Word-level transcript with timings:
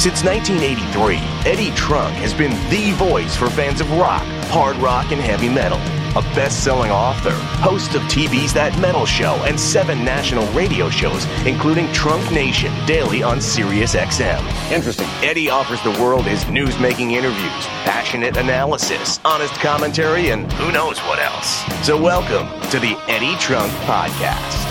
Since 0.00 0.24
1983, 0.24 1.16
Eddie 1.44 1.76
Trunk 1.76 2.14
has 2.14 2.32
been 2.32 2.52
the 2.70 2.92
voice 2.92 3.36
for 3.36 3.50
fans 3.50 3.82
of 3.82 3.90
rock, 3.98 4.22
hard 4.46 4.78
rock, 4.78 5.12
and 5.12 5.20
heavy 5.20 5.50
metal. 5.50 5.76
A 6.16 6.22
best 6.34 6.64
selling 6.64 6.90
author, 6.90 7.34
host 7.60 7.94
of 7.94 8.00
TV's 8.04 8.54
That 8.54 8.74
Metal 8.80 9.04
Show, 9.04 9.34
and 9.44 9.60
seven 9.60 10.02
national 10.02 10.50
radio 10.54 10.88
shows, 10.88 11.26
including 11.44 11.92
Trunk 11.92 12.32
Nation, 12.32 12.72
daily 12.86 13.22
on 13.22 13.42
Sirius 13.42 13.94
XM. 13.94 14.40
Interesting. 14.72 15.06
Eddie 15.20 15.50
offers 15.50 15.82
the 15.82 16.02
world 16.02 16.24
his 16.24 16.48
news 16.48 16.78
making 16.78 17.10
interviews, 17.10 17.66
passionate 17.84 18.38
analysis, 18.38 19.20
honest 19.22 19.52
commentary, 19.56 20.30
and 20.30 20.50
who 20.54 20.72
knows 20.72 20.98
what 21.00 21.18
else. 21.18 21.62
So, 21.86 22.00
welcome 22.00 22.48
to 22.70 22.78
the 22.78 22.96
Eddie 23.06 23.36
Trunk 23.36 23.70
Podcast. 23.84 24.69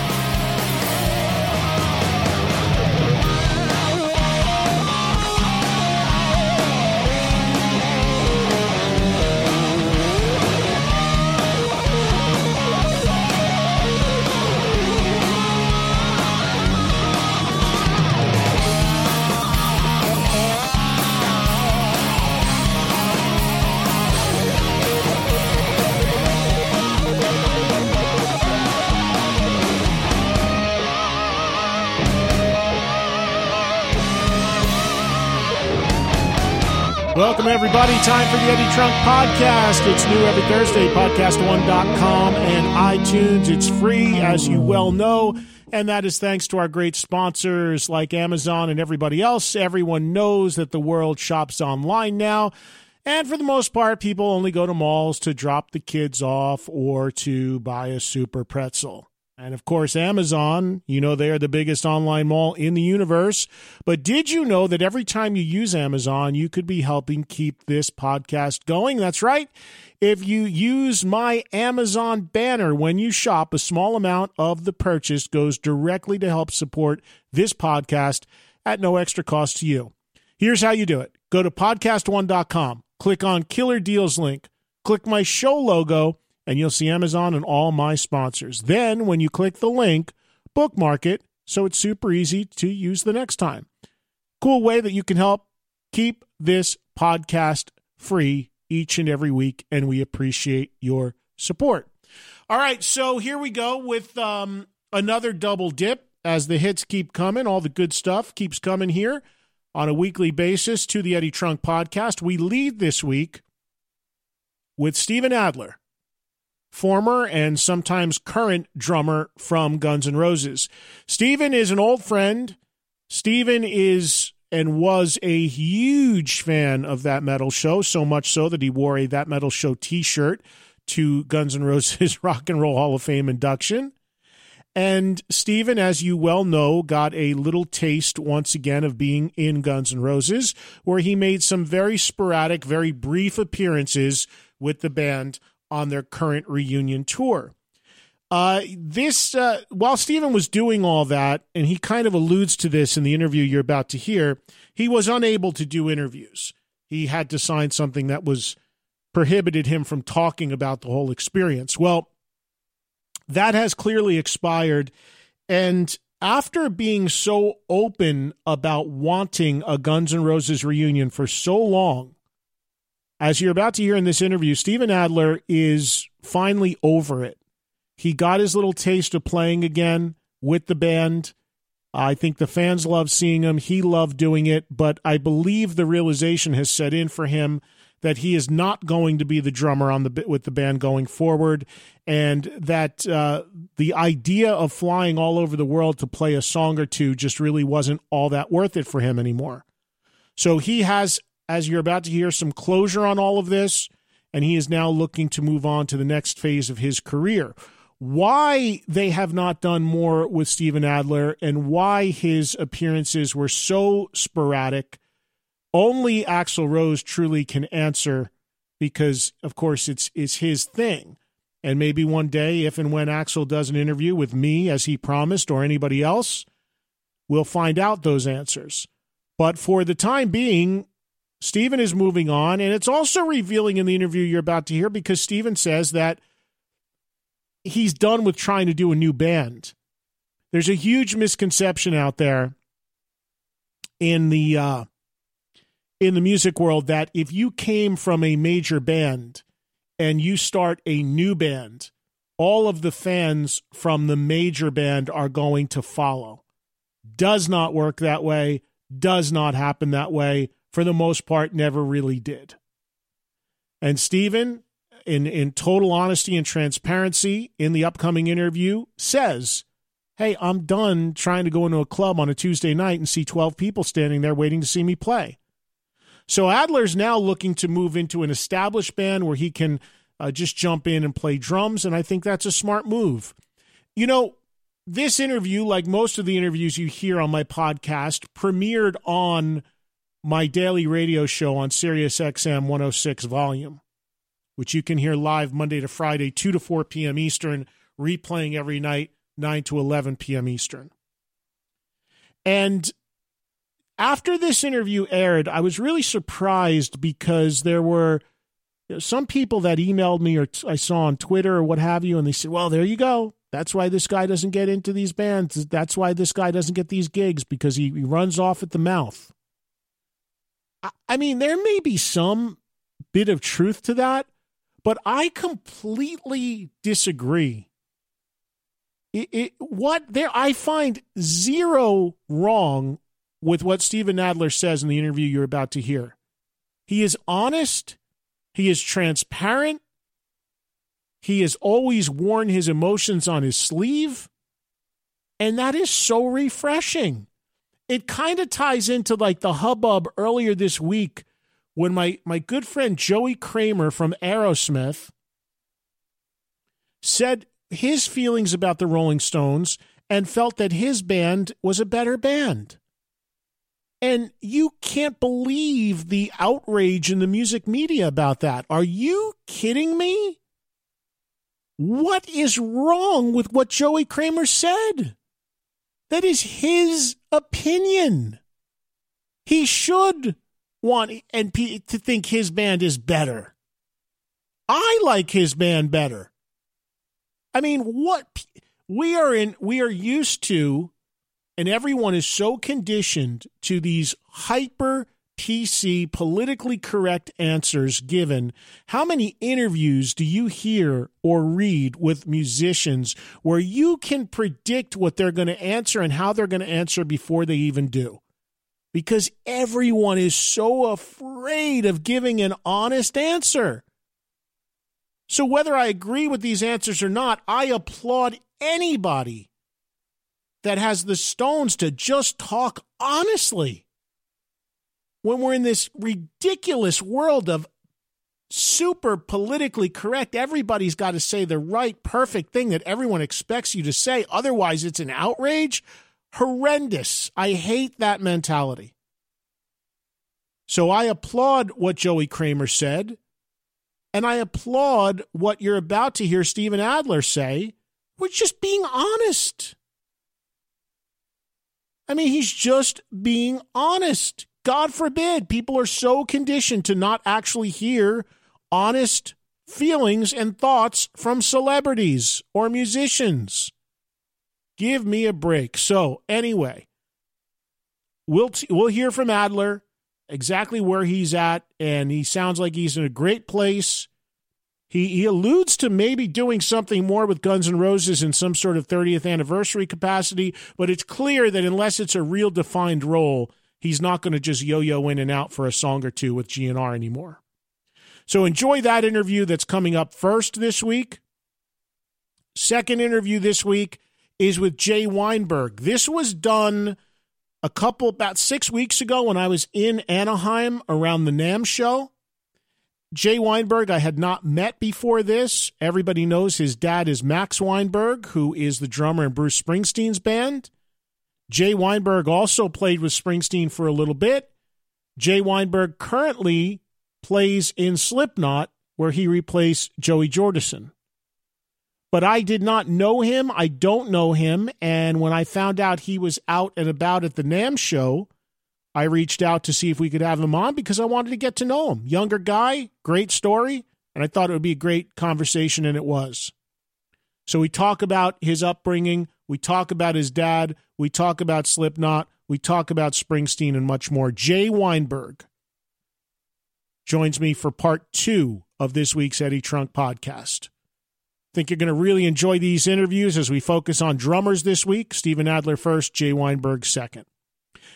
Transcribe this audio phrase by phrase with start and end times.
[37.40, 37.94] Welcome, everybody.
[38.04, 39.90] Time for the Eddie Trunk Podcast.
[39.90, 43.48] It's new every Thursday, podcast1.com and iTunes.
[43.48, 45.40] It's free, as you well know.
[45.72, 49.56] And that is thanks to our great sponsors like Amazon and everybody else.
[49.56, 52.50] Everyone knows that the world shops online now.
[53.06, 56.68] And for the most part, people only go to malls to drop the kids off
[56.68, 59.09] or to buy a super pretzel.
[59.42, 63.48] And of course, Amazon, you know, they are the biggest online mall in the universe.
[63.86, 67.64] But did you know that every time you use Amazon, you could be helping keep
[67.64, 68.98] this podcast going?
[68.98, 69.48] That's right.
[69.98, 75.26] If you use my Amazon banner when you shop, a small amount of the purchase
[75.26, 77.00] goes directly to help support
[77.32, 78.26] this podcast
[78.66, 79.94] at no extra cost to you.
[80.36, 84.48] Here's how you do it go to podcast1.com, click on Killer Deals link,
[84.84, 86.18] click my show logo
[86.50, 88.62] and you'll see Amazon and all my sponsors.
[88.62, 90.12] Then, when you click the link,
[90.52, 93.66] bookmark it so it's super easy to use the next time.
[94.40, 95.46] Cool way that you can help
[95.92, 101.86] keep this podcast free each and every week, and we appreciate your support.
[102.48, 107.12] All right, so here we go with um, another double dip as the hits keep
[107.12, 107.46] coming.
[107.46, 109.22] All the good stuff keeps coming here
[109.72, 112.20] on a weekly basis to the Eddie Trunk podcast.
[112.20, 113.42] We lead this week
[114.76, 115.79] with Steven Adler
[116.70, 120.68] former and sometimes current drummer from Guns N' Roses.
[121.06, 122.56] Steven is an old friend.
[123.08, 128.62] Steven is and was a huge fan of that metal show, so much so that
[128.62, 130.42] he wore a That Metal Show t shirt
[130.88, 133.92] to Guns N' Roses Rock and Roll Hall of Fame induction.
[134.74, 139.62] And Steven, as you well know, got a little taste once again of being in
[139.62, 140.54] Guns N' Roses,
[140.84, 144.28] where he made some very sporadic, very brief appearances
[144.60, 147.54] with the band on their current reunion tour.
[148.30, 152.68] Uh, this, uh, while Steven was doing all that, and he kind of alludes to
[152.68, 154.38] this in the interview you're about to hear,
[154.72, 156.52] he was unable to do interviews.
[156.86, 158.56] He had to sign something that was
[159.12, 161.76] prohibited him from talking about the whole experience.
[161.76, 162.08] Well,
[163.28, 164.92] that has clearly expired.
[165.48, 172.14] And after being so open about wanting a Guns N' Roses reunion for so long,
[173.20, 177.38] as you're about to hear in this interview, Steven Adler is finally over it.
[177.96, 181.34] He got his little taste of playing again with the band.
[181.92, 183.58] I think the fans love seeing him.
[183.58, 187.60] He loved doing it, but I believe the realization has set in for him
[188.00, 191.04] that he is not going to be the drummer on the with the band going
[191.04, 191.66] forward,
[192.06, 193.42] and that uh,
[193.76, 197.38] the idea of flying all over the world to play a song or two just
[197.38, 199.66] really wasn't all that worth it for him anymore.
[200.36, 201.20] So he has
[201.50, 203.88] as you're about to hear, some closure on all of this,
[204.32, 207.54] and he is now looking to move on to the next phase of his career.
[207.98, 214.10] Why they have not done more with Steven Adler and why his appearances were so
[214.14, 214.98] sporadic,
[215.74, 218.30] only Axl Rose truly can answer
[218.78, 221.16] because, of course, it's, it's his thing.
[221.62, 224.96] And maybe one day, if and when Axl does an interview with me, as he
[224.96, 226.46] promised, or anybody else,
[227.28, 228.86] we'll find out those answers.
[229.36, 230.86] But for the time being,
[231.40, 234.90] Steven is moving on, and it's also revealing in the interview you're about to hear
[234.90, 236.20] because Steven says that
[237.64, 239.74] he's done with trying to do a new band.
[240.52, 242.54] There's a huge misconception out there
[243.98, 244.84] in the uh,
[245.98, 249.42] in the music world that if you came from a major band
[249.98, 251.90] and you start a new band,
[252.36, 256.42] all of the fans from the major band are going to follow.
[257.16, 258.62] Does not work that way.
[258.96, 262.54] Does not happen that way for the most part, never really did.
[263.82, 264.62] And Steven,
[265.06, 269.64] in, in total honesty and transparency in the upcoming interview, says,
[270.16, 273.24] hey, I'm done trying to go into a club on a Tuesday night and see
[273.24, 275.38] 12 people standing there waiting to see me play.
[276.28, 279.80] So Adler's now looking to move into an established band where he can
[280.20, 283.34] uh, just jump in and play drums, and I think that's a smart move.
[283.96, 284.36] You know,
[284.86, 289.62] this interview, like most of the interviews you hear on my podcast, premiered on
[290.22, 293.80] my daily radio show on Sirius XM 106 Volume,
[294.56, 297.18] which you can hear live Monday to Friday, 2 to 4 p.m.
[297.18, 297.66] Eastern,
[297.98, 300.48] replaying every night 9 to 11 p.m.
[300.48, 300.90] Eastern.
[302.44, 302.90] And
[303.98, 308.20] after this interview aired, I was really surprised because there were
[308.98, 312.18] some people that emailed me or t- I saw on Twitter or what have you,
[312.18, 313.34] and they said, well, there you go.
[313.52, 315.66] That's why this guy doesn't get into these bands.
[315.66, 318.78] That's why this guy doesn't get these gigs because he, he runs off at the
[318.78, 319.32] mouth.
[321.08, 322.58] I, mean, there may be some
[323.12, 324.26] bit of truth to that,
[324.82, 327.70] but I completely disagree
[329.12, 332.98] it, it, what there I find zero wrong
[333.42, 336.16] with what Steven Adler says in the interview you're about to hear.
[336.86, 337.96] He is honest,
[338.54, 339.82] he is transparent,
[341.22, 344.28] he has always worn his emotions on his sleeve,
[345.38, 347.26] and that is so refreshing.
[347.90, 351.24] It kind of ties into like the hubbub earlier this week
[351.74, 355.10] when my my good friend Joey Kramer from Aerosmith
[357.02, 359.76] said his feelings about the Rolling Stones
[360.08, 362.78] and felt that his band was a better band.
[364.00, 368.66] And you can't believe the outrage in the music media about that.
[368.70, 370.38] Are you kidding me?
[371.76, 375.16] What is wrong with what Joey Kramer said?
[376.10, 378.40] That is his opinion.
[379.46, 380.36] He should
[380.82, 383.54] want and to think his band is better.
[384.68, 386.30] I like his band better.
[387.54, 388.46] I mean, what
[388.88, 390.90] we are in, we are used to,
[391.56, 395.06] and everyone is so conditioned to these hyper
[395.40, 398.52] PC politically correct answers given.
[398.88, 405.16] How many interviews do you hear or read with musicians where you can predict what
[405.16, 408.18] they're going to answer and how they're going to answer before they even do?
[408.92, 413.82] Because everyone is so afraid of giving an honest answer.
[415.26, 419.48] So, whether I agree with these answers or not, I applaud anybody
[420.64, 423.86] that has the stones to just talk honestly.
[425.22, 427.66] When we're in this ridiculous world of
[428.50, 433.82] super politically correct, everybody's got to say the right, perfect thing that everyone expects you
[433.84, 434.24] to say.
[434.30, 435.84] Otherwise, it's an outrage.
[436.34, 437.30] Horrendous.
[437.36, 438.94] I hate that mentality.
[440.66, 443.18] So I applaud what Joey Kramer said.
[444.12, 447.74] And I applaud what you're about to hear Steven Adler say.
[448.18, 449.76] We're just being honest.
[452.08, 454.46] I mean, he's just being honest.
[454.64, 458.26] God forbid people are so conditioned to not actually hear
[458.70, 459.34] honest
[459.66, 463.72] feelings and thoughts from celebrities or musicians.
[464.76, 465.76] Give me a break.
[465.78, 466.86] So, anyway,
[468.26, 469.82] we'll t- we'll hear from Adler
[470.28, 474.08] exactly where he's at, and he sounds like he's in a great place.
[474.88, 478.76] He, he alludes to maybe doing something more with Guns N' Roses in some sort
[478.76, 484.00] of 30th anniversary capacity, but it's clear that unless it's a real defined role, he's
[484.00, 486.48] not going to just yo yo in and out for a song or two with
[486.48, 487.40] GNR anymore.
[488.26, 491.20] So enjoy that interview that's coming up first this week.
[492.54, 493.98] Second interview this week
[494.38, 495.80] is with Jay Weinberg.
[495.80, 496.96] This was done
[497.62, 502.12] a couple about six weeks ago when I was in Anaheim around the NAMM show.
[503.12, 505.72] Jay Weinberg, I had not met before this.
[505.80, 510.70] Everybody knows his dad is Max Weinberg, who is the drummer in Bruce Springsteen's band.
[511.50, 514.50] Jay Weinberg also played with Springsteen for a little bit.
[515.18, 516.80] Jay Weinberg currently
[517.22, 520.92] plays in Slipknot, where he replaced Joey Jordison
[522.12, 523.50] but I did not know him.
[523.54, 524.68] I don't know him.
[524.80, 528.28] And when I found out he was out and about at the NAMM show,
[528.94, 531.36] I reached out to see if we could have him on because I wanted to
[531.36, 532.02] get to know him.
[532.04, 533.84] Younger guy, great story.
[534.14, 536.50] And I thought it would be a great conversation, and it was.
[537.46, 539.28] So we talk about his upbringing.
[539.46, 540.74] We talk about his dad.
[541.00, 542.28] We talk about Slipknot.
[542.46, 544.30] We talk about Springsteen and much more.
[544.30, 545.46] Jay Weinberg
[547.06, 550.68] joins me for part two of this week's Eddie Trunk podcast.
[551.54, 555.14] Think you're going to really enjoy these interviews as we focus on drummers this week.
[555.14, 557.24] Steven Adler first, Jay Weinberg second.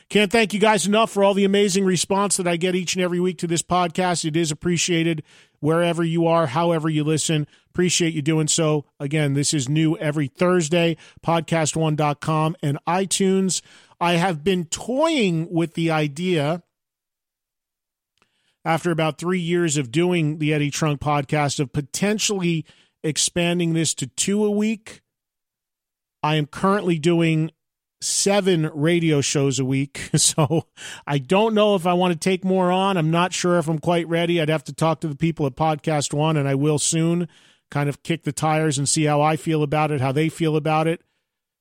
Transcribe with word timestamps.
Can't 0.09 0.33
thank 0.33 0.55
you 0.55 0.61
guys 0.61 0.87
enough 0.87 1.11
for 1.11 1.23
all 1.23 1.35
the 1.35 1.45
amazing 1.45 1.85
response 1.85 2.39
that 2.39 2.49
I 2.49 2.57
get 2.57 2.75
each 2.75 2.95
and 2.95 3.05
every 3.05 3.21
week 3.21 3.37
to 3.41 3.47
this 3.47 3.63
podcast. 3.63 4.25
It 4.25 4.35
is 4.35 4.51
appreciated. 4.51 5.23
Wherever 5.65 6.05
you 6.05 6.27
are, 6.27 6.47
however 6.47 6.91
you 6.91 7.03
listen. 7.03 7.47
Appreciate 7.71 8.13
you 8.13 8.21
doing 8.21 8.47
so. 8.47 8.85
Again, 9.01 9.33
this 9.33 9.55
is 9.55 9.67
new 9.67 9.97
every 9.97 10.29
Thursday, 10.29 10.99
podcast1.com 11.25 12.55
and 12.63 12.79
iTunes. 12.87 13.63
I 13.99 14.13
have 14.17 14.45
been 14.45 14.67
toying 14.67 15.51
with 15.51 15.73
the 15.73 15.91
idea 15.91 16.63
after 18.63 18.91
about 18.91 19.17
three 19.17 19.41
years 19.41 19.79
of 19.79 19.91
doing 19.91 20.37
the 20.37 20.53
Eddie 20.53 20.71
Trunk 20.71 21.01
podcast 21.01 21.59
of 21.59 21.73
potentially 21.73 22.67
expanding 23.03 23.73
this 23.73 23.95
to 23.95 24.07
two 24.07 24.45
a 24.45 24.51
week. 24.51 25.01
I 26.23 26.35
am 26.35 26.45
currently 26.45 26.99
doing 26.99 27.51
seven 28.05 28.71
radio 28.75 29.21
shows 29.21 29.59
a 29.59 29.65
week. 29.65 30.11
So 30.25 30.67
I 31.07 31.19
don't 31.19 31.55
know 31.55 31.75
if 31.75 31.87
I 31.87 31.93
want 31.93 32.13
to 32.13 32.19
take 32.19 32.45
more 32.45 32.73
on. 32.73 32.97
I'm 32.97 33.11
not 33.11 33.33
sure 33.33 33.59
if 33.59 33.69
I'm 33.69 33.79
quite 33.79 34.09
ready. 34.09 34.41
I'd 34.41 34.49
have 34.49 34.65
to 34.65 34.73
talk 34.73 35.01
to 35.01 35.09
the 35.09 35.17
people 35.17 35.47
at 35.47 35.55
Podcast 35.55 36.15
One, 36.15 36.37
and 36.37 36.49
I 36.49 36.55
will 36.55 36.79
soon 36.79 37.29
kind 37.71 37.89
of 37.89 38.03
kick 38.03 38.23
the 38.23 38.33
tires 38.33 38.79
and 38.79 38.89
see 38.89 39.05
how 39.05 39.21
I 39.21 39.37
feel 39.37 39.63
about 39.63 39.91
it, 39.91 40.01
how 40.01 40.13
they 40.13 40.29
feel 40.29 40.57
about 40.57 40.87
it. 40.87 41.03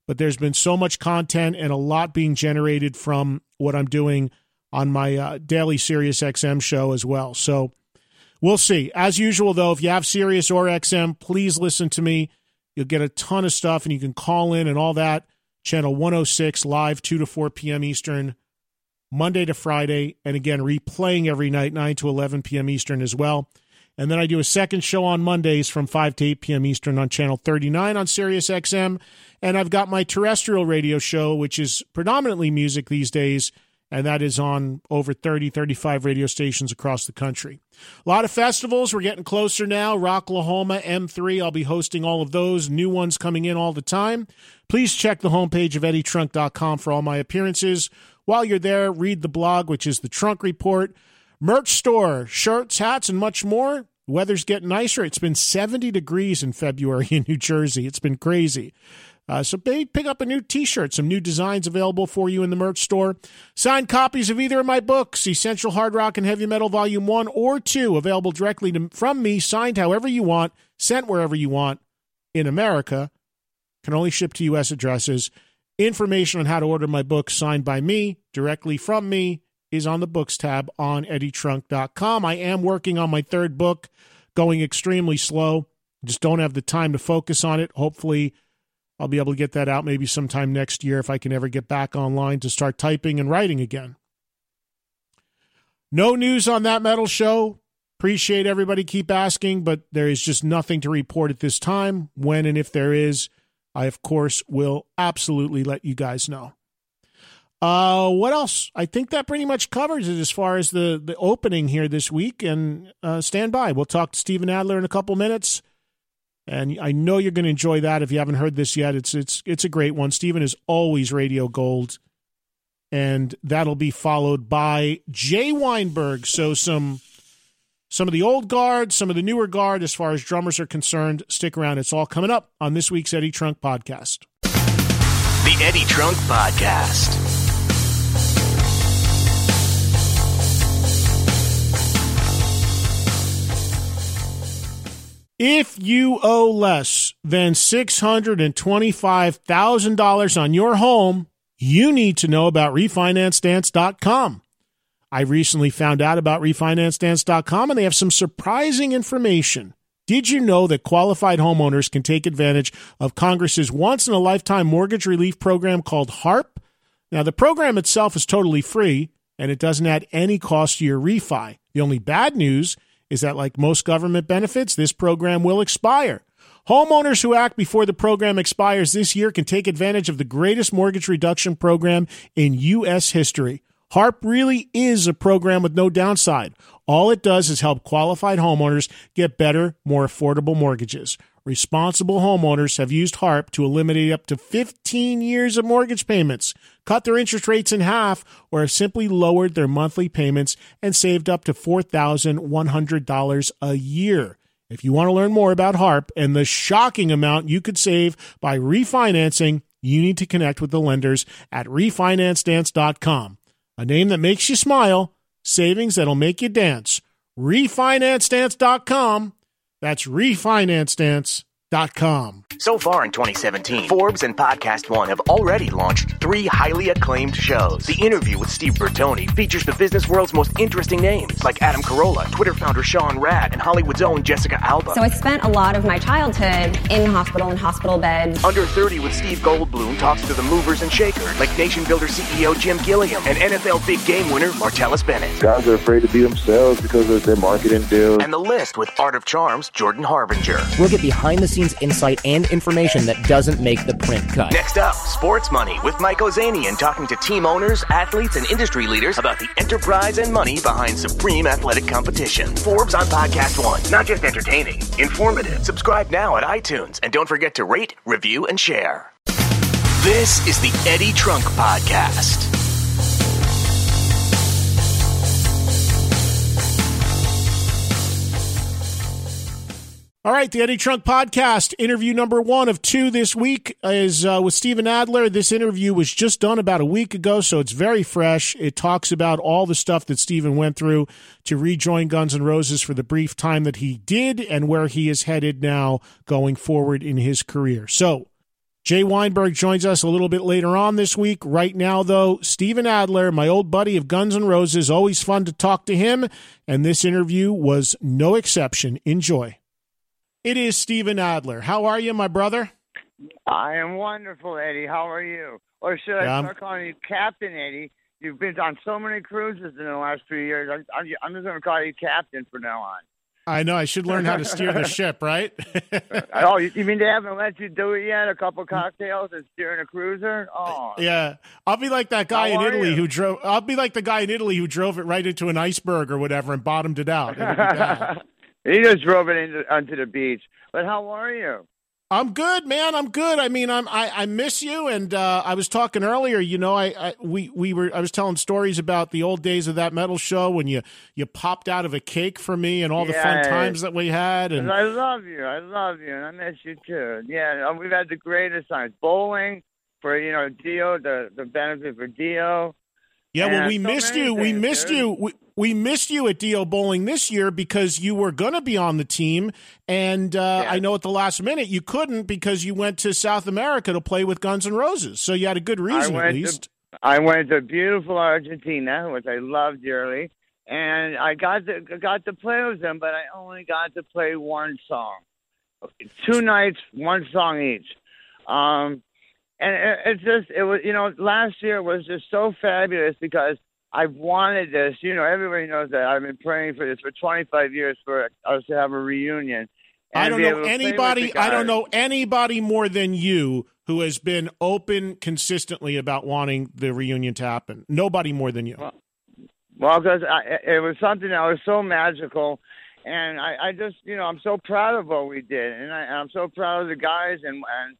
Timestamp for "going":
84.35-84.61, 117.31-117.45, 296.23-296.55, 321.43-321.55, 368.31-368.53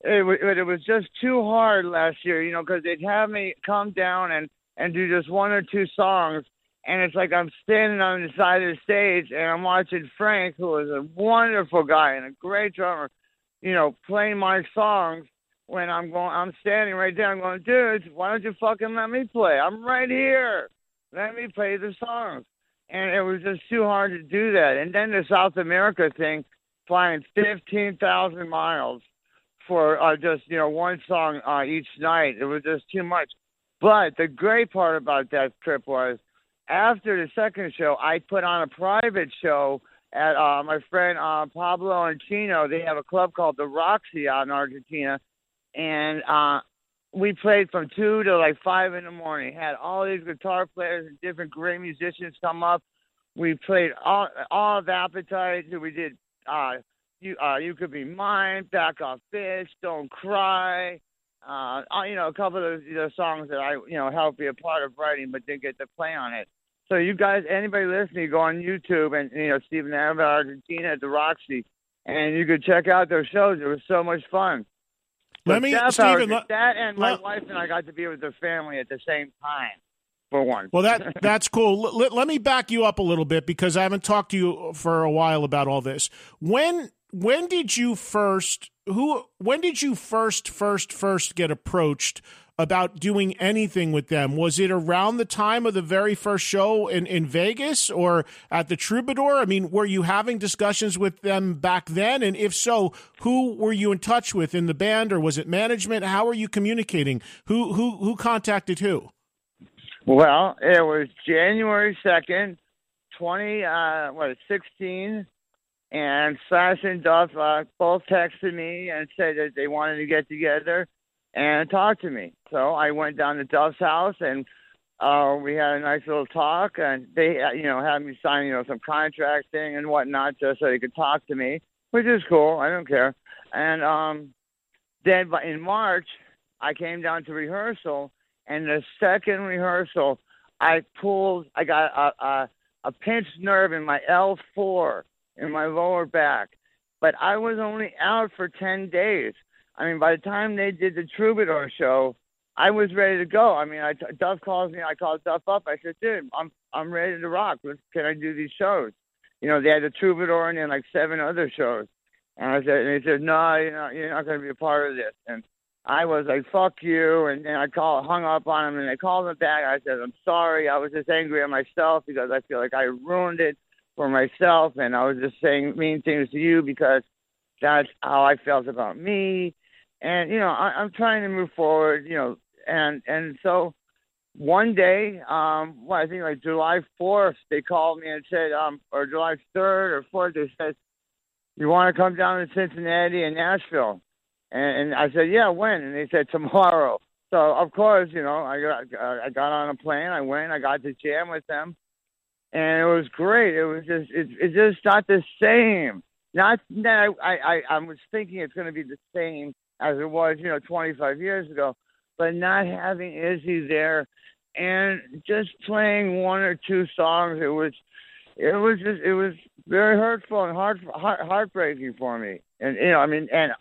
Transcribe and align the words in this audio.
it, 0.00 0.58
it 0.58 0.62
was 0.62 0.84
just 0.84 1.08
too 1.20 1.42
hard 1.42 1.84
last 1.84 2.18
year, 2.24 2.42
you 2.42 2.52
know, 2.52 2.62
because 2.62 2.82
they'd 2.82 3.04
have 3.04 3.30
me 3.30 3.54
come 3.64 3.92
down 3.92 4.32
and 4.32 4.48
and 4.76 4.92
do 4.92 5.08
just 5.08 5.30
one 5.30 5.52
or 5.52 5.62
two 5.62 5.86
songs, 5.96 6.44
and 6.86 7.00
it's 7.00 7.14
like 7.14 7.32
I'm 7.32 7.50
standing 7.62 8.00
on 8.00 8.22
the 8.22 8.28
side 8.36 8.62
of 8.62 8.74
the 8.74 8.80
stage, 8.82 9.32
and 9.32 9.42
I'm 9.42 9.62
watching 9.62 10.10
Frank, 10.18 10.56
who 10.58 10.76
is 10.78 10.90
a 10.90 11.06
wonderful 11.14 11.82
guy 11.84 12.14
and 12.14 12.26
a 12.26 12.30
great 12.38 12.74
drummer, 12.74 13.10
you 13.62 13.72
know, 13.72 13.96
playing 14.06 14.38
my 14.38 14.62
songs. 14.74 15.26
When 15.68 15.90
I'm 15.90 16.12
going, 16.12 16.30
I'm 16.30 16.52
standing 16.60 16.94
right 16.94 17.16
there. 17.16 17.32
I'm 17.32 17.40
going, 17.40 17.62
dude, 17.62 18.14
why 18.14 18.30
don't 18.30 18.44
you 18.44 18.54
fucking 18.60 18.94
let 18.94 19.10
me 19.10 19.24
play? 19.24 19.58
I'm 19.58 19.84
right 19.84 20.08
here 20.08 20.70
let 21.16 21.34
me 21.34 21.48
play 21.52 21.76
the 21.76 21.94
songs. 21.98 22.44
And 22.90 23.10
it 23.10 23.22
was 23.22 23.42
just 23.42 23.62
too 23.68 23.82
hard 23.82 24.12
to 24.12 24.22
do 24.22 24.52
that. 24.52 24.76
And 24.80 24.94
then 24.94 25.10
the 25.10 25.24
South 25.28 25.56
America 25.56 26.10
thing, 26.16 26.44
flying 26.86 27.24
15,000 27.34 28.48
miles 28.48 29.02
for 29.66 30.00
uh, 30.00 30.16
just, 30.16 30.42
you 30.46 30.56
know, 30.56 30.68
one 30.68 31.00
song 31.08 31.40
uh, 31.46 31.62
each 31.64 31.88
night, 31.98 32.36
it 32.40 32.44
was 32.44 32.62
just 32.62 32.84
too 32.92 33.02
much. 33.02 33.30
But 33.80 34.16
the 34.16 34.28
great 34.28 34.72
part 34.72 34.96
about 34.96 35.30
that 35.30 35.52
trip 35.62 35.82
was 35.86 36.18
after 36.68 37.22
the 37.22 37.30
second 37.34 37.72
show, 37.76 37.96
I 38.00 38.18
put 38.18 38.44
on 38.44 38.62
a 38.62 38.66
private 38.68 39.28
show 39.42 39.82
at 40.12 40.36
uh, 40.36 40.62
my 40.62 40.78
friend 40.90 41.18
uh, 41.18 41.46
Pablo 41.52 42.06
and 42.06 42.20
Chino. 42.28 42.68
They 42.68 42.80
have 42.80 42.96
a 42.96 43.02
club 43.02 43.34
called 43.34 43.56
the 43.56 43.66
Roxy 43.66 44.28
out 44.28 44.42
in 44.42 44.50
Argentina. 44.50 45.20
And 45.74 46.22
uh, 46.24 46.60
we 47.12 47.34
played 47.34 47.70
from 47.70 47.88
two 47.94 48.22
to 48.24 48.38
like 48.38 48.56
five 48.64 48.94
in 48.94 49.04
the 49.04 49.10
morning. 49.10 49.54
Had 49.54 49.74
all 49.74 50.06
these 50.06 50.24
guitar 50.24 50.66
players 50.66 51.06
and 51.06 51.20
different 51.20 51.50
great 51.50 51.80
musicians 51.80 52.34
come 52.42 52.62
up. 52.62 52.82
We 53.36 53.58
played 53.66 53.90
all 54.04 54.28
all 54.50 54.78
of 54.78 54.88
Appetite. 54.88 55.64
We 55.78 55.90
did 55.90 56.16
uh 56.46 56.76
you 57.20 57.36
uh 57.42 57.56
you 57.56 57.74
could 57.74 57.90
be 57.90 58.04
mine, 58.04 58.64
back 58.70 59.00
off 59.00 59.20
bitch, 59.34 59.68
don't 59.82 60.10
cry. 60.10 61.00
Uh, 61.48 61.82
you 62.08 62.16
know, 62.16 62.26
a 62.26 62.32
couple 62.32 62.58
of 62.58 62.80
the, 62.82 62.92
the 62.92 63.10
songs 63.14 63.48
that 63.50 63.58
I 63.58 63.74
you 63.74 63.96
know 63.96 64.10
helped 64.10 64.38
be 64.38 64.46
a 64.46 64.54
part 64.54 64.82
of 64.82 64.92
writing, 64.98 65.30
but 65.30 65.46
didn't 65.46 65.62
get 65.62 65.78
to 65.78 65.86
play 65.96 66.12
on 66.14 66.32
it. 66.34 66.48
So 66.88 66.96
you 66.96 67.14
guys, 67.14 67.42
anybody 67.48 67.86
listening, 67.86 68.30
go 68.30 68.40
on 68.40 68.56
YouTube 68.56 69.18
and 69.18 69.30
you 69.32 69.48
know 69.48 69.58
Steven 69.66 69.92
Adler, 69.92 70.24
Argentina 70.24 70.88
at 70.88 71.00
the 71.00 71.08
Roxy, 71.08 71.64
and 72.04 72.36
you 72.36 72.46
could 72.46 72.62
check 72.64 72.88
out 72.88 73.08
their 73.08 73.24
shows. 73.24 73.60
It 73.60 73.66
was 73.66 73.80
so 73.88 74.02
much 74.02 74.22
fun. 74.30 74.66
Let 75.44 75.62
But 75.62 75.62
me, 75.62 75.76
Steven. 75.90 76.30
let- 76.30 76.48
that 76.48 76.76
and 76.76 76.98
my 76.98 77.12
let- 77.12 77.22
wife 77.22 77.42
and 77.48 77.56
I 77.56 77.68
got 77.68 77.86
to 77.86 77.92
be 77.92 78.06
with 78.08 78.20
the 78.20 78.32
family 78.40 78.78
at 78.80 78.88
the 78.88 78.98
same 79.06 79.32
time 79.40 79.70
for 80.30 80.42
one. 80.42 80.68
Well, 80.72 80.82
that 80.82 81.18
that's 81.22 81.46
cool. 81.46 81.80
Let, 81.96 82.12
let 82.12 82.26
me 82.26 82.38
back 82.38 82.72
you 82.72 82.84
up 82.84 82.98
a 82.98 83.02
little 83.02 83.24
bit 83.24 83.46
because 83.46 83.76
I 83.76 83.84
haven't 83.84 84.02
talked 84.02 84.32
to 84.32 84.36
you 84.36 84.72
for 84.74 85.04
a 85.04 85.10
while 85.10 85.44
about 85.44 85.68
all 85.68 85.80
this. 85.80 86.10
When 86.40 86.90
when 87.12 87.46
did 87.46 87.76
you 87.76 87.94
first 87.94 88.70
who 88.86 89.24
when 89.38 89.60
did 89.60 89.82
you 89.82 89.94
first 89.94 90.48
first 90.48 90.92
first 90.92 91.34
get 91.34 91.50
approached 91.50 92.22
about 92.58 92.98
doing 92.98 93.36
anything 93.38 93.92
with 93.92 94.08
them? 94.08 94.34
Was 94.34 94.58
it 94.58 94.70
around 94.70 95.18
the 95.18 95.26
time 95.26 95.66
of 95.66 95.74
the 95.74 95.82
very 95.82 96.14
first 96.14 96.44
show 96.44 96.88
in 96.88 97.06
in 97.06 97.26
Vegas 97.26 97.90
or 97.90 98.24
at 98.50 98.68
the 98.68 98.76
Troubadour? 98.76 99.36
I 99.36 99.44
mean, 99.44 99.70
were 99.70 99.84
you 99.84 100.02
having 100.02 100.38
discussions 100.38 100.98
with 100.98 101.20
them 101.20 101.54
back 101.54 101.86
then? 101.86 102.22
And 102.22 102.36
if 102.36 102.54
so, 102.54 102.92
who 103.20 103.54
were 103.54 103.72
you 103.72 103.92
in 103.92 103.98
touch 103.98 104.34
with 104.34 104.54
in 104.54 104.66
the 104.66 104.74
band 104.74 105.12
or 105.12 105.20
was 105.20 105.38
it 105.38 105.46
management? 105.46 106.04
How 106.04 106.26
are 106.26 106.34
you 106.34 106.48
communicating? 106.48 107.20
Who 107.46 107.74
who 107.74 107.98
who 107.98 108.16
contacted 108.16 108.78
who? 108.78 109.10
Well, 110.06 110.56
it 110.62 110.82
was 110.82 111.08
January 111.26 111.96
second, 112.02 112.58
twenty 113.18 113.64
uh 113.64 114.12
what 114.12 114.36
sixteen, 114.48 115.26
and 115.92 116.36
Slash 116.48 116.78
and 116.82 117.02
Duff 117.02 117.30
uh, 117.38 117.64
both 117.78 118.02
texted 118.10 118.54
me 118.54 118.90
and 118.90 119.08
said 119.16 119.36
that 119.36 119.52
they 119.54 119.68
wanted 119.68 119.96
to 119.98 120.06
get 120.06 120.28
together 120.28 120.88
and 121.34 121.70
talk 121.70 122.00
to 122.00 122.10
me. 122.10 122.32
So 122.50 122.74
I 122.74 122.90
went 122.90 123.16
down 123.16 123.36
to 123.36 123.44
Duff's 123.44 123.78
house 123.78 124.16
and 124.20 124.44
uh 124.98 125.36
we 125.42 125.54
had 125.54 125.76
a 125.76 125.80
nice 125.80 126.00
little 126.06 126.24
talk 126.24 126.78
and 126.78 127.06
they 127.14 127.38
uh, 127.42 127.52
you 127.52 127.64
know 127.64 127.82
had 127.82 127.98
me 127.98 128.18
sign 128.22 128.46
you 128.46 128.52
know 128.52 128.64
some 128.66 128.78
contract 128.78 129.44
thing 129.52 129.76
and 129.76 129.86
whatnot 129.86 130.38
just 130.40 130.58
so 130.58 130.64
they 130.70 130.78
could 130.78 130.94
talk 130.94 131.20
to 131.26 131.34
me 131.34 131.60
which 131.96 132.06
is 132.06 132.22
cool. 132.28 132.58
I 132.58 132.68
don't 132.68 132.86
care. 132.86 133.14
And 133.52 133.82
um, 133.82 134.34
then 135.04 135.30
but 135.30 135.44
in 135.44 135.60
March, 135.60 136.06
I 136.60 136.74
came 136.74 137.00
down 137.00 137.24
to 137.24 137.32
rehearsal, 137.32 138.10
and 138.46 138.66
the 138.66 138.82
second 139.00 139.40
rehearsal, 139.40 140.18
I 140.60 140.82
pulled. 141.00 141.46
I 141.54 141.64
got 141.64 141.92
a 141.96 142.24
a, 142.24 142.50
a 142.84 142.92
pinched 142.92 143.38
nerve 143.40 143.72
in 143.72 143.82
my 143.82 144.00
L4 144.10 145.02
in 145.36 145.50
my 145.50 145.66
lower 145.66 146.06
back, 146.06 146.50
but 147.00 147.14
I 147.20 147.36
was 147.36 147.58
only 147.58 147.94
out 148.00 148.30
for 148.36 148.48
ten 148.48 148.88
days. 148.90 149.34
I 149.76 149.86
mean, 149.86 149.98
by 149.98 150.12
the 150.12 150.22
time 150.22 150.56
they 150.56 150.70
did 150.70 150.94
the 150.94 151.06
Troubadour 151.16 151.70
show, 151.76 152.16
I 152.56 152.70
was 152.70 152.94
ready 152.94 153.18
to 153.18 153.26
go. 153.26 153.54
I 153.54 153.66
mean, 153.66 153.80
I, 153.80 153.92
Duff 154.18 154.40
calls 154.40 154.72
me. 154.72 154.78
I 154.82 154.94
called 154.94 155.22
Duff 155.24 155.42
up. 155.46 155.64
I 155.66 155.76
said, 155.82 155.96
"Dude, 156.00 156.28
I'm 156.32 156.50
I'm 156.72 156.90
ready 156.90 157.20
to 157.20 157.28
rock. 157.28 157.58
Can 157.92 158.06
I 158.06 158.14
do 158.14 158.34
these 158.34 158.50
shows?" 158.58 158.92
You 159.40 159.48
know, 159.48 159.60
they 159.60 159.68
had 159.68 159.82
the 159.82 159.90
Troubadour 159.90 160.48
and 160.48 160.58
then 160.58 160.70
like 160.70 160.84
seven 160.92 161.20
other 161.20 161.52
shows. 161.54 161.86
And 162.38 162.50
I 162.50 162.60
said, 162.60 162.86
and 162.86 163.02
he 163.02 163.08
said, 163.08 163.20
"No, 163.20 163.56
you're 163.56 163.72
not. 163.72 163.94
You're 163.94 164.10
not 164.10 164.24
going 164.24 164.38
to 164.38 164.42
be 164.42 164.48
a 164.48 164.54
part 164.54 164.90
of 164.90 164.96
this." 164.96 165.12
And 165.26 165.42
I 165.84 166.06
was 166.06 166.24
like, 166.26 166.44
"Fuck 166.50 166.82
you!" 166.82 167.26
And 167.26 167.44
then 167.44 167.56
I 167.56 167.66
called, 167.66 168.06
hung 168.06 168.24
up 168.24 168.46
on 168.46 168.68
him, 168.68 168.80
and 168.80 168.88
they 168.88 168.96
called 168.96 169.28
him 169.28 169.36
back. 169.36 169.64
I 169.64 169.78
said, 169.84 169.98
"I'm 170.02 170.14
sorry. 170.24 170.68
I 170.68 170.78
was 170.78 170.92
just 170.92 171.10
angry 171.10 171.42
at 171.42 171.50
myself 171.50 172.04
because 172.06 172.30
I 172.30 172.40
feel 172.48 172.58
like 172.58 172.74
I 172.74 172.84
ruined 172.84 173.40
it 173.40 173.58
for 173.96 174.08
myself, 174.08 174.74
and 174.76 174.94
I 174.94 175.04
was 175.06 175.16
just 175.20 175.36
saying 175.42 175.74
mean 175.76 176.02
things 176.02 176.30
to 176.30 176.38
you 176.38 176.62
because 176.62 177.02
that's 177.60 177.88
how 178.02 178.24
I 178.24 178.36
felt 178.36 178.68
about 178.68 178.98
me." 178.98 179.54
And 180.00 180.30
you 180.30 180.38
know, 180.38 180.48
I, 180.48 180.72
I'm 180.76 180.92
trying 180.92 181.22
to 181.22 181.28
move 181.28 181.50
forward. 181.56 182.06
You 182.06 182.16
know, 182.16 182.38
and 182.66 183.02
and 183.06 183.38
so 183.42 183.74
one 184.36 184.74
day, 184.74 185.20
um, 185.28 185.86
well, 185.86 186.00
I 186.00 186.06
think 186.06 186.22
like 186.22 186.42
July 186.42 186.80
4th, 187.00 187.36
they 187.50 187.62
called 187.62 188.00
me 188.00 188.08
and 188.10 188.24
said, 188.28 188.52
um, 188.52 188.80
or 188.92 189.06
July 189.06 189.36
3rd 189.54 190.02
or 190.02 190.06
4th, 190.12 190.34
they 190.34 190.52
said, 190.58 190.76
you 191.56 191.68
want 191.68 191.94
to 191.94 192.00
come 192.00 192.16
down 192.16 192.46
to 192.46 192.54
Cincinnati 192.54 193.22
and 193.22 193.34
Nashville? 193.34 194.02
And, 194.52 194.92
and 194.92 194.94
I 194.94 195.10
said, 195.10 195.30
yeah, 195.30 195.48
when? 195.48 195.82
And 195.82 195.94
they 195.94 196.06
said, 196.10 196.28
tomorrow. 196.30 196.98
So, 197.30 197.38
of 197.54 197.72
course, 197.72 198.10
you 198.12 198.22
know, 198.22 198.44
I 198.44 198.60
got, 198.60 198.84
I 199.00 199.30
got 199.30 199.52
on 199.52 199.70
a 199.70 199.74
plane, 199.74 200.08
I 200.08 200.20
went, 200.20 200.52
I 200.52 200.58
got 200.58 200.82
to 200.82 200.92
jam 200.92 201.28
with 201.28 201.46
them, 201.46 201.74
and 202.56 202.80
it 202.80 202.86
was 202.86 203.08
great. 203.08 203.54
It 203.54 203.64
was 203.64 203.84
just, 203.86 204.10
it, 204.10 204.28
it's 204.40 204.54
just 204.54 204.84
not 204.84 205.06
the 205.06 205.22
same. 205.42 206.02
Not 206.34 206.60
that 206.70 207.14
I, 207.22 207.36
I, 207.36 207.62
I 207.70 207.78
was 207.78 207.98
thinking 208.10 208.38
it's 208.38 208.52
going 208.52 208.66
to 208.66 208.72
be 208.72 208.82
the 208.82 208.96
same 209.14 209.54
as 209.80 209.98
it 209.98 210.08
was, 210.08 210.36
you 210.38 210.48
know, 210.48 210.58
25 210.58 211.20
years 211.20 211.50
ago, 211.50 211.76
but 212.18 212.34
not 212.34 212.66
having 212.66 213.14
Izzy 213.14 213.66
there 213.66 214.06
and 214.56 215.00
just 215.26 215.50
playing 215.66 216.22
one 216.22 216.40
or 216.40 216.54
two 216.54 216.86
songs, 216.96 217.40
it 217.42 217.48
was 217.48 217.72
it 218.36 218.54
was 218.54 218.78
just 218.78 219.02
it 219.04 219.14
was 219.14 219.34
very 219.66 219.96
hurtful 219.96 220.44
and 220.44 220.56
heart, 220.56 220.78
heart 220.94 221.20
heartbreaking 221.20 221.94
for 221.98 222.18
me. 222.18 222.40
And 222.60 222.76
you 222.76 222.90
know, 222.90 223.00
I 223.00 223.06
mean, 223.06 223.28
and 223.32 223.52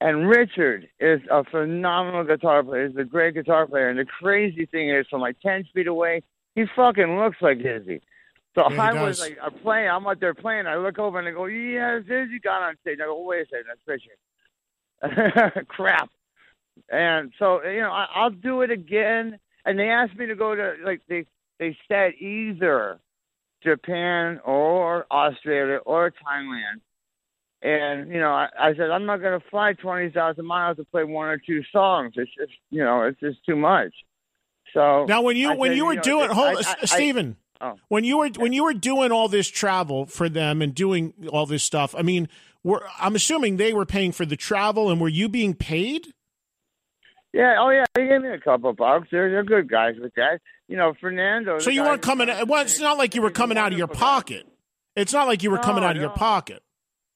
and 0.00 0.28
Richard 0.28 0.88
is 1.00 1.20
a 1.30 1.44
phenomenal 1.44 2.24
guitar 2.24 2.62
player. 2.62 2.88
He's 2.88 2.96
a 2.96 3.04
great 3.04 3.34
guitar 3.34 3.66
player. 3.66 3.88
And 3.88 3.98
the 3.98 4.04
crazy 4.04 4.66
thing 4.66 4.90
is, 4.90 5.06
from 5.08 5.20
like 5.20 5.40
ten 5.40 5.64
feet 5.74 5.86
away, 5.86 6.22
he 6.58 6.64
fucking 6.74 7.18
looks 7.18 7.36
like 7.40 7.58
Izzy. 7.58 8.02
So 8.54 8.68
Yeah, 8.70 8.82
I 8.82 9.02
was 9.02 9.20
like, 9.20 9.38
I'm 9.40 9.52
playing. 9.60 9.88
I'm 9.88 10.06
out 10.06 10.18
there 10.18 10.34
playing. 10.34 10.66
I 10.66 10.76
look 10.76 10.98
over 10.98 11.18
and 11.18 11.28
I 11.28 11.30
go, 11.30 11.46
"Yes, 11.46 12.02
Izzy 12.04 12.40
got 12.40 12.62
on 12.62 12.76
stage." 12.80 12.98
I 13.00 13.06
go, 13.06 13.22
"Wait 13.22 13.42
a 13.42 13.46
second, 13.46 13.66
that's 13.68 13.86
Richard." 13.86 15.66
Crap. 15.68 16.10
And 16.90 17.32
so 17.38 17.62
you 17.62 17.80
know, 17.80 17.90
I, 17.90 18.06
I'll 18.14 18.30
do 18.30 18.62
it 18.62 18.70
again. 18.70 19.38
And 19.64 19.78
they 19.78 19.90
asked 19.90 20.16
me 20.16 20.26
to 20.26 20.34
go 20.34 20.54
to 20.54 20.74
like 20.84 21.02
they 21.08 21.26
they 21.60 21.76
said 21.86 22.14
either 22.14 22.98
Japan 23.62 24.40
or 24.44 25.06
Australia 25.10 25.78
or 25.84 26.10
Thailand. 26.10 26.80
And 27.62 28.10
you 28.10 28.18
know, 28.18 28.32
I, 28.32 28.48
I 28.58 28.74
said 28.74 28.90
I'm 28.90 29.06
not 29.06 29.20
going 29.20 29.38
to 29.38 29.48
fly 29.50 29.74
twenty 29.74 30.10
thousand 30.10 30.46
miles 30.46 30.78
to 30.78 30.84
play 30.84 31.04
one 31.04 31.28
or 31.28 31.38
two 31.38 31.62
songs. 31.70 32.14
It's 32.16 32.34
just 32.36 32.52
you 32.70 32.82
know, 32.82 33.02
it's 33.04 33.20
just 33.20 33.44
too 33.46 33.56
much. 33.56 33.94
So 34.74 35.04
Now, 35.06 35.22
when 35.22 35.36
you 35.36 35.52
I 35.52 35.54
when 35.56 35.70
said, 35.70 35.76
you 35.76 35.86
were 35.86 35.94
know, 35.94 36.02
doing, 36.02 36.30
hold, 36.30 36.56
I- 36.64 36.76
I- 36.82 36.84
Steven, 36.86 37.36
Oh. 37.60 37.74
when 37.88 38.04
you 38.04 38.18
were 38.18 38.28
when 38.36 38.52
you 38.52 38.64
were 38.64 38.74
doing 38.74 39.10
all 39.10 39.28
this 39.28 39.48
travel 39.48 40.06
for 40.06 40.28
them 40.28 40.62
and 40.62 40.74
doing 40.74 41.12
all 41.32 41.44
this 41.46 41.64
stuff, 41.64 41.94
I 41.98 42.02
mean, 42.02 42.28
were 42.62 42.86
I'm 43.00 43.16
assuming 43.16 43.56
they 43.56 43.72
were 43.72 43.86
paying 43.86 44.12
for 44.12 44.24
the 44.24 44.36
travel, 44.36 44.90
and 44.90 45.00
were 45.00 45.08
you 45.08 45.28
being 45.28 45.54
paid? 45.54 46.06
Yeah, 47.32 47.56
oh 47.58 47.70
yeah, 47.70 47.84
they 47.94 48.06
gave 48.06 48.22
me 48.22 48.30
a 48.30 48.38
couple 48.38 48.72
bucks. 48.72 49.08
They're 49.10 49.30
they're 49.30 49.44
good 49.44 49.68
guys 49.68 49.94
with 50.00 50.14
that. 50.14 50.40
You 50.68 50.76
know, 50.76 50.94
Fernando. 51.00 51.58
So 51.58 51.70
you 51.70 51.82
weren't 51.82 52.02
coming. 52.02 52.28
Well, 52.46 52.62
it's 52.62 52.80
not 52.80 52.96
like 52.98 53.14
you 53.14 53.22
were 53.22 53.30
coming 53.30 53.58
out 53.58 53.72
of 53.72 53.78
your 53.78 53.88
pocket. 53.88 54.46
It's 54.96 55.12
not 55.12 55.26
like 55.26 55.42
you 55.42 55.50
were 55.50 55.56
No, 55.56 55.62
coming 55.62 55.84
out 55.84 55.96
of 55.96 56.02
your 56.02 56.10
pocket, 56.10 56.62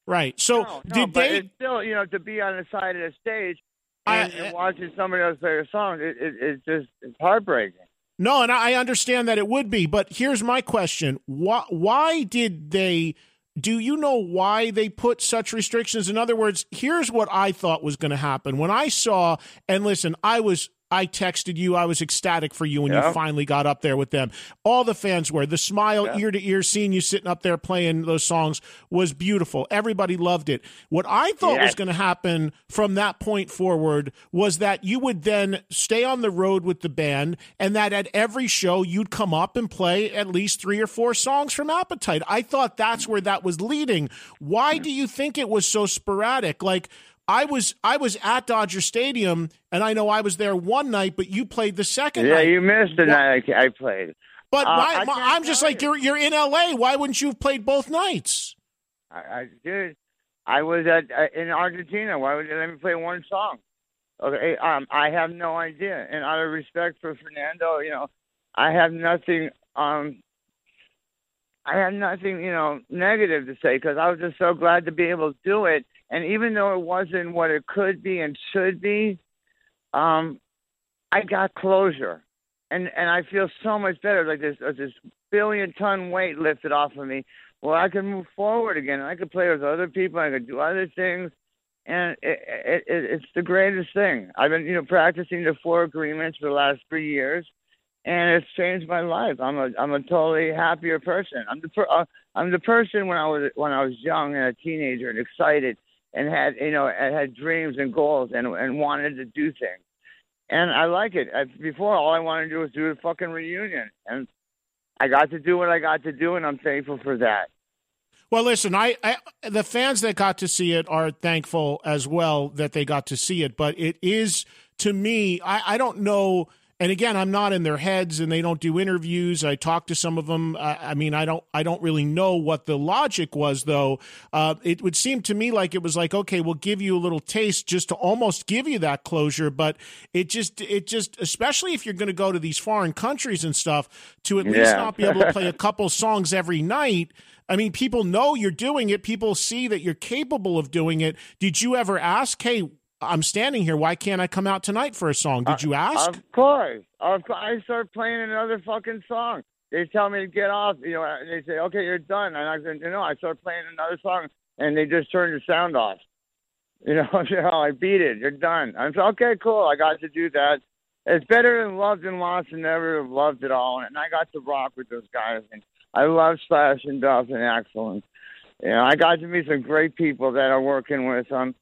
right? 0.06 0.38
So 0.40 0.62
No, 0.62 0.82
no, 0.86 0.94
did 0.94 1.14
they? 1.14 1.50
Still, 1.56 1.82
you 1.82 1.94
know, 1.94 2.04
to 2.06 2.18
be 2.18 2.40
on 2.40 2.56
the 2.56 2.66
side 2.70 2.96
of 2.96 3.02
the 3.02 3.12
stage 3.20 3.58
I- 4.06 4.16
and 4.18 4.32
eh, 4.34 4.52
watching 4.52 4.92
somebody 4.96 5.22
else 5.22 5.38
play 5.38 5.58
a 5.58 5.66
song, 5.70 6.00
it, 6.00 6.16
it, 6.20 6.34
it's 6.40 6.64
just 6.64 6.88
it's 7.02 7.16
heartbreaking. 7.20 7.80
No, 8.18 8.42
and 8.42 8.52
I 8.52 8.74
understand 8.74 9.28
that 9.28 9.38
it 9.38 9.48
would 9.48 9.70
be, 9.70 9.86
but 9.86 10.08
here's 10.12 10.42
my 10.42 10.60
question: 10.60 11.18
Why? 11.26 11.64
Why 11.70 12.22
did 12.24 12.70
they? 12.70 13.14
Do 13.58 13.78
you 13.78 13.96
know 13.96 14.14
why 14.16 14.70
they 14.70 14.88
put 14.88 15.20
such 15.20 15.52
restrictions? 15.52 16.08
In 16.08 16.16
other 16.16 16.34
words, 16.34 16.64
here's 16.70 17.10
what 17.12 17.28
I 17.30 17.52
thought 17.52 17.82
was 17.82 17.96
going 17.96 18.10
to 18.10 18.16
happen 18.16 18.56
when 18.58 18.70
I 18.70 18.88
saw. 18.88 19.36
And 19.68 19.84
listen, 19.84 20.14
I 20.22 20.40
was. 20.40 20.68
I 20.92 21.06
texted 21.06 21.56
you. 21.56 21.74
I 21.74 21.86
was 21.86 22.02
ecstatic 22.02 22.52
for 22.52 22.66
you 22.66 22.82
when 22.82 22.92
Yeah. 22.92 23.08
you 23.08 23.12
finally 23.14 23.44
got 23.46 23.66
up 23.66 23.80
there 23.80 23.96
with 23.96 24.10
them. 24.10 24.30
All 24.62 24.84
the 24.84 24.94
fans 24.94 25.32
were. 25.32 25.46
The 25.46 25.56
smile 25.56 26.04
Yeah. 26.06 26.18
ear 26.18 26.30
to 26.30 26.46
ear, 26.46 26.62
seeing 26.62 26.92
you 26.92 27.00
sitting 27.00 27.26
up 27.26 27.42
there 27.42 27.56
playing 27.56 28.02
those 28.02 28.22
songs 28.22 28.60
was 28.90 29.14
beautiful. 29.14 29.66
Everybody 29.70 30.18
loved 30.18 30.48
it. 30.50 30.62
What 30.90 31.06
I 31.08 31.32
thought 31.32 31.60
was 31.60 31.74
going 31.74 31.88
to 31.88 31.94
happen 31.94 32.52
from 32.68 32.94
that 32.94 33.18
point 33.18 33.50
forward 33.50 34.12
was 34.32 34.58
that 34.58 34.84
you 34.84 34.98
would 34.98 35.22
then 35.22 35.60
stay 35.70 36.04
on 36.04 36.20
the 36.20 36.30
road 36.30 36.62
with 36.62 36.80
the 36.82 36.88
band 36.90 37.38
and 37.58 37.74
that 37.74 37.92
at 37.94 38.08
every 38.12 38.46
show 38.46 38.82
you'd 38.82 39.10
come 39.10 39.32
up 39.32 39.56
and 39.56 39.70
play 39.70 40.12
at 40.12 40.26
least 40.28 40.60
three 40.60 40.78
or 40.80 40.86
four 40.86 41.14
songs 41.14 41.54
from 41.54 41.70
Appetite. 41.70 42.22
I 42.28 42.42
thought 42.42 42.76
that's 42.76 43.08
where 43.08 43.22
that 43.22 43.42
was 43.42 43.60
leading. 43.62 44.10
Why 44.40 44.76
do 44.76 44.90
you 44.92 45.06
think 45.06 45.38
it 45.38 45.48
was 45.48 45.64
so 45.66 45.86
sporadic? 45.86 46.62
Like 46.62 46.90
I 47.28 47.44
was 47.44 47.74
I 47.84 47.96
was 47.96 48.16
at 48.22 48.46
Dodger 48.46 48.80
Stadium 48.80 49.48
and 49.70 49.82
I 49.82 49.92
know 49.92 50.08
I 50.08 50.20
was 50.20 50.36
there 50.36 50.56
one 50.56 50.90
night, 50.90 51.16
but 51.16 51.28
you 51.28 51.44
played 51.44 51.76
the 51.76 51.84
second 51.84 52.26
Yeah, 52.26 52.34
night. 52.34 52.48
you 52.48 52.60
missed 52.60 52.96
the 52.96 53.06
night 53.06 53.44
I, 53.48 53.68
played. 53.68 54.14
but 54.50 54.66
Uh, 54.66 54.76
why, 54.76 55.04
I 55.08 55.34
I'm 55.36 55.44
just 55.44 55.62
like 55.62 55.80
you. 55.82 55.94
you're 55.94 55.98
you're 55.98 56.16
in 56.18 56.32
LA. 56.32 56.74
Why 56.74 56.96
wouldn't 56.96 57.20
you 57.20 57.28
have 57.28 57.40
played 57.40 57.64
both 57.64 57.88
nights? 57.88 58.56
I, 59.10 59.18
I 59.18 59.46
did. 59.64 59.96
I 60.46 60.62
was 60.62 60.86
at 60.86 61.04
uh, 61.16 61.40
in 61.40 61.50
Argentina. 61.50 62.18
Why 62.18 62.34
would 62.34 62.48
they 62.48 62.54
let 62.54 62.70
me 62.70 62.76
play 62.76 62.94
one 62.94 63.24
song? 63.28 63.58
Okay, 64.22 64.56
um, 64.56 64.86
I 64.90 65.10
have 65.10 65.30
no 65.30 65.56
idea. 65.56 66.06
And 66.10 66.24
out 66.24 66.38
of 66.44 66.50
respect 66.50 66.98
for 67.00 67.14
Fernando, 67.14 67.78
you 67.78 67.90
know, 67.90 68.08
I 68.54 68.72
have 68.72 68.92
nothing. 68.92 69.50
Um, 69.76 70.22
I 71.64 71.78
have 71.78 71.92
nothing, 71.92 72.42
you 72.42 72.50
know, 72.50 72.80
negative 72.90 73.46
to 73.46 73.54
say 73.62 73.76
because 73.76 73.96
I 73.96 74.10
was 74.10 74.18
just 74.18 74.36
so 74.38 74.52
glad 74.54 74.84
to 74.86 74.92
be 74.92 75.04
able 75.04 75.32
to 75.32 75.38
do 75.44 75.66
it. 75.66 75.86
And 76.12 76.26
even 76.26 76.52
though 76.52 76.74
it 76.74 76.84
wasn't 76.84 77.32
what 77.32 77.50
it 77.50 77.66
could 77.66 78.02
be 78.02 78.20
and 78.20 78.38
should 78.52 78.82
be, 78.82 79.18
um, 79.94 80.38
I 81.10 81.22
got 81.22 81.54
closure, 81.54 82.22
and 82.70 82.90
and 82.94 83.08
I 83.08 83.22
feel 83.22 83.48
so 83.62 83.78
much 83.78 84.00
better. 84.02 84.26
Like 84.26 84.40
this 84.40 84.56
uh, 84.64 84.72
this 84.72 84.92
billion 85.30 85.72
ton 85.72 86.10
weight 86.10 86.38
lifted 86.38 86.70
off 86.70 86.94
of 86.96 87.06
me. 87.08 87.24
Well, 87.62 87.74
I 87.74 87.88
can 87.88 88.06
move 88.06 88.26
forward 88.36 88.76
again. 88.76 89.00
I 89.00 89.14
could 89.14 89.30
play 89.30 89.48
with 89.48 89.62
other 89.62 89.88
people. 89.88 90.20
I 90.20 90.28
could 90.28 90.46
do 90.46 90.60
other 90.60 90.86
things, 90.94 91.32
and 91.86 92.14
it, 92.22 92.40
it, 92.46 92.84
it, 92.86 93.04
it's 93.10 93.24
the 93.34 93.42
greatest 93.42 93.94
thing. 93.94 94.30
I've 94.36 94.50
been, 94.50 94.66
you 94.66 94.74
know, 94.74 94.84
practicing 94.84 95.44
the 95.44 95.54
four 95.62 95.82
agreements 95.82 96.36
for 96.38 96.48
the 96.48 96.54
last 96.54 96.80
three 96.90 97.10
years, 97.10 97.46
and 98.04 98.36
it's 98.36 98.52
changed 98.54 98.86
my 98.86 99.00
life. 99.00 99.40
I'm 99.40 99.56
a 99.56 99.70
I'm 99.78 99.92
a 99.92 100.02
totally 100.02 100.52
happier 100.52 100.98
person. 100.98 101.42
I'm 101.48 101.62
the 101.62 101.68
per, 101.68 101.86
uh, 101.90 102.04
I'm 102.34 102.50
the 102.50 102.58
person 102.58 103.06
when 103.06 103.16
I 103.16 103.26
was 103.26 103.50
when 103.54 103.72
I 103.72 103.82
was 103.82 103.94
young 103.98 104.34
and 104.34 104.44
a 104.44 104.52
teenager 104.52 105.08
and 105.08 105.18
excited 105.18 105.78
and 106.14 106.28
had 106.28 106.56
you 106.60 106.70
know 106.70 106.88
and 106.88 107.14
had 107.14 107.34
dreams 107.34 107.76
and 107.78 107.92
goals 107.92 108.30
and 108.34 108.46
and 108.46 108.78
wanted 108.78 109.16
to 109.16 109.24
do 109.24 109.52
things. 109.52 109.82
And 110.50 110.70
I 110.70 110.84
like 110.84 111.14
it. 111.14 111.28
I, 111.34 111.44
before, 111.44 111.96
all 111.96 112.12
I 112.12 112.18
wanted 112.18 112.44
to 112.44 112.50
do 112.50 112.58
was 112.58 112.70
do 112.72 112.86
a 112.86 112.94
fucking 112.96 113.30
reunion, 113.30 113.90
and 114.06 114.28
I 115.00 115.08
got 115.08 115.30
to 115.30 115.38
do 115.38 115.56
what 115.56 115.70
I 115.70 115.78
got 115.78 116.02
to 116.02 116.12
do, 116.12 116.36
and 116.36 116.44
I'm 116.44 116.58
thankful 116.58 116.98
for 117.02 117.16
that. 117.18 117.48
Well, 118.30 118.44
listen, 118.44 118.74
I, 118.74 118.96
I 119.02 119.16
the 119.48 119.62
fans 119.62 120.00
that 120.02 120.16
got 120.16 120.38
to 120.38 120.48
see 120.48 120.72
it 120.72 120.86
are 120.88 121.10
thankful 121.10 121.80
as 121.84 122.06
well 122.06 122.48
that 122.50 122.72
they 122.72 122.84
got 122.84 123.06
to 123.08 123.16
see 123.16 123.42
it, 123.42 123.56
but 123.56 123.78
it 123.78 123.96
is 124.02 124.44
to 124.78 124.92
me, 124.92 125.40
I, 125.42 125.74
I 125.74 125.78
don't 125.78 125.98
know 125.98 126.48
and 126.82 126.90
again, 126.90 127.16
I'm 127.16 127.30
not 127.30 127.52
in 127.52 127.62
their 127.62 127.76
heads, 127.76 128.18
and 128.18 128.32
they 128.32 128.42
don't 128.42 128.58
do 128.58 128.80
interviews. 128.80 129.44
I 129.44 129.54
talked 129.54 129.86
to 129.86 129.94
some 129.94 130.18
of 130.18 130.26
them. 130.26 130.56
I, 130.56 130.90
I 130.90 130.94
mean, 130.94 131.14
I 131.14 131.24
don't 131.24 131.44
I 131.54 131.62
don't 131.62 131.80
really 131.80 132.04
know 132.04 132.34
what 132.34 132.66
the 132.66 132.76
logic 132.76 133.36
was, 133.36 133.62
though. 133.62 134.00
Uh, 134.32 134.56
it 134.64 134.82
would 134.82 134.96
seem 134.96 135.22
to 135.22 135.34
me 135.34 135.52
like 135.52 135.76
it 135.76 135.82
was 135.82 135.96
like, 135.96 136.12
okay, 136.12 136.40
we'll 136.40 136.54
give 136.54 136.82
you 136.82 136.96
a 136.96 136.98
little 136.98 137.20
taste 137.20 137.68
just 137.68 137.90
to 137.90 137.94
almost 137.94 138.46
give 138.48 138.66
you 138.66 138.80
that 138.80 139.04
closure, 139.04 139.48
but 139.48 139.76
it 140.12 140.28
just 140.28 140.60
it 140.60 140.88
just 140.88 141.20
especially 141.20 141.72
if 141.72 141.86
you're 141.86 141.94
going 141.94 142.08
to 142.08 142.12
go 142.12 142.32
to 142.32 142.40
these 142.40 142.58
foreign 142.58 142.92
countries 142.92 143.44
and 143.44 143.54
stuff 143.54 143.88
to 144.24 144.40
at 144.40 144.46
least 144.46 144.56
Yeah. 144.58 144.76
not 144.76 144.96
be 144.96 145.04
able 145.04 145.20
to 145.20 145.32
play 145.32 145.46
a 145.46 145.52
couple 145.66 145.88
songs 145.88 146.34
every 146.34 146.62
night. 146.62 147.12
I 147.48 147.54
mean, 147.54 147.70
people 147.70 148.02
know 148.02 148.34
you're 148.34 148.50
doing 148.50 148.90
it. 148.90 149.04
People 149.04 149.36
see 149.36 149.68
that 149.68 149.82
you're 149.82 149.94
capable 149.94 150.58
of 150.58 150.72
doing 150.72 151.00
it. 151.00 151.14
Did 151.38 151.62
you 151.62 151.76
ever 151.76 151.96
ask, 151.96 152.42
"Hey, 152.42 152.68
I'm 153.02 153.22
standing 153.22 153.62
here. 153.62 153.76
Why 153.76 153.94
can't 153.94 154.20
I 154.20 154.26
come 154.26 154.46
out 154.46 154.62
tonight 154.62 154.94
for 154.94 155.08
a 155.08 155.14
song?" 155.14 155.44
Did 155.44 155.62
you 155.62 155.74
ask? 155.74 156.08
Of 156.08 156.32
course, 156.32 156.84
of 157.00 157.24
course. 157.24 157.38
I 157.40 157.60
start 157.64 157.92
playing 157.92 158.22
another 158.22 158.60
fucking 158.64 159.02
song. 159.08 159.42
They 159.70 159.86
tell 159.86 160.10
me 160.10 160.20
to 160.20 160.26
get 160.26 160.50
off. 160.50 160.76
You 160.80 160.92
know, 160.92 161.18
they 161.28 161.42
say, 161.46 161.58
"Okay, 161.58 161.84
you're 161.84 161.98
done," 161.98 162.36
and 162.36 162.48
I 162.48 162.62
said, 162.62 162.80
"You 162.80 162.90
know," 162.90 163.02
I 163.02 163.14
start 163.14 163.42
playing 163.42 163.64
another 163.72 163.98
song, 164.02 164.28
and 164.58 164.76
they 164.76 164.86
just 164.86 165.10
turn 165.10 165.32
the 165.32 165.40
sound 165.46 165.76
off. 165.76 165.98
You 166.84 166.94
know, 166.96 167.06
you 167.30 167.36
know, 167.36 167.62
I 167.62 167.70
beat 167.70 168.00
it. 168.00 168.18
You're 168.18 168.32
done. 168.32 168.74
I 168.76 168.88
said, 168.88 168.98
"Okay, 169.10 169.34
cool. 169.40 169.68
I 169.72 169.76
got 169.76 170.00
to 170.00 170.08
do 170.08 170.28
that." 170.30 170.58
It's 171.06 171.24
better 171.26 171.64
than 171.64 171.76
loved 171.76 172.04
and 172.04 172.18
lost 172.18 172.48
and 172.50 172.62
never 172.62 173.00
have 173.00 173.10
loved 173.10 173.44
it 173.44 173.52
all. 173.52 173.80
And 173.80 173.96
I 173.96 174.08
got 174.08 174.32
to 174.32 174.40
rock 174.40 174.72
with 174.76 174.88
those 174.88 175.06
guys, 175.12 175.42
and 175.52 175.62
I 175.94 176.04
love 176.04 176.38
Slash 176.48 176.80
and 176.84 177.00
Duff 177.00 177.26
and 177.28 177.36
Axl, 177.36 177.92
and 177.92 178.02
you 178.62 178.68
know, 178.68 178.82
I 178.82 178.94
got 178.96 179.20
to 179.20 179.26
meet 179.26 179.46
some 179.46 179.62
great 179.62 179.96
people 179.96 180.32
that 180.32 180.50
are 180.50 180.60
working 180.60 181.06
with 181.06 181.28
them, 181.28 181.54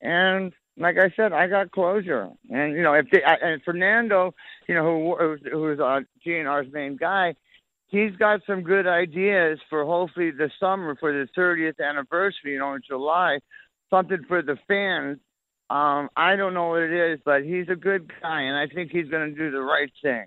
and 0.00 0.52
like 0.78 0.96
I 0.98 1.10
said, 1.16 1.32
I 1.32 1.46
got 1.46 1.70
closure. 1.70 2.28
And 2.50 2.72
you 2.74 2.82
know, 2.82 2.94
if 2.94 3.06
they, 3.10 3.22
I, 3.22 3.34
and 3.34 3.62
Fernando, 3.62 4.34
you 4.68 4.74
know, 4.74 5.16
who 5.16 5.36
who's, 5.50 5.80
uh, 5.80 6.00
GNR's 6.26 6.72
main 6.72 6.96
guy, 6.96 7.34
he's 7.88 8.14
got 8.16 8.40
some 8.46 8.62
good 8.62 8.86
ideas 8.86 9.58
for 9.70 9.84
hopefully 9.84 10.30
the 10.30 10.50
summer 10.60 10.96
for 10.98 11.12
the 11.12 11.28
30th 11.38 11.80
anniversary, 11.80 12.52
you 12.52 12.58
know, 12.58 12.74
in 12.74 12.82
July, 12.86 13.38
something 13.90 14.24
for 14.28 14.42
the 14.42 14.56
fans. 14.68 15.18
Um, 15.68 16.10
I 16.16 16.36
don't 16.36 16.54
know 16.54 16.68
what 16.68 16.82
it 16.82 16.92
is, 16.92 17.20
but 17.24 17.42
he's 17.42 17.68
a 17.68 17.74
good 17.74 18.12
guy, 18.22 18.42
and 18.42 18.56
I 18.56 18.72
think 18.72 18.92
he's 18.92 19.08
going 19.08 19.34
to 19.34 19.36
do 19.36 19.50
the 19.50 19.60
right 19.60 19.90
thing. 20.02 20.26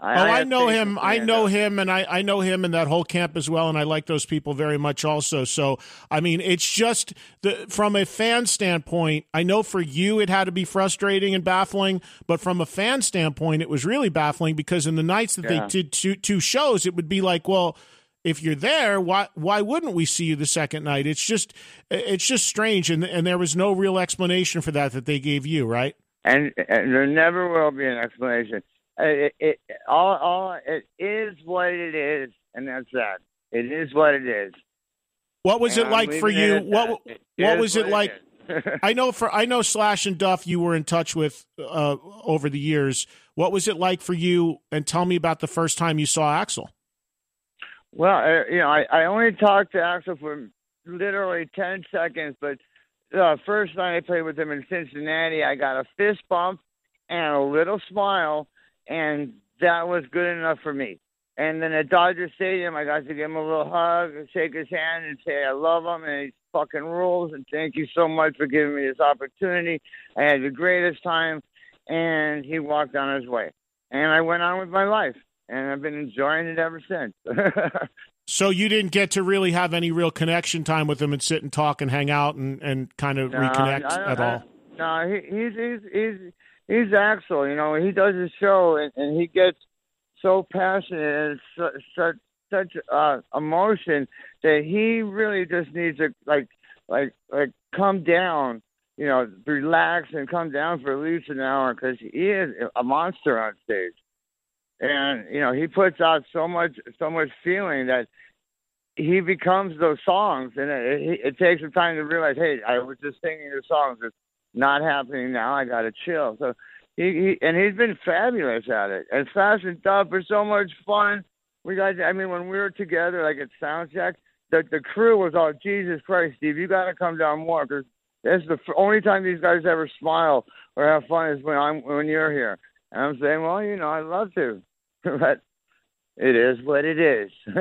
Oh, 0.00 0.06
I, 0.06 0.44
know 0.44 0.68
him. 0.68 0.96
I 1.00 1.18
know 1.18 1.46
him, 1.46 1.80
and 1.80 1.90
I, 1.90 2.06
I 2.08 2.22
know 2.22 2.38
him 2.40 2.64
and 2.64 2.72
that 2.72 2.86
whole 2.86 3.02
camp 3.02 3.36
as 3.36 3.50
well, 3.50 3.68
and 3.68 3.76
I 3.76 3.82
like 3.82 4.06
those 4.06 4.24
people 4.24 4.54
very 4.54 4.78
much 4.78 5.04
also. 5.04 5.42
So, 5.44 5.78
I 6.08 6.20
mean, 6.20 6.40
it's 6.40 6.68
just 6.70 7.14
the 7.42 7.66
from 7.68 7.96
a 7.96 8.04
fan 8.06 8.46
standpoint. 8.46 9.26
I 9.34 9.42
know 9.42 9.64
for 9.64 9.80
you 9.80 10.20
it 10.20 10.28
had 10.28 10.44
to 10.44 10.52
be 10.52 10.64
frustrating 10.64 11.34
and 11.34 11.42
baffling, 11.42 12.00
but 12.28 12.40
from 12.40 12.60
a 12.60 12.66
fan 12.66 13.02
standpoint, 13.02 13.60
it 13.60 13.68
was 13.68 13.84
really 13.84 14.08
baffling 14.08 14.54
because 14.54 14.86
in 14.86 14.94
the 14.94 15.02
nights 15.02 15.34
that 15.34 15.50
Yeah. 15.50 15.62
they 15.62 15.66
did 15.66 15.90
two, 15.92 16.14
two 16.14 16.38
shows, 16.38 16.86
it 16.86 16.94
would 16.94 17.08
be 17.08 17.20
like, 17.20 17.48
well, 17.48 17.76
if 18.22 18.40
you're 18.42 18.54
there, 18.54 19.00
why 19.00 19.28
why 19.34 19.62
wouldn't 19.62 19.94
we 19.94 20.04
see 20.04 20.26
you 20.26 20.36
the 20.36 20.46
second 20.46 20.84
night? 20.84 21.06
It's 21.06 21.24
just 21.24 21.54
it's 21.90 22.26
just 22.26 22.46
strange, 22.46 22.88
and 22.90 23.02
and 23.02 23.26
there 23.26 23.38
was 23.38 23.56
no 23.56 23.72
real 23.72 23.98
explanation 23.98 24.60
for 24.60 24.70
that 24.72 24.92
that 24.92 25.06
they 25.06 25.18
gave 25.18 25.44
you, 25.44 25.66
right? 25.66 25.96
and, 26.24 26.52
and 26.68 26.94
there 26.94 27.06
never 27.06 27.48
will 27.48 27.70
be 27.70 27.86
an 27.86 27.96
explanation. 27.96 28.62
Uh, 28.98 29.04
It, 29.04 29.34
it, 29.38 29.60
all, 29.86 30.16
all, 30.16 30.58
it 30.66 30.84
is 31.02 31.36
what 31.44 31.72
it 31.72 31.94
is, 31.94 32.30
and 32.54 32.66
that's 32.66 32.88
that. 32.92 33.18
It 33.52 33.72
is 33.72 33.94
what 33.94 34.14
it 34.14 34.26
is. 34.26 34.52
What 35.42 35.60
was 35.60 35.78
And 35.78 35.88
it 35.88 35.90
like 35.90 36.12
for 36.12 36.28
you? 36.28 36.58
What 36.60 37.00
what 37.36 37.56
is 37.56 37.60
was 37.60 37.76
it 37.76 37.86
what 37.86 37.92
like? 37.92 38.12
I 38.82 38.92
know 38.92 39.12
for 39.12 39.32
I 39.32 39.44
know 39.44 39.62
Slash 39.62 40.06
and 40.06 40.18
Duff 40.18 40.46
you 40.46 40.60
were 40.60 40.74
in 40.74 40.84
touch 40.84 41.14
with 41.14 41.46
uh, 41.58 41.96
over 42.24 42.50
the 42.50 42.58
years. 42.58 43.06
What 43.34 43.52
was 43.52 43.68
it 43.68 43.76
like 43.76 44.00
for 44.00 44.14
you? 44.14 44.58
And 44.72 44.86
tell 44.86 45.04
me 45.04 45.16
about 45.16 45.40
the 45.40 45.46
first 45.46 45.78
time 45.78 45.98
you 45.98 46.06
saw 46.06 46.42
Axl. 46.42 46.66
Well, 47.92 48.18
uh, 48.18 48.44
you 48.50 48.58
know, 48.58 48.68
I, 48.68 48.84
I 48.90 49.04
only 49.04 49.32
talked 49.32 49.72
to 49.72 49.78
Axl 49.78 50.18
for 50.18 50.50
literally 50.86 51.48
10 51.54 51.84
seconds, 51.92 52.36
but 52.40 52.58
the 53.10 53.38
first 53.46 53.76
night 53.76 53.96
I 53.96 54.00
played 54.00 54.22
with 54.22 54.38
him 54.38 54.50
in 54.50 54.64
Cincinnati, 54.68 55.42
I 55.42 55.54
got 55.54 55.80
a 55.80 55.84
fist 55.96 56.20
bump 56.28 56.60
and 57.08 57.34
a 57.34 57.40
little 57.40 57.80
smile, 57.88 58.48
and 58.88 59.34
that 59.60 59.86
was 59.88 60.04
good 60.10 60.26
enough 60.38 60.58
for 60.62 60.72
me. 60.72 60.98
And 61.36 61.62
then 61.62 61.72
at 61.72 61.88
Dodger 61.88 62.28
Stadium, 62.34 62.74
I 62.74 62.84
got 62.84 63.06
to 63.06 63.14
give 63.14 63.18
him 63.30 63.36
a 63.36 63.42
little 63.42 63.70
hug, 63.70 64.14
and 64.16 64.28
shake 64.32 64.54
his 64.54 64.68
hand, 64.70 65.04
and 65.04 65.18
say 65.24 65.44
I 65.44 65.52
love 65.52 65.84
him, 65.84 66.02
and 66.08 66.26
he 66.26 66.32
fucking 66.52 66.82
rules, 66.84 67.32
and 67.32 67.46
thank 67.52 67.76
you 67.76 67.86
so 67.94 68.08
much 68.08 68.36
for 68.36 68.46
giving 68.46 68.74
me 68.74 68.86
this 68.88 68.98
opportunity. 69.00 69.80
I 70.16 70.22
had 70.24 70.42
the 70.42 70.50
greatest 70.50 71.02
time, 71.04 71.40
and 71.86 72.44
he 72.44 72.58
walked 72.58 72.96
on 72.96 73.20
his 73.20 73.28
way. 73.28 73.50
And 73.90 74.10
I 74.10 74.20
went 74.22 74.42
on 74.42 74.58
with 74.58 74.68
my 74.68 74.84
life, 74.84 75.14
and 75.48 75.70
I've 75.70 75.80
been 75.80 75.94
enjoying 75.94 76.46
it 76.48 76.58
ever 76.58 76.80
since. 76.88 77.14
So 78.30 78.50
you 78.50 78.68
didn't 78.68 78.92
get 78.92 79.12
to 79.12 79.22
really 79.22 79.52
have 79.52 79.72
any 79.72 79.90
real 79.90 80.10
connection 80.10 80.62
time 80.62 80.86
with 80.86 81.00
him 81.00 81.14
and 81.14 81.22
sit 81.22 81.42
and 81.42 81.50
talk 81.50 81.80
and 81.80 81.90
hang 81.90 82.10
out 82.10 82.34
and, 82.34 82.60
and 82.60 82.94
kind 82.98 83.18
of 83.18 83.32
No, 83.32 83.38
reconnect 83.38 83.84
I 83.90 84.12
at 84.12 84.20
I- 84.20 84.32
all. 84.34 84.42
No, 84.78 85.08
he, 85.08 85.34
he's 85.34 85.52
he's 85.54 85.80
he's 85.90 86.32
he's 86.68 86.88
Axl. 86.88 87.48
You 87.48 87.56
know, 87.56 87.74
he 87.74 87.90
does 87.90 88.14
his 88.14 88.30
show 88.38 88.76
and, 88.76 88.92
and 88.96 89.20
he 89.20 89.26
gets 89.26 89.58
so 90.22 90.46
passionate 90.52 91.30
and 91.30 91.40
su- 91.56 91.80
such 91.96 92.16
such 92.50 92.72
uh, 92.90 93.18
emotion 93.34 94.08
that 94.42 94.62
he 94.64 95.02
really 95.02 95.44
just 95.44 95.74
needs 95.74 95.98
to 95.98 96.14
like 96.26 96.48
like 96.88 97.14
like 97.32 97.50
come 97.74 98.04
down. 98.04 98.62
You 98.96 99.06
know, 99.06 99.30
relax 99.46 100.08
and 100.12 100.28
come 100.28 100.50
down 100.50 100.80
for 100.82 100.92
at 100.92 100.98
least 100.98 101.28
an 101.28 101.38
hour 101.38 101.72
because 101.72 101.98
he 102.00 102.30
is 102.30 102.50
a 102.74 102.82
monster 102.82 103.40
on 103.40 103.52
stage. 103.62 103.92
And 104.80 105.32
you 105.32 105.40
know, 105.40 105.52
he 105.52 105.68
puts 105.68 106.00
out 106.00 106.22
so 106.32 106.48
much 106.48 106.72
so 106.98 107.08
much 107.08 107.28
feeling 107.44 107.86
that 107.86 108.08
he 108.96 109.20
becomes 109.20 109.78
those 109.78 109.98
songs, 110.04 110.52
and 110.56 110.68
it, 110.68 111.00
it, 111.00 111.20
it 111.24 111.38
takes 111.38 111.62
some 111.62 111.70
time 111.70 111.94
to 111.94 112.02
realize, 112.02 112.34
hey, 112.36 112.58
I 112.66 112.78
was 112.78 112.96
just 113.00 113.20
singing 113.22 113.50
the 113.50 113.62
songs. 113.68 113.98
It's 114.02 114.16
not 114.58 114.82
happening 114.82 115.32
now. 115.32 115.54
I 115.54 115.64
got 115.64 115.82
to 115.82 115.92
chill. 116.04 116.36
So 116.38 116.52
he, 116.96 117.02
he 117.02 117.46
and 117.46 117.56
he's 117.56 117.76
been 117.76 117.98
fabulous 118.04 118.64
at 118.68 118.90
it. 118.90 119.06
And 119.10 119.28
Fast 119.32 119.64
and 119.64 119.82
Tough 119.82 120.08
are 120.12 120.22
so 120.26 120.44
much 120.44 120.70
fun. 120.86 121.24
We 121.64 121.76
got, 121.76 122.00
I 122.00 122.12
mean, 122.12 122.30
when 122.30 122.48
we 122.48 122.58
were 122.58 122.70
together, 122.70 123.22
like 123.22 123.36
at 123.38 123.48
Soundcheck, 123.62 124.14
the 124.50 124.62
the 124.70 124.80
crew 124.80 125.18
was 125.18 125.34
all, 125.34 125.52
Jesus 125.62 126.00
Christ, 126.04 126.36
Steve, 126.38 126.58
you 126.58 126.68
got 126.68 126.86
to 126.86 126.94
come 126.94 127.16
down 127.16 127.40
more 127.40 127.66
because 127.66 127.84
that's 128.24 128.44
the 128.48 128.58
only 128.76 129.00
time 129.00 129.24
these 129.24 129.40
guys 129.40 129.62
ever 129.64 129.88
smile 129.98 130.44
or 130.76 130.86
have 130.86 131.04
fun 131.08 131.30
is 131.30 131.44
when 131.44 131.56
I'm 131.56 131.82
when 131.82 132.06
you're 132.06 132.32
here. 132.32 132.58
And 132.92 133.02
I'm 133.02 133.18
saying, 133.20 133.42
well, 133.42 133.62
you 133.62 133.76
know, 133.76 133.90
I'd 133.90 134.06
love 134.06 134.34
to, 134.34 134.62
but 135.04 135.42
it 136.16 136.34
is 136.34 136.64
what 136.64 136.84
it 136.84 136.98
is. 136.98 137.30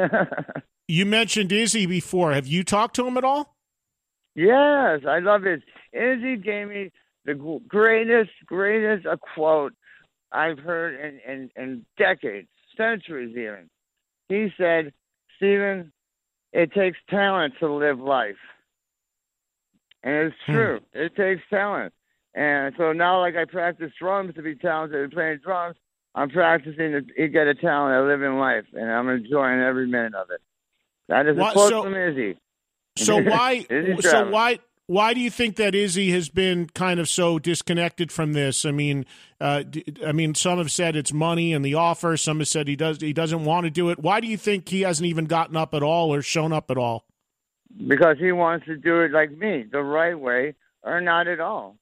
You 0.90 1.06
mentioned 1.06 1.52
Izzy 1.52 1.86
before. 1.86 2.32
Have 2.32 2.48
you 2.48 2.64
talked 2.64 2.96
to 2.96 3.06
him 3.06 3.18
at 3.18 3.26
all? 3.26 3.57
Yes, 4.38 5.02
I 5.08 5.18
love 5.20 5.46
it. 5.46 5.64
Izzy 5.94 6.38
gave 6.38 6.68
me 6.68 6.92
the 7.26 7.60
greatest, 7.68 8.30
greatest 8.46 9.08
uh, 9.08 9.18
quote 9.34 9.74
I've 10.32 10.60
heard 10.60 10.94
in, 11.00 11.20
in, 11.30 11.50
in 11.56 11.86
decades, 11.98 12.48
centuries 12.78 13.32
even. 13.32 13.68
He 14.30 14.50
said, 14.56 14.94
Steven, 15.38 15.92
it 16.54 16.72
takes 16.72 17.00
talent 17.10 17.56
to 17.60 17.74
live 17.74 18.00
life. 18.00 18.36
And 20.04 20.28
it's 20.28 20.36
Hmm. 20.46 20.54
true. 20.54 20.80
It 20.94 21.16
takes 21.16 21.42
talent. 21.50 21.92
And 22.36 22.76
so 22.78 22.94
now, 22.94 23.20
like 23.20 23.36
I 23.36 23.46
practice 23.46 23.92
drums 24.00 24.36
to 24.36 24.44
be 24.44 24.54
talented 24.56 25.04
at 25.04 25.12
playing 25.12 25.40
drums, 25.44 25.78
I'm 26.14 26.30
practicing 26.30 26.92
to 27.18 27.28
get 27.28 27.48
a 27.48 27.56
talent 27.56 27.96
at 27.96 28.08
living 28.08 28.38
life, 28.38 28.66
and 28.74 28.92
I'm 28.92 29.10
enjoying 29.10 29.62
every 29.62 29.88
minute 29.88 30.14
of 30.14 30.30
it. 30.30 30.42
That 31.08 31.26
is 31.26 31.38
a 31.40 31.52
quote 31.52 31.70
so- 31.72 31.84
from 31.84 31.96
Izzy. 31.96 32.38
So 32.98 33.18
why? 33.22 33.66
So 34.02 34.30
why? 34.30 34.60
Why 34.88 35.14
do 35.14 35.20
you 35.20 35.30
think 35.30 35.58
that 35.58 35.76
Izzy 35.76 36.12
has 36.12 36.30
been 36.30 36.70
kind 36.70 37.02
of 37.02 37.10
so 37.10 37.40
disconnected 37.40 38.10
from 38.10 38.32
this? 38.32 38.64
I 38.64 38.72
mean, 38.72 39.06
uh, 39.42 39.64
I 40.06 40.14
mean, 40.14 40.34
some 40.34 40.60
have 40.60 40.72
said 40.72 40.96
it's 40.96 41.12
money 41.12 41.52
and 41.54 41.66
the 41.66 41.74
offer. 41.74 42.16
Some 42.16 42.40
have 42.40 42.48
said 42.48 42.70
he 42.70 42.78
does 42.78 43.02
he 43.02 43.12
doesn't 43.12 43.44
want 43.44 43.66
to 43.66 43.70
do 43.70 43.90
it. 43.90 44.00
Why 44.00 44.22
do 44.22 44.28
you 44.28 44.38
think 44.38 44.70
he 44.70 44.82
hasn't 44.82 45.06
even 45.06 45.26
gotten 45.26 45.58
up 45.58 45.74
at 45.74 45.84
all 45.84 46.14
or 46.14 46.22
shown 46.22 46.54
up 46.54 46.72
at 46.72 46.78
all? 46.78 47.08
because 47.88 48.18
he 48.20 48.32
wants 48.32 48.66
to 48.66 48.76
do 48.76 49.02
it 49.02 49.12
like 49.12 49.32
me, 49.32 49.66
the 49.72 49.82
right 49.82 50.18
way, 50.18 50.56
or 50.84 51.02
not 51.02 51.28
at 51.28 51.40
all. 51.40 51.78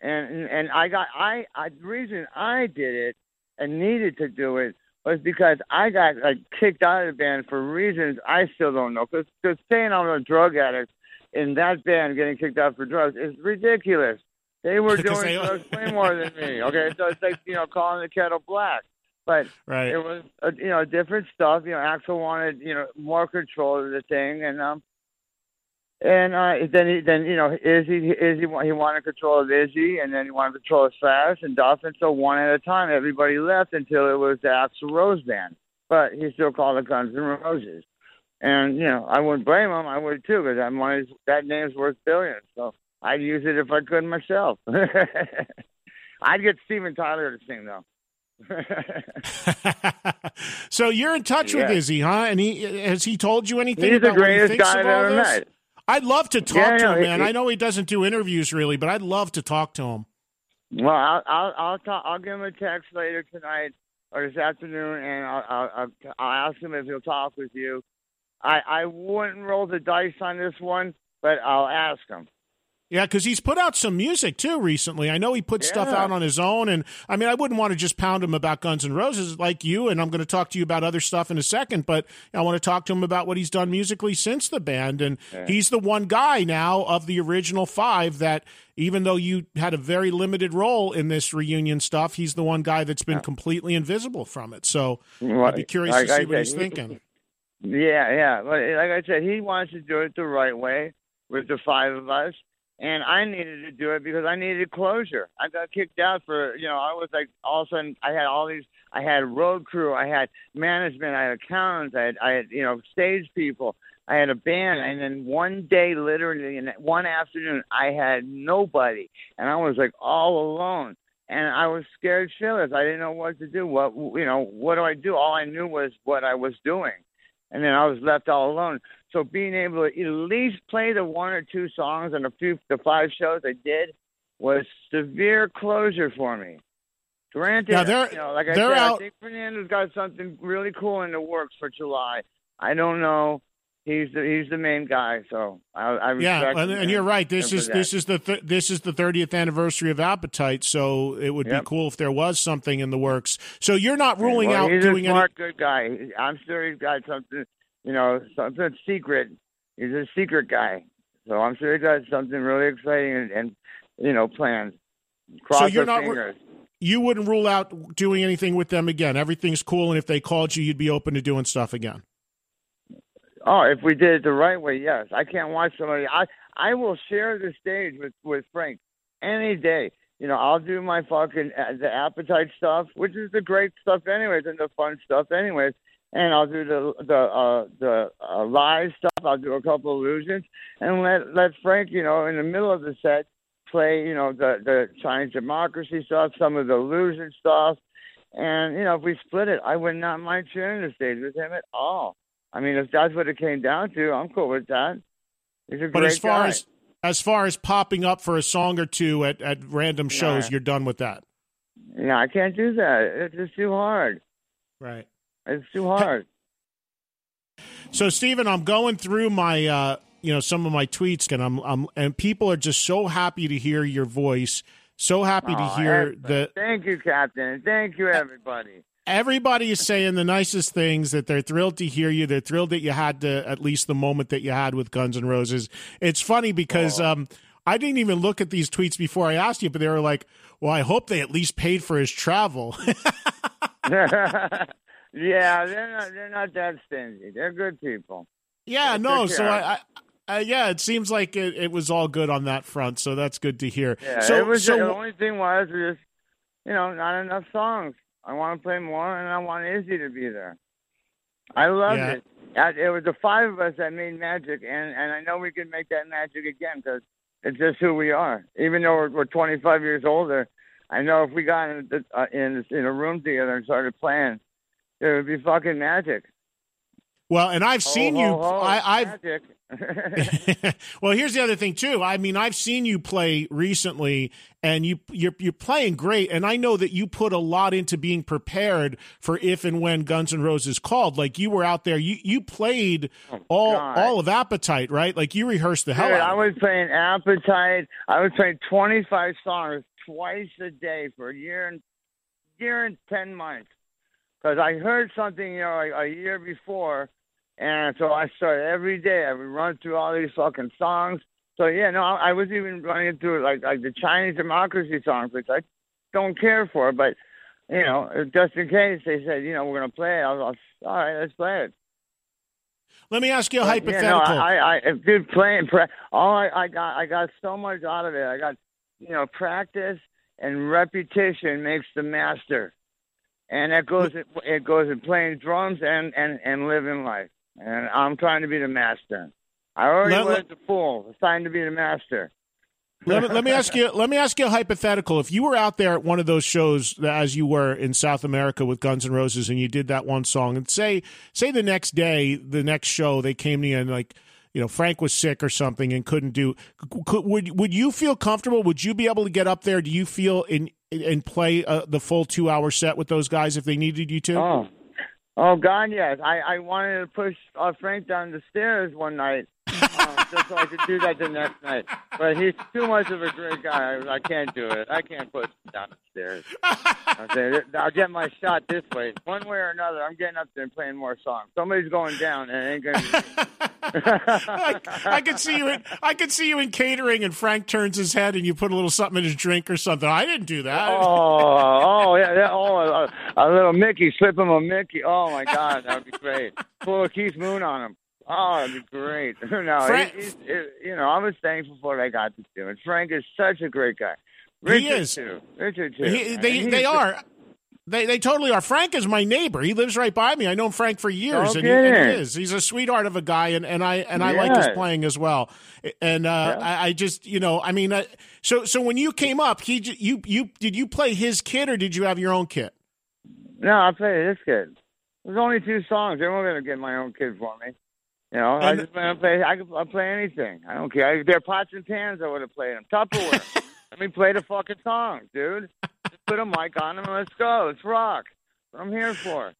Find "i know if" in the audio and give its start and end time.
270.88-271.32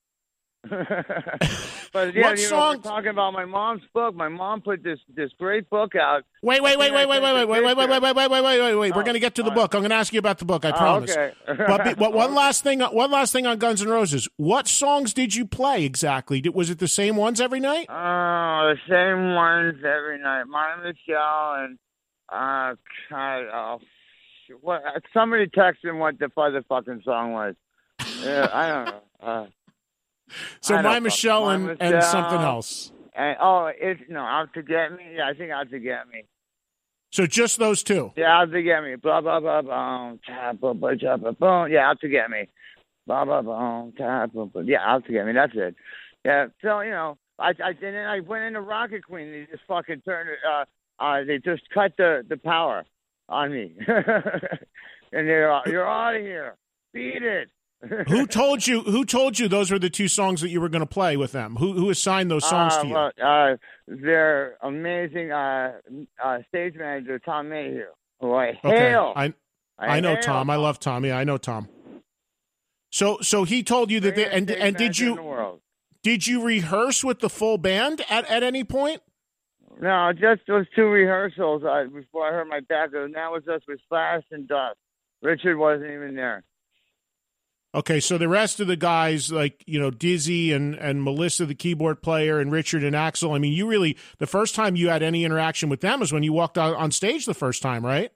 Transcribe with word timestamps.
But 0.68 2.14
yeah, 2.14 2.22
What 2.22 2.38
you 2.38 2.50
know, 2.50 2.76
talking 2.76 3.08
about 3.10 3.32
my 3.32 3.44
mom's 3.44 3.82
book. 3.92 4.14
My 4.14 4.28
mom 4.28 4.60
put 4.60 4.82
this 4.82 4.98
this 5.14 5.30
great 5.38 5.68
book 5.68 5.94
out. 5.96 6.24
Wait 6.42 6.62
wait 6.62 6.78
wait 6.78 6.92
wait 6.92 7.08
wait 7.08 7.20
wait 7.22 7.34
wait 7.34 7.48
wait 7.48 7.64
wait 7.64 7.76
wait 7.76 7.88
wait 7.88 8.00
wait 8.02 8.14
wait 8.16 8.30
wait 8.30 8.60
wait 8.60 8.74
wait. 8.76 8.94
We're 8.94 9.00
Oh, 9.00 9.04
going 9.04 9.14
to 9.14 9.20
get 9.20 9.34
to 9.36 9.42
the 9.42 9.50
book. 9.50 9.74
I'm 9.74 9.80
going 9.80 9.90
to 9.90 9.96
ask 9.96 10.12
you 10.12 10.18
about 10.20 10.38
the 10.38 10.44
book. 10.44 10.64
I 10.64 10.70
Oh, 10.70 10.74
promise. 10.74 11.10
okay. 11.16 11.32
but, 11.46 11.98
but 11.98 12.12
one 12.12 12.34
last 12.34 12.62
thing, 12.62 12.80
one 12.80 13.10
last 13.10 13.32
thing 13.32 13.46
on 13.46 13.58
Guns 13.58 13.82
N' 13.82 13.88
Roses. 13.88 14.28
What 14.36 14.68
songs 14.68 15.12
did 15.12 15.34
you 15.34 15.46
play 15.46 15.84
exactly? 15.84 16.40
Did, 16.40 16.54
was 16.54 16.70
it 16.70 16.78
the 16.78 16.88
same 16.88 17.16
ones 17.16 17.40
every 17.40 17.60
night? 17.60 17.86
Oh, 17.88 18.74
the 18.74 18.78
same 18.88 19.34
ones 19.34 19.76
every 19.84 20.18
night. 20.20 20.44
My 20.44 20.76
Michelle 20.76 21.54
and 21.64 21.78
uh, 22.28 22.74
God, 23.10 23.44
oh, 23.52 23.80
what? 24.60 24.82
Somebody 25.12 25.46
texted 25.48 25.84
me 25.84 25.92
what 25.92 26.18
the 26.18 26.28
fucking 26.28 27.02
song 27.04 27.32
was. 27.32 27.54
Yeah, 28.22 28.48
I 28.52 28.68
don't 28.68 28.84
know. 29.22 29.48
So 30.60 30.80
my 30.82 31.00
Michelle 31.00 31.48
and, 31.50 31.66
My 31.66 31.76
and 31.80 32.02
something 32.04 32.40
else. 32.40 32.92
and 33.14 33.36
oh, 33.40 33.70
it's 33.74 34.00
no, 34.08 34.20
out 34.20 34.54
to 34.54 34.62
get 34.62 34.92
me. 34.92 35.14
Yeah, 35.16 35.28
I 35.28 35.34
think 35.34 35.50
out 35.50 35.70
to 35.70 35.78
get 35.78 36.08
me. 36.08 36.24
So 37.10 37.26
just 37.26 37.58
those 37.58 37.82
two. 37.82 38.12
Yeah, 38.16 38.40
out 38.40 38.52
to 38.52 38.62
get 38.62 38.82
me. 38.82 38.96
Blah 38.96 39.20
blah 39.20 39.40
blah 39.40 39.62
blah. 39.62 40.14
Tap 40.26 40.60
blah 40.60 40.72
blah 40.72 40.94
blah 40.94 41.32
blah. 41.32 41.64
Yeah, 41.66 41.90
out 41.90 42.00
to 42.00 42.08
get 42.08 42.30
me. 42.30 42.48
Blah 43.06 43.24
blah 43.24 43.42
blah. 43.42 43.88
Tap 43.98 44.32
blah 44.32 44.46
blah. 44.46 44.62
Yeah, 44.62 44.78
out 44.82 45.04
to 45.06 45.12
get 45.12 45.26
me. 45.26 45.32
That's 45.32 45.52
it. 45.54 45.76
Yeah. 46.24 46.46
So 46.62 46.80
you 46.80 46.90
know, 46.90 47.18
I 47.38 47.50
I 47.62 47.72
then 47.78 47.94
I 47.94 48.20
went 48.20 48.44
into 48.44 48.60
Rocket 48.62 49.04
Queen. 49.04 49.30
They 49.30 49.46
just 49.50 49.64
fucking 49.68 50.02
turned 50.02 50.30
it. 50.30 50.38
Uh, 50.48 50.64
uh, 51.02 51.24
they 51.24 51.38
just 51.38 51.62
cut 51.74 51.92
the 51.98 52.24
the 52.26 52.36
power 52.38 52.84
on 53.28 53.52
me, 53.52 53.74
and 53.86 55.28
they're 55.28 55.60
you're 55.66 55.88
out 55.88 56.16
of 56.16 56.22
here. 56.22 56.56
Beat 56.94 57.22
it. 57.22 57.48
Who 58.08 58.26
told 58.28 58.66
you? 58.66 58.82
Who 58.82 59.04
told 59.04 59.38
you 59.38 59.48
those 59.48 59.70
were 59.70 59.78
the 59.78 59.90
two 59.90 60.08
songs 60.08 60.40
that 60.40 60.50
you 60.50 60.60
were 60.60 60.68
going 60.68 60.80
to 60.80 60.86
play 60.86 61.16
with 61.16 61.32
them? 61.32 61.56
Who 61.56 61.72
who 61.72 61.90
assigned 61.90 62.30
those 62.30 62.48
songs 62.48 62.74
uh, 62.74 62.82
to 62.82 62.88
you? 62.88 62.94
Well, 62.94 63.10
uh, 63.22 63.56
their 63.86 64.56
amazing 64.62 65.32
uh, 65.32 65.72
uh, 66.22 66.38
stage 66.48 66.74
manager 66.76 67.18
Tom 67.18 67.48
Mayhue, 67.48 67.84
who 68.20 68.34
I 68.34 68.50
okay, 68.64 68.90
hail. 68.90 69.12
I 69.16 69.34
I 69.78 70.00
know 70.00 70.14
hail. 70.14 70.22
Tom. 70.22 70.50
I 70.50 70.56
love 70.56 70.78
Tommy. 70.78 71.08
Yeah, 71.08 71.18
I 71.18 71.24
know 71.24 71.38
Tom. 71.38 71.68
So 72.90 73.18
so 73.20 73.44
he 73.44 73.62
told 73.62 73.90
you 73.90 74.00
that 74.00 74.14
they, 74.14 74.26
and 74.26 74.50
and 74.50 74.76
did 74.76 74.98
manager 74.98 75.10
in 75.10 75.16
the 75.16 75.22
you 75.22 75.60
did 76.02 76.26
you 76.26 76.42
rehearse 76.42 77.02
with 77.02 77.20
the 77.20 77.30
full 77.30 77.58
band 77.58 78.02
at 78.08 78.24
at 78.30 78.42
any 78.42 78.64
point? 78.64 79.02
No, 79.80 80.12
just 80.12 80.42
those 80.46 80.66
two 80.76 80.84
rehearsals 80.84 81.64
uh, 81.64 81.84
before 81.92 82.28
I 82.28 82.32
hurt 82.32 82.46
my 82.48 82.60
back. 82.60 82.90
And 82.92 83.14
that 83.14 83.32
was 83.32 83.42
just 83.44 83.64
with 83.66 83.80
Slash 83.88 84.22
and 84.30 84.46
Duff. 84.46 84.76
Richard 85.22 85.56
wasn't 85.56 85.90
even 85.90 86.14
there. 86.14 86.44
Okay, 87.74 88.00
so 88.00 88.18
the 88.18 88.28
rest 88.28 88.60
of 88.60 88.66
the 88.66 88.76
guys, 88.76 89.32
like 89.32 89.64
you 89.66 89.80
know, 89.80 89.90
Dizzy 89.90 90.52
and 90.52 90.74
and 90.74 91.02
Melissa, 91.02 91.46
the 91.46 91.54
keyboard 91.54 92.02
player, 92.02 92.38
and 92.38 92.52
Richard 92.52 92.84
and 92.84 92.94
Axl. 92.94 93.34
I 93.34 93.38
mean, 93.38 93.54
you 93.54 93.66
really 93.66 93.96
the 94.18 94.26
first 94.26 94.54
time 94.54 94.76
you 94.76 94.90
had 94.90 95.02
any 95.02 95.24
interaction 95.24 95.70
with 95.70 95.80
them 95.80 96.02
is 96.02 96.12
when 96.12 96.22
you 96.22 96.34
walked 96.34 96.58
out 96.58 96.74
on 96.76 96.90
stage 96.90 97.24
the 97.24 97.34
first 97.34 97.62
time, 97.62 97.84
right? 97.84 98.12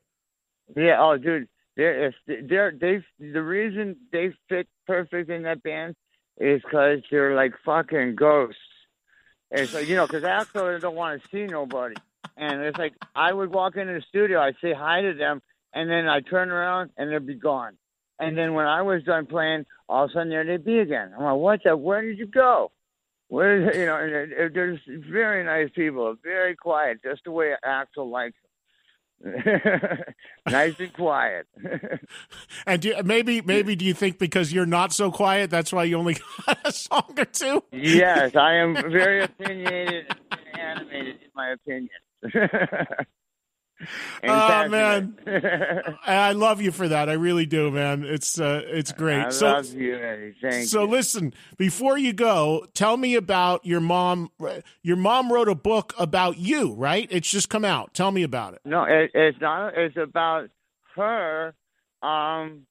Yeah. 0.77 0.97
Oh, 1.01 1.17
dude, 1.17 1.49
they're 1.75 2.15
they're 2.27 2.73
they 2.79 3.03
the 3.19 3.43
reason 3.43 3.97
they 4.13 4.35
fit 4.49 4.69
perfect 4.87 5.31
in 5.31 5.43
that 5.45 5.63
band 5.63 5.95
is 6.39 6.61
because 6.63 7.01
they're 7.11 7.35
like 7.35 7.55
fucking 7.65 8.15
ghosts. 8.15 8.61
It's 9.51 9.73
like 9.73 9.89
you 9.89 9.97
know, 9.97 10.07
because 10.07 10.23
Axl 10.23 10.79
don't 10.83 10.95
want 10.95 11.23
to 11.23 11.29
see 11.29 11.47
nobody, 11.47 11.95
and 12.37 12.61
it's 12.61 12.79
like 12.79 12.93
I 13.15 13.33
would 13.33 13.51
walk 13.51 13.77
into 13.77 13.95
the 13.95 14.03
studio, 14.07 14.41
I'd 14.41 14.57
say 14.61 14.75
hi 14.75 15.01
to 15.01 15.15
them, 15.15 15.41
and 15.73 15.89
then 15.89 16.09
I 16.09 16.21
turn 16.21 16.51
around 16.51 16.91
and 16.99 17.11
they'd 17.11 17.27
be 17.27 17.37
gone. 17.37 17.79
And 18.19 18.37
then 18.37 18.55
when 18.55 18.67
I 18.67 18.83
was 18.83 19.03
done 19.03 19.27
playing, 19.27 19.67
all 19.89 20.05
of 20.05 20.11
a 20.11 20.12
sudden 20.12 20.31
there 20.31 20.45
they'd 20.45 20.64
be 20.64 20.79
again. 20.79 21.12
I'm 21.17 21.25
like, 21.25 21.37
what 21.37 21.61
the? 21.64 21.77
Where 21.77 22.03
did 22.03 22.19
you 22.19 22.27
go? 22.27 22.73
Where 23.29 23.69
is 23.69 23.77
you 23.77 23.87
know? 23.87 23.97
And 23.97 24.55
just 24.55 24.87
very 25.11 25.45
nice 25.45 25.71
people, 25.75 26.14
very 26.23 26.55
quiet, 26.55 27.03
just 27.03 27.25
the 27.25 27.33
way 27.33 27.55
Axl 27.64 28.11
likes 28.11 28.37
them. 28.43 28.51
nice 30.49 30.75
and 30.79 30.93
quiet. 30.93 31.47
And 32.67 32.83
do, 32.83 32.95
maybe 33.05 33.41
maybe 33.43 33.77
do 33.77 33.85
you 33.85 33.95
think 33.95 34.19
because 34.19 34.53
you're 34.53 34.67
not 34.67 34.93
so 34.93 35.11
quiet, 35.11 35.51
that's 35.51 35.73
why 35.73 35.85
you 35.85 35.97
only 35.99 36.17
got 36.47 36.59
a 36.64 36.73
song 36.73 37.14
or 37.17 37.25
two? 37.25 37.62
yes, 37.73 38.35
I 38.35 38.55
am 38.55 38.75
very 38.75 39.23
opinionated 39.23 40.07
and 40.31 40.61
animated 40.61 41.17
in 41.23 41.31
my 41.35 41.51
opinion. 41.51 43.07
And 44.22 44.33
Oh, 44.33 44.68
man. 44.68 45.16
I 46.07 46.33
love 46.33 46.61
you 46.61 46.72
for 46.72 46.89
that. 46.89 47.09
I 47.09 47.14
really 47.14 47.47
do, 47.47 47.70
man. 47.70 48.05
It's 48.05 48.41
uh, 48.41 48.62
it's 48.64 48.93
great. 48.93 49.27
I 49.27 49.31
so 49.31 49.47
love 49.47 49.72
you, 49.72 49.97
Eddie. 49.97 50.35
Thank 50.41 50.68
so 50.68 50.83
you. 50.83 50.91
listen, 50.91 51.35
before 51.57 51.99
you 51.99 52.12
go, 52.12 52.66
tell 52.74 52.97
me 52.97 53.14
about 53.14 53.64
your 53.66 53.81
mom. 53.81 54.31
Your 54.83 54.97
mom 54.97 55.33
wrote 55.33 55.49
a 55.49 55.55
book 55.55 55.95
about 55.99 56.39
you, 56.39 56.72
right? 56.74 57.07
It's 57.11 57.31
just 57.31 57.49
come 57.49 57.64
out. 57.64 57.93
Tell 57.95 58.11
me 58.11 58.22
about 58.22 58.55
it. 58.55 58.61
No, 58.64 58.85
it, 58.85 59.11
it's 59.14 59.41
not. 59.41 59.77
It's 59.77 59.97
about 59.97 60.49
her 60.95 61.55
um, 62.03 62.62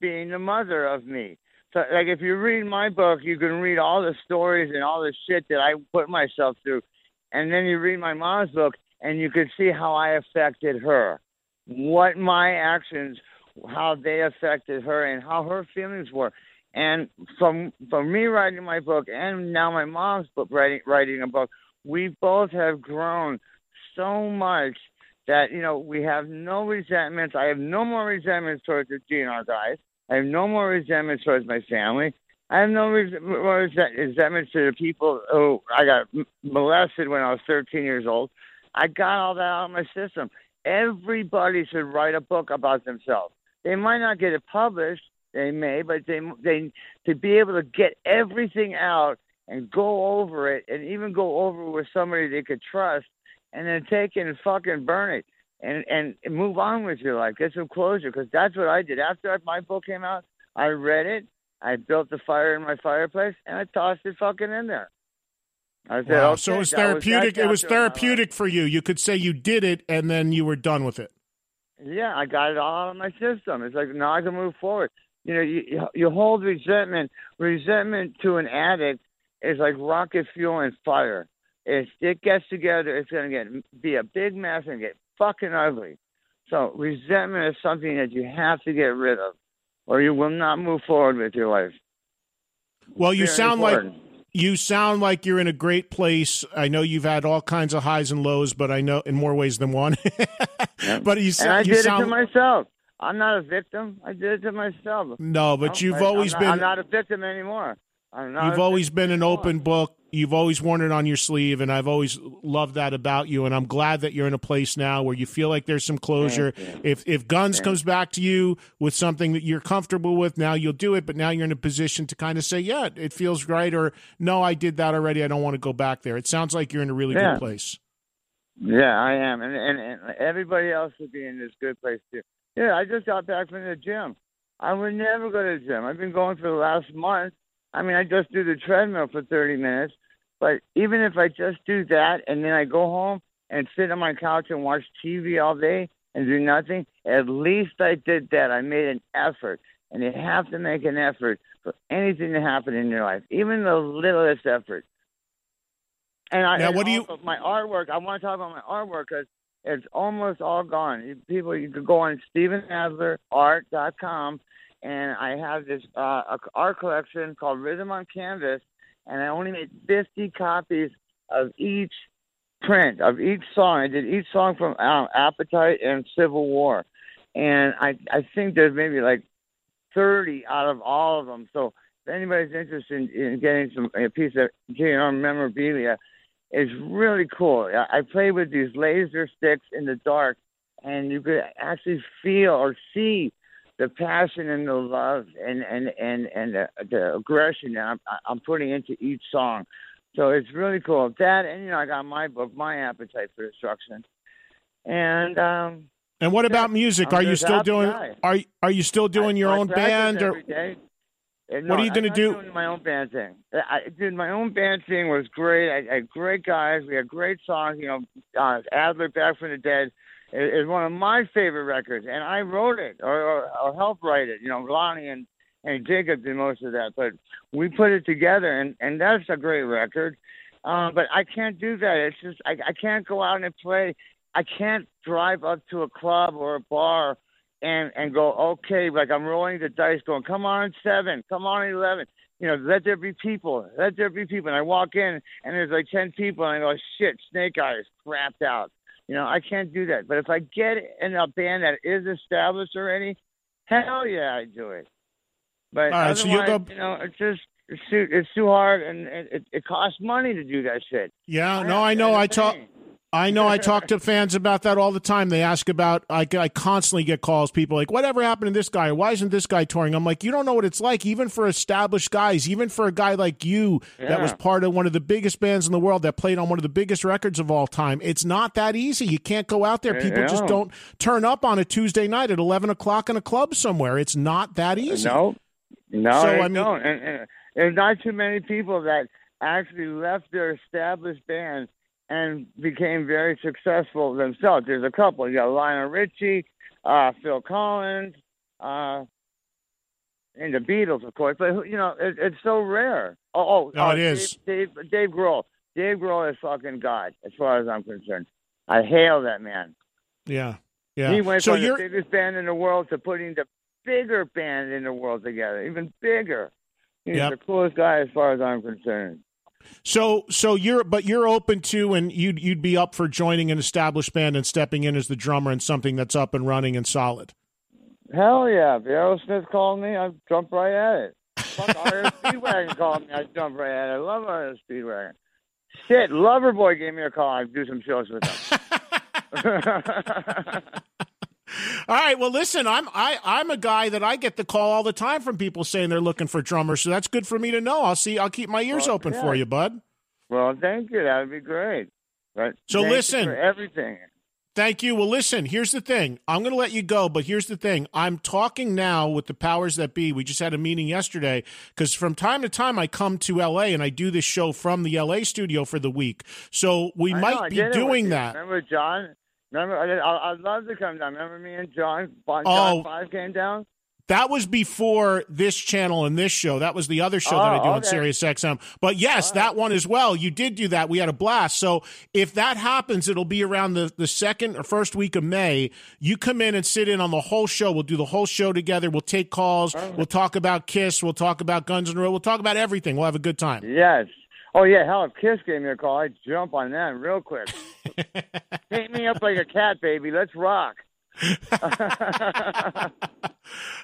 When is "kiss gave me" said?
395.18-395.70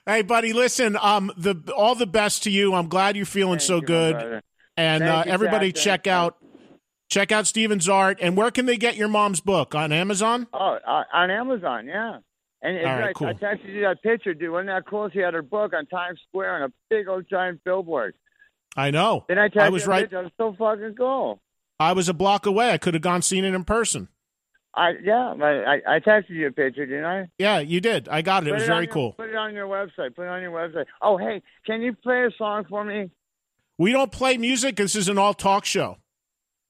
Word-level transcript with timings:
Hey, 0.06 0.22
buddy, 0.22 0.52
listen. 0.52 0.96
Um, 1.00 1.30
the 1.36 1.54
all 1.76 1.94
the 1.94 2.06
best 2.06 2.44
to 2.44 2.50
you. 2.50 2.74
I'm 2.74 2.88
glad 2.88 3.16
you're 3.16 3.26
feeling 3.26 3.58
Thank 3.58 3.66
so 3.66 3.76
you, 3.76 3.82
good. 3.82 4.42
And 4.76 5.04
uh, 5.04 5.24
you, 5.26 5.32
everybody, 5.32 5.68
Captain. 5.68 5.82
check 5.82 6.06
out 6.06 6.38
check 7.08 7.32
out 7.32 7.46
Steven's 7.46 7.88
art. 7.88 8.18
And 8.20 8.36
where 8.36 8.50
can 8.50 8.66
they 8.66 8.76
get 8.76 8.96
your 8.96 9.08
mom's 9.08 9.40
book 9.40 9.74
on 9.74 9.92
Amazon? 9.92 10.46
Oh, 10.52 10.78
uh, 10.86 11.04
on 11.12 11.30
Amazon, 11.30 11.86
yeah. 11.86 12.18
And 12.62 12.76
it's 12.76 12.86
All 12.86 12.92
right, 12.92 13.06
like, 13.06 13.16
cool. 13.16 13.28
I 13.28 13.32
texted 13.34 13.72
you 13.72 13.82
that 13.82 14.02
picture, 14.02 14.34
dude. 14.34 14.50
Wasn't 14.50 14.68
that 14.68 14.86
cool? 14.86 15.08
She 15.10 15.18
had 15.18 15.34
her 15.34 15.42
book 15.42 15.72
on 15.74 15.86
Times 15.86 16.20
Square 16.28 16.56
on 16.56 16.62
a 16.62 16.72
big 16.88 17.08
old 17.08 17.26
giant 17.28 17.62
billboard. 17.64 18.14
I 18.76 18.90
know. 18.90 19.24
Then 19.28 19.38
I 19.38 19.48
texted 19.48 19.62
I 19.62 19.68
was 19.70 19.86
right. 19.86 20.02
picture. 20.02 20.16
That 20.16 20.24
was 20.24 20.32
so 20.36 20.56
fucking 20.58 20.94
cool. 20.96 21.40
I 21.80 21.92
was 21.92 22.08
a 22.08 22.14
block 22.14 22.44
away. 22.46 22.70
I 22.70 22.78
could 22.78 22.94
have 22.94 23.02
gone 23.02 23.22
seen 23.22 23.44
it 23.44 23.54
in 23.54 23.64
person. 23.64 24.08
I 24.74 24.92
yeah, 25.02 25.34
I, 25.42 25.80
I 25.96 25.98
texted 25.98 26.28
you 26.30 26.46
a 26.46 26.52
picture, 26.52 26.86
didn't 26.86 27.04
I? 27.04 27.28
Yeah, 27.38 27.58
you 27.58 27.80
did. 27.80 28.08
I 28.08 28.22
got 28.22 28.44
it. 28.44 28.50
It 28.50 28.52
was 28.52 28.62
on 28.62 28.68
very 28.68 28.84
your- 28.84 28.92
cool. 28.94 29.12
Put 29.14 29.30
it 29.30 29.34
on 29.34 29.54
your 29.54 29.66
website. 29.66 30.14
Put 30.14 30.22
it 30.24 30.28
on 30.28 30.42
your 30.42 30.52
website. 30.52 30.84
Oh, 31.02 31.16
hey, 31.16 31.42
can 31.66 31.82
you 31.82 31.92
play 31.94 32.24
a 32.24 32.30
song 32.38 32.66
for 32.68 32.84
me? 32.84 33.10
We 33.78 33.90
don't 33.92 34.12
play 34.12 34.36
music. 34.36 34.76
This 34.76 34.94
is 34.94 35.08
an 35.08 35.18
all 35.18 35.34
talk 35.34 35.64
show. 35.64 35.96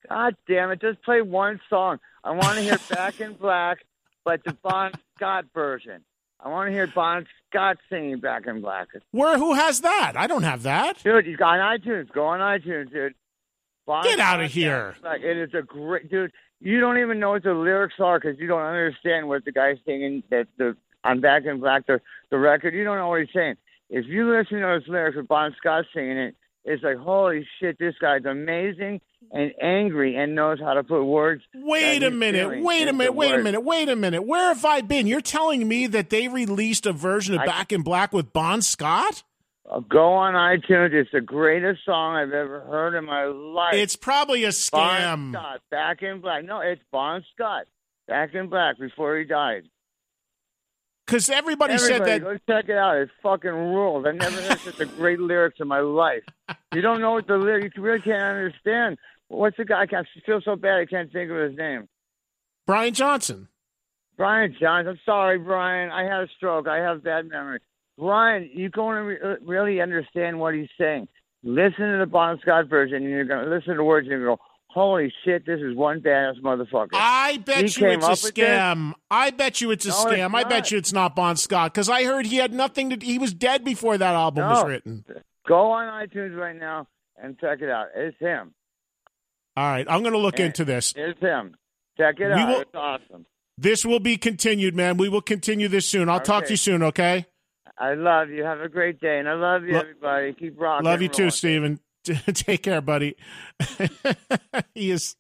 God 0.09 0.35
damn 0.49 0.71
it! 0.71 0.81
Just 0.81 1.03
play 1.03 1.21
one 1.21 1.61
song. 1.69 1.99
I 2.25 2.31
want 2.31 2.57
to 2.57 2.63
hear 2.63 2.79
Back 2.91 3.21
in 3.21 3.35
Black, 3.35 3.79
but 4.25 4.43
the 4.45 4.55
Bon 4.63 4.93
Scott 5.17 5.45
version. 5.53 6.03
I 6.43 6.49
want 6.49 6.69
to 6.69 6.73
hear 6.73 6.87
Bon 6.87 7.27
Scott 7.51 7.77
singing 7.91 8.19
Back 8.21 8.47
in 8.47 8.63
Black. 8.63 8.89
Where? 9.11 9.37
Who 9.37 9.53
has 9.53 9.81
that? 9.83 10.15
I 10.17 10.27
don't 10.27 10.43
have 10.45 10.63
that. 10.63 11.03
Dude, 11.05 11.27
you 11.27 11.37
got 11.37 11.59
on 11.61 11.79
iTunes. 11.79 12.11
Go 12.13 12.25
on 12.25 12.41
iTunes, 12.41 12.91
dude. 12.91 13.15
Get 14.05 14.19
out 14.21 14.41
of 14.41 14.51
here. 14.51 14.97
Like 15.03 15.23
it 15.23 15.37
is 15.37 15.55
a 15.55 15.63
great 15.63 16.11
dude. 16.11 16.33
You 16.61 16.81
don't 16.81 16.99
even 16.99 17.19
know 17.19 17.31
what 17.31 17.43
the 17.43 17.55
lyrics 17.55 17.95
are 17.99 18.19
because 18.21 18.39
you 18.39 18.47
don't 18.47 18.61
understand 18.63 19.29
what 19.29 19.45
the 19.45 19.53
guy's 19.53 19.79
singing. 19.87 20.23
That 20.31 20.47
the 20.59 20.77
on 21.05 21.21
Back 21.21 21.45
in 21.47 21.61
Black, 21.61 21.87
the 21.87 22.01
the 22.31 22.39
record. 22.39 22.75
You 22.75 22.85
don't 22.85 22.99
know 22.99 23.09
what 23.09 23.21
he's 23.21 23.33
saying. 23.35 23.57
If 23.89 24.07
you 24.07 24.31
listen 24.31 24.61
to 24.61 24.67
those 24.67 24.87
lyrics 24.89 25.17
with 25.17 25.27
Bon 25.29 25.55
Scott 25.59 25.85
singing 25.95 26.19
it, 26.19 26.37
it's 26.65 26.83
like 26.83 26.99
holy 26.99 27.47
shit, 27.59 27.79
this 27.79 27.95
guy's 28.01 28.25
amazing 28.25 29.01
and 29.33 29.53
angry 29.61 30.17
and 30.17 30.35
knows 30.35 30.59
how 30.61 30.75
to 30.75 30.83
put 30.83 31.05
words. 31.05 31.43
Wait 31.55 32.03
a 32.03 32.11
minute. 32.11 32.63
Wait 32.63 32.89
a 32.89 32.93
minute. 32.93 33.15
Wait 33.15 33.33
a 33.35 33.39
minute. 33.39 33.61
Wait 33.63 33.89
a 33.89 33.97
minute. 33.97 34.23
Where 34.23 34.53
have 34.53 34.65
I 34.65 34.81
been? 34.81 35.07
You're 35.07 35.21
telling 35.21 35.67
me 35.67 35.87
that 35.89 36.11
they 36.11 36.29
released 36.29 36.87
a 36.87 36.93
version 36.93 37.35
of 37.35 37.41
I- 37.41 37.47
Back 37.47 37.73
in 37.73 37.83
Black 37.83 38.13
with 38.13 38.33
Bon 38.33 38.61
Scott? 38.63 39.23
Go 39.89 40.13
on 40.15 40.35
iTunes. 40.35 40.93
It's 40.93 41.11
the 41.13 41.21
greatest 41.21 41.85
song 41.85 42.17
I've 42.17 42.33
ever 42.33 42.61
heard 42.61 42.97
in 42.97 43.05
my 43.05 43.25
life. 43.25 43.75
It's 43.75 43.95
probably 43.95 44.43
a 44.43 44.49
Bon 44.49 44.53
scam. 44.53 45.33
Scott, 45.33 45.61
Back 45.71 46.03
in 46.03 46.21
Black. 46.21 46.45
No, 46.45 46.61
it's 46.61 46.83
Bon 46.91 47.25
Scott, 47.35 47.67
Back 48.09 48.35
in 48.35 48.49
Black 48.49 48.79
before 48.79 49.17
he 49.17 49.25
died. 49.25 49.63
Because 51.07 51.29
everybody, 51.31 51.75
Everybody, 51.75 51.99
said 51.99 52.07
that. 52.07 52.23
go 52.23 52.37
check 52.55 52.69
it 52.69 52.77
out. 52.77 52.97
It 52.97 53.11
fucking 53.23 53.51
rules. 53.51 54.07
I've 54.07 54.15
never 54.17 54.41
heard 54.43 54.59
such 54.61 54.81
a 54.81 54.87
great 54.87 55.19
lyrics 55.21 55.59
in 55.61 55.69
my 55.69 55.81
life. 55.81 56.23
You 56.73 56.83
don't 56.83 57.01
know 57.01 57.11
what 57.15 57.27
the 57.27 57.37
lyrics. 57.37 57.77
You 57.77 57.83
really 57.83 58.01
can't 58.01 58.23
understand. 58.23 58.97
What's 59.27 59.57
the 59.57 59.65
guy? 59.65 59.81
I 59.83 59.87
can't- 59.87 60.07
feel 60.25 60.41
so 60.41 60.55
bad. 60.55 60.79
I 60.79 60.87
can't 60.87 61.13
think 61.13 61.29
of 61.29 61.37
his 61.37 61.57
name. 61.59 61.89
Brian 62.65 62.95
Johnson. 62.95 63.49
Brian 64.17 64.55
Johnson. 64.61 64.91
I'm 64.93 65.01
sorry, 65.05 65.39
Brian. 65.39 65.91
I 65.91 66.05
had 66.05 66.21
a 66.23 66.29
stroke. 66.37 66.69
I 66.69 66.77
have 66.79 67.03
bad 67.03 67.29
memory. 67.29 67.59
Brian, 68.01 68.51
you're 68.53 68.71
going 68.71 68.97
to 68.97 69.03
re- 69.03 69.19
uh, 69.23 69.37
really 69.45 69.81
understand 69.81 70.41
what 70.41 70.55
he's 70.55 70.69
saying. 70.79 71.07
Listen 71.45 71.93
to 71.93 71.99
the 71.99 72.07
Bon 72.07 72.39
Scott 72.43 72.67
version, 72.69 72.97
and 72.97 73.11
you're 73.11 73.25
going 73.25 73.45
to 73.45 73.51
listen 73.51 73.71
to 73.73 73.77
the 73.77 73.85
words, 73.85 74.07
and 74.07 74.13
you're 74.13 74.25
going 74.25 74.37
to 74.37 74.41
go, 74.41 74.45
"Holy 74.69 75.13
shit, 75.25 75.47
this 75.47 75.61
is 75.61 75.77
one 75.77 76.01
badass 76.01 76.41
motherfucker." 76.43 76.89
I 76.95 77.39
bet 77.45 77.57
He 77.71 77.81
you 77.81 77.89
it's 77.91 78.05
a 78.05 78.11
up 78.11 78.11
with 78.23 78.35
this? 78.35 78.45
scam. 78.49 78.93
I 79.11 79.31
bet 79.31 79.61
you 79.61 79.71
it's 79.71 79.85
a 79.87 79.91
No, 79.91 79.95
it's 79.95 80.05
scam. 80.05 80.35
I 80.35 80.45
bet 80.45 80.71
you 80.71 80.79
it's 80.79 80.93
not 80.93 81.15
Bon 81.15 81.37
Scott 81.37 81.73
because 81.73 81.89
I 81.89 82.05
heard 82.05 82.27
he 82.27 82.37
had 82.37 82.53
nothing 82.53 82.91
to. 82.91 83.05
He 83.07 83.19
was 83.19 83.33
dead 83.33 83.65
before 83.65 83.97
that 83.99 84.15
album 84.15 84.49
was 84.49 84.67
written. 84.67 85.05
Go 85.47 85.71
on 85.73 85.87
iTunes 86.07 86.37
right 86.37 86.57
now 86.59 86.87
and 87.23 87.39
check 87.39 87.61
it 87.63 87.71
out. 87.71 87.87
It's 87.95 88.19
him. 88.19 88.53
All 89.57 89.71
right, 89.71 89.87
I'm 89.89 90.01
going 90.03 90.13
to 90.13 90.19
look 90.19 90.39
Yeah. 90.39 90.47
into 90.47 90.65
this. 90.65 90.95
It's 90.97 91.21
him. 91.21 91.55
Check 91.99 92.21
it 92.21 92.27
We 92.29 92.33
out. 92.33 92.49
will- 92.49 92.61
It's 92.61 92.75
awesome. 92.75 93.27
This 93.59 93.85
will 93.85 94.01
be 94.01 94.17
continued, 94.17 94.75
man. 94.75 94.97
We 94.97 95.09
will 95.11 95.21
continue 95.21 95.69
this 95.69 95.87
soon. 95.87 96.09
I'll 96.09 96.21
talk 96.21 96.45
to 96.45 96.51
you 96.51 96.57
soon. 96.57 96.83
Okay. 96.83 97.27
I 97.81 97.95
love 97.95 98.29
you. 98.29 98.45
Have 98.45 98.61
a 98.61 98.69
great 98.69 99.01
day, 99.01 99.19
and 99.19 99.29
I 99.29 99.35
love 99.35 99.65
you, 99.65 99.73
Lo- 99.73 99.81
everybody. 99.81 100.35
Keep 100.35 100.61
rocking. 100.61 100.85
Love 100.85 101.01
you 101.01 101.09
too. 101.09 101.31
Steven. 101.31 101.81
Take 102.05 102.63
care, 102.63 102.83
buddy. 102.83 103.17
he 104.75 104.91
is 104.91 105.17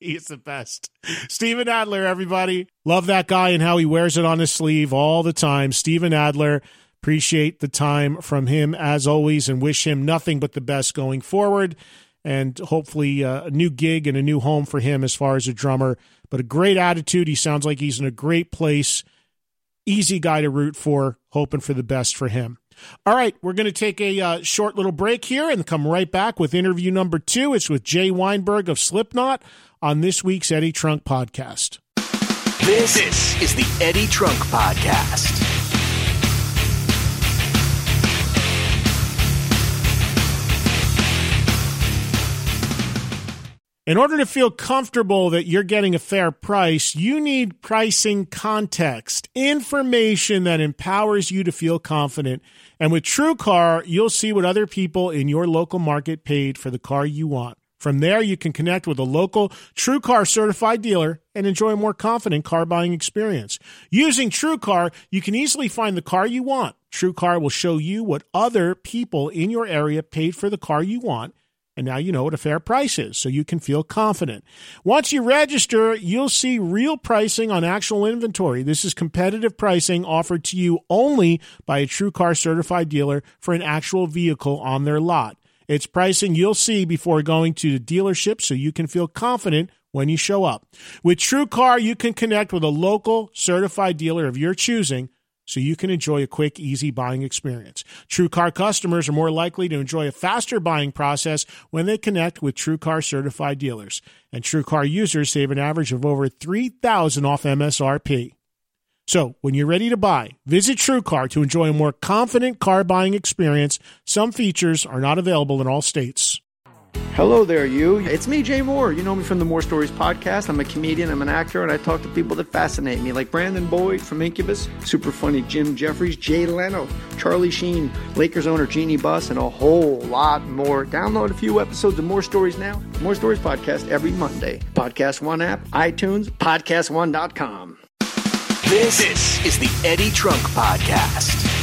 he 0.00 0.16
is 0.16 0.24
the 0.24 0.38
best. 0.38 0.90
Steven 1.28 1.68
Adler, 1.68 2.06
everybody. 2.06 2.66
Love 2.84 3.06
that 3.06 3.26
guy 3.26 3.50
and 3.50 3.62
how 3.62 3.76
he 3.76 3.84
wears 3.84 4.16
it 4.16 4.24
on 4.24 4.38
his 4.38 4.50
sleeve 4.50 4.92
all 4.92 5.22
the 5.22 5.32
time. 5.32 5.70
Steven 5.72 6.12
Adler. 6.12 6.62
Appreciate 7.02 7.60
the 7.60 7.68
time 7.68 8.20
from 8.20 8.48
him 8.48 8.74
as 8.74 9.06
always 9.06 9.48
and 9.48 9.62
wish 9.62 9.86
him 9.86 10.04
nothing 10.04 10.40
but 10.40 10.52
the 10.52 10.60
best 10.60 10.94
going 10.94 11.20
forward. 11.20 11.76
And 12.24 12.58
hopefully 12.58 13.22
uh, 13.22 13.44
a 13.44 13.50
new 13.50 13.70
gig 13.70 14.08
and 14.08 14.16
a 14.16 14.22
new 14.22 14.40
home 14.40 14.66
for 14.66 14.80
him 14.80 15.04
as 15.04 15.14
far 15.14 15.36
as 15.36 15.46
a 15.46 15.54
drummer. 15.54 15.96
But 16.28 16.40
a 16.40 16.44
great 16.44 16.76
attitude. 16.76 17.28
He 17.28 17.36
sounds 17.36 17.64
like 17.64 17.78
he's 17.78 18.00
in 18.00 18.06
a 18.06 18.10
great 18.10 18.50
place. 18.50 19.04
Easy 19.88 20.18
guy 20.18 20.42
to 20.42 20.50
root 20.50 20.76
for. 20.76 21.18
Hoping 21.30 21.60
for 21.60 21.72
the 21.72 21.82
best 21.82 22.14
for 22.14 22.28
him. 22.28 22.58
All 23.06 23.14
right, 23.14 23.34
we're 23.42 23.54
going 23.54 23.64
to 23.64 23.72
take 23.72 24.00
a 24.02 24.20
uh, 24.20 24.42
short 24.42 24.76
little 24.76 24.92
break 24.92 25.24
here 25.24 25.50
and 25.50 25.66
come 25.66 25.86
right 25.86 26.10
back 26.10 26.38
with 26.38 26.54
interview 26.54 26.90
number 26.90 27.18
two. 27.18 27.54
It's 27.54 27.70
with 27.70 27.84
Jay 27.84 28.10
Weinberg 28.10 28.68
of 28.68 28.78
Slipknot 28.78 29.42
on 29.80 30.02
this 30.02 30.22
week's 30.22 30.52
Eddie 30.52 30.72
Trunk 30.72 31.04
podcast. 31.04 31.78
This, 32.66 32.94
this 32.94 33.42
is 33.42 33.54
the 33.54 33.84
Eddie 33.84 34.06
Trunk 34.06 34.36
Podcast. 34.36 35.57
In 43.88 43.96
order 43.96 44.18
to 44.18 44.26
feel 44.26 44.50
comfortable 44.50 45.30
that 45.30 45.46
you're 45.46 45.62
getting 45.62 45.94
a 45.94 45.98
fair 45.98 46.30
price, 46.30 46.94
you 46.94 47.18
need 47.18 47.62
pricing 47.62 48.26
context, 48.26 49.30
information 49.34 50.44
that 50.44 50.60
empowers 50.60 51.30
you 51.30 51.42
to 51.42 51.50
feel 51.50 51.78
confident. 51.78 52.42
And 52.78 52.92
with 52.92 53.04
TrueCar, 53.04 53.84
you'll 53.86 54.10
see 54.10 54.30
what 54.30 54.44
other 54.44 54.66
people 54.66 55.08
in 55.08 55.26
your 55.26 55.46
local 55.46 55.78
market 55.78 56.22
paid 56.22 56.58
for 56.58 56.70
the 56.70 56.78
car 56.78 57.06
you 57.06 57.26
want. 57.26 57.56
From 57.80 58.00
there, 58.00 58.20
you 58.20 58.36
can 58.36 58.52
connect 58.52 58.86
with 58.86 58.98
a 58.98 59.04
local 59.04 59.48
TrueCar 59.74 60.28
certified 60.28 60.82
dealer 60.82 61.22
and 61.34 61.46
enjoy 61.46 61.70
a 61.70 61.76
more 61.76 61.94
confident 61.94 62.44
car 62.44 62.66
buying 62.66 62.92
experience. 62.92 63.58
Using 63.88 64.28
TrueCar, 64.28 64.92
you 65.10 65.22
can 65.22 65.34
easily 65.34 65.66
find 65.66 65.96
the 65.96 66.02
car 66.02 66.26
you 66.26 66.42
want. 66.42 66.76
TrueCar 66.92 67.40
will 67.40 67.48
show 67.48 67.78
you 67.78 68.04
what 68.04 68.24
other 68.34 68.74
people 68.74 69.30
in 69.30 69.48
your 69.48 69.66
area 69.66 70.02
paid 70.02 70.36
for 70.36 70.50
the 70.50 70.58
car 70.58 70.82
you 70.82 71.00
want 71.00 71.32
and 71.78 71.86
now 71.86 71.96
you 71.96 72.10
know 72.10 72.24
what 72.24 72.34
a 72.34 72.38
fair 72.38 72.58
price 72.58 72.98
is, 72.98 73.16
so 73.16 73.28
you 73.28 73.44
can 73.44 73.60
feel 73.60 73.84
confident. 73.84 74.42
Once 74.82 75.12
you 75.12 75.22
register, 75.22 75.94
you'll 75.94 76.28
see 76.28 76.58
real 76.58 76.96
pricing 76.96 77.52
on 77.52 77.62
actual 77.62 78.04
inventory. 78.04 78.64
This 78.64 78.84
is 78.84 78.94
competitive 78.94 79.56
pricing 79.56 80.04
offered 80.04 80.42
to 80.44 80.56
you 80.56 80.80
only 80.90 81.40
by 81.66 81.78
a 81.78 81.86
TrueCar 81.86 82.36
certified 82.36 82.88
dealer 82.88 83.22
for 83.38 83.54
an 83.54 83.62
actual 83.62 84.08
vehicle 84.08 84.58
on 84.58 84.82
their 84.82 85.00
lot. 85.00 85.36
It's 85.68 85.86
pricing 85.86 86.34
you'll 86.34 86.54
see 86.54 86.84
before 86.84 87.22
going 87.22 87.54
to 87.54 87.78
the 87.78 87.84
dealership 87.84 88.40
so 88.40 88.54
you 88.54 88.72
can 88.72 88.88
feel 88.88 89.06
confident 89.06 89.70
when 89.92 90.08
you 90.08 90.16
show 90.16 90.42
up. 90.42 90.66
With 91.04 91.18
TrueCar, 91.18 91.80
you 91.80 91.94
can 91.94 92.12
connect 92.12 92.52
with 92.52 92.64
a 92.64 92.68
local 92.68 93.30
certified 93.34 93.96
dealer 93.96 94.26
of 94.26 94.36
your 94.36 94.54
choosing 94.54 95.10
so 95.48 95.60
you 95.60 95.76
can 95.76 95.88
enjoy 95.88 96.22
a 96.22 96.26
quick, 96.26 96.60
easy 96.60 96.90
buying 96.90 97.22
experience. 97.22 97.82
TrueCar 98.06 98.52
customers 98.52 99.08
are 99.08 99.12
more 99.12 99.30
likely 99.30 99.66
to 99.70 99.78
enjoy 99.78 100.06
a 100.06 100.12
faster 100.12 100.60
buying 100.60 100.92
process 100.92 101.46
when 101.70 101.86
they 101.86 101.96
connect 101.96 102.42
with 102.42 102.54
TrueCar 102.54 103.02
certified 103.02 103.58
dealers. 103.58 104.02
And 104.30 104.44
TrueCar 104.44 104.88
users 104.88 105.30
save 105.30 105.50
an 105.50 105.58
average 105.58 105.90
of 105.90 106.04
over 106.04 106.28
3000 106.28 107.24
off 107.24 107.44
MSRP. 107.44 108.32
So, 109.06 109.36
when 109.40 109.54
you're 109.54 109.66
ready 109.66 109.88
to 109.88 109.96
buy, 109.96 110.32
visit 110.44 110.76
TrueCar 110.76 111.30
to 111.30 111.42
enjoy 111.42 111.70
a 111.70 111.72
more 111.72 111.94
confident 111.94 112.58
car 112.58 112.84
buying 112.84 113.14
experience. 113.14 113.78
Some 114.04 114.32
features 114.32 114.84
are 114.84 115.00
not 115.00 115.18
available 115.18 115.62
in 115.62 115.66
all 115.66 115.80
states. 115.80 116.42
Hello 116.94 117.44
there, 117.44 117.66
you. 117.66 117.98
It's 117.98 118.28
me, 118.28 118.44
Jay 118.44 118.60
Mohr. 118.60 118.96
You 118.96 119.02
know 119.02 119.16
me 119.16 119.24
from 119.24 119.40
the 119.40 119.44
Mohr 119.44 119.60
Stories 119.60 119.90
podcast. 119.90 120.48
I'm 120.48 120.60
a 120.60 120.64
comedian, 120.64 121.10
I'm 121.10 121.20
an 121.20 121.28
actor, 121.28 121.64
and 121.64 121.72
I 121.72 121.76
talk 121.76 122.00
to 122.02 122.08
people 122.10 122.36
that 122.36 122.52
fascinate 122.52 123.00
me, 123.00 123.10
like 123.10 123.32
Brandon 123.32 123.66
Boyd 123.66 124.00
from 124.00 124.22
Incubus, 124.22 124.68
super 124.84 125.10
funny 125.10 125.42
Jim 125.42 125.74
Jeffries, 125.74 126.14
Jay 126.14 126.46
Leno, 126.46 126.86
Charlie 127.18 127.50
Sheen, 127.50 127.90
Lakers 128.14 128.46
owner 128.46 128.66
Jeanie 128.66 128.96
Buss, 128.96 129.30
and 129.30 129.38
a 129.38 129.48
whole 129.50 129.98
lot 130.02 130.44
more. 130.44 130.84
Download 130.86 131.30
a 131.30 131.34
few 131.34 131.60
episodes 131.60 131.98
of 131.98 132.04
Mohr 132.04 132.22
Stories 132.22 132.56
now. 132.56 132.74
Mohr 133.00 133.16
Stories 133.16 133.40
podcast 133.40 133.88
every 133.88 134.12
Monday. 134.12 134.60
Podcast 134.74 135.20
One 135.20 135.42
app, 135.42 135.66
iTunes, 135.70 136.26
podcast1.com. 136.30 137.78
This, 138.68 138.98
this 138.98 139.44
is 139.44 139.58
the 139.58 139.88
Eddie 139.88 140.10
Trunk 140.10 140.40
Podcast. 140.50 141.57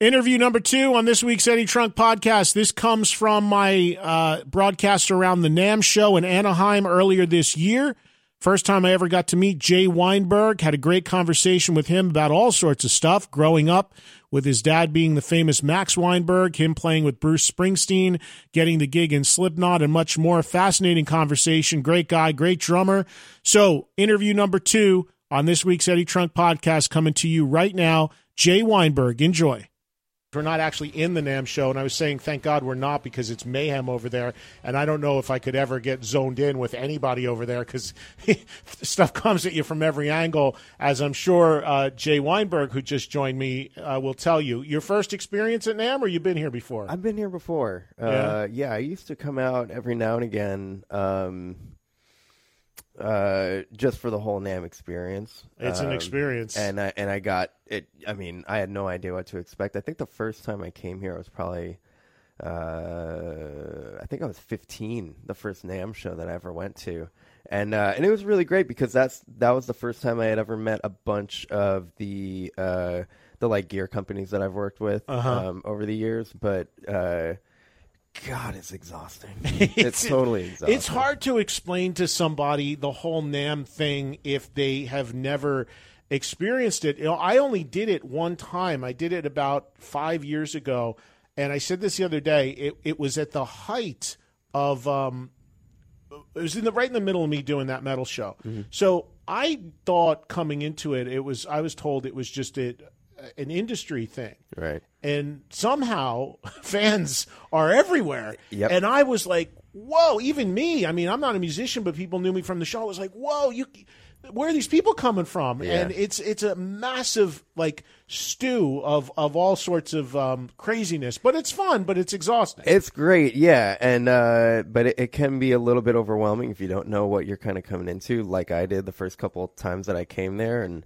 Interview 0.00 0.38
number 0.38 0.60
two 0.60 0.94
on 0.94 1.06
this 1.06 1.24
week's 1.24 1.48
Eddie 1.48 1.64
Trunk 1.64 1.96
podcast. 1.96 2.52
This 2.52 2.70
comes 2.70 3.10
from 3.10 3.42
my 3.42 3.98
uh, 4.00 4.44
broadcast 4.44 5.10
around 5.10 5.40
the 5.40 5.48
NAMM 5.48 5.82
show 5.82 6.16
in 6.16 6.24
Anaheim 6.24 6.86
earlier 6.86 7.26
this 7.26 7.56
year. 7.56 7.96
First 8.40 8.64
time 8.64 8.84
I 8.84 8.92
ever 8.92 9.08
got 9.08 9.26
to 9.28 9.36
meet 9.36 9.58
Jay 9.58 9.88
Weinberg. 9.88 10.60
Had 10.60 10.74
a 10.74 10.78
great 10.78 11.04
conversation 11.04 11.74
with 11.74 11.88
him 11.88 12.10
about 12.10 12.30
all 12.30 12.52
sorts 12.52 12.84
of 12.84 12.92
stuff. 12.92 13.28
Growing 13.32 13.68
up 13.68 13.92
with 14.30 14.44
his 14.44 14.62
dad 14.62 14.92
being 14.92 15.16
the 15.16 15.20
famous 15.20 15.64
Max 15.64 15.96
Weinberg, 15.96 16.54
him 16.54 16.76
playing 16.76 17.02
with 17.02 17.18
Bruce 17.18 17.50
Springsteen, 17.50 18.20
getting 18.52 18.78
the 18.78 18.86
gig 18.86 19.12
in 19.12 19.24
Slipknot, 19.24 19.82
and 19.82 19.92
much 19.92 20.16
more. 20.16 20.44
Fascinating 20.44 21.06
conversation. 21.06 21.82
Great 21.82 22.08
guy, 22.08 22.30
great 22.30 22.60
drummer. 22.60 23.04
So, 23.42 23.88
interview 23.96 24.32
number 24.32 24.60
two 24.60 25.08
on 25.28 25.46
this 25.46 25.64
week's 25.64 25.88
Eddie 25.88 26.04
Trunk 26.04 26.34
podcast 26.34 26.88
coming 26.88 27.14
to 27.14 27.26
you 27.26 27.44
right 27.44 27.74
now. 27.74 28.10
Jay 28.36 28.62
Weinberg. 28.62 29.20
Enjoy. 29.20 29.67
We're 30.34 30.42
not 30.42 30.60
actually 30.60 30.90
in 30.90 31.14
the 31.14 31.22
NAMM 31.22 31.46
show, 31.46 31.70
and 31.70 31.78
I 31.78 31.82
was 31.82 31.94
saying, 31.94 32.18
thank 32.18 32.42
God 32.42 32.62
we're 32.62 32.74
not 32.74 33.02
because 33.02 33.30
it's 33.30 33.46
mayhem 33.46 33.88
over 33.88 34.10
there, 34.10 34.34
and 34.62 34.76
I 34.76 34.84
don't 34.84 35.00
know 35.00 35.18
if 35.18 35.30
I 35.30 35.38
could 35.38 35.54
ever 35.54 35.80
get 35.80 36.04
zoned 36.04 36.38
in 36.38 36.58
with 36.58 36.74
anybody 36.74 37.26
over 37.26 37.46
there 37.46 37.60
because 37.60 37.94
stuff 38.82 39.14
comes 39.14 39.46
at 39.46 39.54
you 39.54 39.62
from 39.62 39.82
every 39.82 40.10
angle, 40.10 40.54
as 40.78 41.00
I'm 41.00 41.14
sure 41.14 41.64
uh, 41.64 41.88
Jay 41.88 42.20
Weinberg, 42.20 42.72
who 42.72 42.82
just 42.82 43.10
joined 43.10 43.38
me, 43.38 43.70
uh, 43.78 44.00
will 44.02 44.12
tell 44.12 44.38
you. 44.38 44.60
Your 44.60 44.82
first 44.82 45.14
experience 45.14 45.66
at 45.66 45.78
NAMM, 45.78 46.02
or 46.02 46.08
you've 46.08 46.22
been 46.22 46.36
here 46.36 46.50
before? 46.50 46.84
I've 46.90 47.00
been 47.00 47.16
here 47.16 47.30
before. 47.30 47.86
Yeah. 47.98 48.04
Uh, 48.06 48.48
yeah, 48.52 48.74
I 48.74 48.78
used 48.78 49.06
to 49.06 49.16
come 49.16 49.38
out 49.38 49.70
every 49.70 49.94
now 49.94 50.16
and 50.16 50.24
again. 50.24 50.84
Um, 50.90 51.56
uh, 52.98 53.62
just 53.76 53.98
for 53.98 54.10
the 54.10 54.18
whole 54.18 54.40
NAMM 54.40 54.64
experience. 54.64 55.44
It's 55.58 55.80
an 55.80 55.86
Um, 55.86 55.92
experience. 55.92 56.56
and 56.56 56.80
I 56.80 56.92
and 56.96 57.08
I 57.10 57.18
got 57.20 57.50
it. 57.66 57.88
I 58.06 58.12
mean, 58.14 58.44
I 58.48 58.58
had 58.58 58.70
no 58.70 58.88
idea 58.88 59.12
what 59.14 59.26
to 59.28 59.38
expect. 59.38 59.76
I 59.76 59.80
think 59.80 59.98
the 59.98 60.06
first 60.06 60.44
time 60.44 60.62
I 60.62 60.70
came 60.70 61.00
here, 61.00 61.14
I 61.14 61.18
was 61.18 61.28
probably, 61.28 61.78
uh, 62.42 63.98
I 64.00 64.06
think 64.06 64.22
I 64.22 64.26
was 64.26 64.38
15. 64.38 65.14
The 65.26 65.34
first 65.34 65.66
NAMM 65.66 65.94
show 65.94 66.14
that 66.14 66.28
I 66.28 66.32
ever 66.34 66.52
went 66.52 66.76
to, 66.78 67.08
and 67.50 67.74
uh, 67.74 67.92
and 67.96 68.04
it 68.04 68.10
was 68.10 68.24
really 68.24 68.44
great 68.44 68.68
because 68.68 68.92
that's 68.92 69.22
that 69.38 69.50
was 69.50 69.66
the 69.66 69.74
first 69.74 70.02
time 70.02 70.20
I 70.20 70.26
had 70.26 70.38
ever 70.38 70.56
met 70.56 70.80
a 70.84 70.88
bunch 70.90 71.46
of 71.46 71.92
the 71.96 72.52
uh, 72.58 73.02
the 73.38 73.48
like 73.48 73.68
gear 73.68 73.86
companies 73.86 74.30
that 74.30 74.42
I've 74.42 74.54
worked 74.54 74.80
with 74.80 75.02
Uh-huh. 75.08 75.48
um, 75.48 75.62
over 75.64 75.86
the 75.86 75.94
years, 75.96 76.32
but. 76.32 76.68
God, 78.26 78.56
it's 78.56 78.72
exhausting. 78.72 79.30
It's, 79.76 80.06
totally 80.06 80.44
exhausting. 80.46 80.76
It's 80.76 80.86
hard 80.86 81.20
to 81.22 81.38
explain 81.38 81.94
to 81.94 82.08
somebody 82.08 82.74
the 82.74 82.90
whole 82.90 83.22
NAMM 83.22 83.66
thing 83.66 84.18
if 84.24 84.52
they 84.54 84.84
have 84.86 85.14
never 85.14 85.66
experienced 86.10 86.84
it. 86.84 86.98
You 86.98 87.04
know, 87.04 87.14
I 87.14 87.38
only 87.38 87.64
did 87.64 87.88
it 87.88 88.04
one 88.04 88.36
time. 88.36 88.84
I 88.84 88.92
did 88.92 89.12
it 89.12 89.26
about 89.26 89.70
five 89.78 90.24
years 90.24 90.54
ago, 90.54 90.96
and 91.36 91.52
I 91.52 91.58
said 91.58 91.80
this 91.80 91.96
the 91.96 92.04
other 92.04 92.20
day. 92.20 92.50
It, 92.50 92.74
it 92.84 93.00
was 93.00 93.18
at 93.18 93.32
the 93.32 93.44
height 93.44 94.16
of 94.54 94.88
um, 94.88 95.30
it 96.34 96.40
was 96.40 96.56
in 96.56 96.64
the 96.64 96.72
right 96.72 96.88
in 96.88 96.94
the 96.94 97.00
middle 97.00 97.22
of 97.24 97.30
me 97.30 97.42
doing 97.42 97.66
that 97.68 97.82
metal 97.82 98.04
show. 98.04 98.36
So 98.70 99.06
I 99.26 99.60
thought 99.84 100.28
coming 100.28 100.62
into 100.62 100.94
it, 100.94 101.06
it 101.08 101.20
was 101.20 101.46
I 101.46 101.60
was 101.60 101.74
told 101.74 102.06
it 102.06 102.14
was 102.14 102.30
just 102.30 102.58
a, 102.58 102.74
an 103.36 103.50
industry 103.50 104.06
thing 104.06 104.36
right. 104.56 104.82
And 105.02 105.42
somehow 105.50 106.36
fans 106.62 107.26
are 107.52 107.70
everywhere. 107.70 108.36
Yep. 108.50 108.70
And 108.70 108.86
I 108.86 109.02
was 109.04 109.26
like, 109.26 109.52
"Whoa!" 109.72 110.20
Even 110.20 110.52
me. 110.52 110.86
I 110.86 110.92
mean, 110.92 111.08
I'm 111.08 111.20
not 111.20 111.36
a 111.36 111.38
musician, 111.38 111.82
but 111.82 111.94
people 111.94 112.20
knew 112.20 112.32
me 112.32 112.42
from 112.42 112.58
the 112.58 112.64
show. 112.64 112.80
I 112.80 112.84
was 112.84 112.98
like, 112.98 113.12
"Whoa! 113.12 113.50
You, 113.50 113.66
where 114.32 114.48
are 114.48 114.52
these 114.52 114.68
people 114.68 114.94
coming 114.94 115.24
from?" 115.24 115.62
Yeah. 115.62 115.80
And 115.80 115.92
it's 115.92 116.18
it's 116.20 116.42
a 116.42 116.54
massive 116.56 117.44
like 117.56 117.84
stew 118.06 118.80
of 118.82 119.12
of 119.16 119.36
all 119.36 119.54
sorts 119.56 119.92
of 119.92 120.16
um, 120.16 120.50
craziness. 120.56 121.18
But 121.18 121.34
it's 121.34 121.50
fun, 121.50 121.84
but 121.84 121.96
it's 121.96 122.12
exhausting. 122.12 122.64
It's 122.66 122.90
great, 122.90 123.34
yeah, 123.34 123.76
and 123.80 124.08
uh, 124.08 124.64
but 124.66 124.86
it, 124.86 124.98
it 124.98 125.12
can 125.12 125.38
be 125.38 125.52
a 125.52 125.58
little 125.58 125.82
bit 125.82 125.94
overwhelming 125.94 126.50
if 126.50 126.60
you 126.60 126.68
don't 126.68 126.88
know 126.88 127.06
what 127.06 127.26
you're 127.26 127.36
kind 127.36 127.58
of 127.58 127.64
coming 127.64 127.88
into, 127.88 128.22
like 128.24 128.50
I 128.50 128.66
did 128.66 128.86
the 128.86 128.92
first 128.92 129.18
couple 129.18 129.46
times 129.48 129.86
that 129.86 129.96
I 129.96 130.04
came 130.04 130.36
there, 130.38 130.62
and 130.62 130.84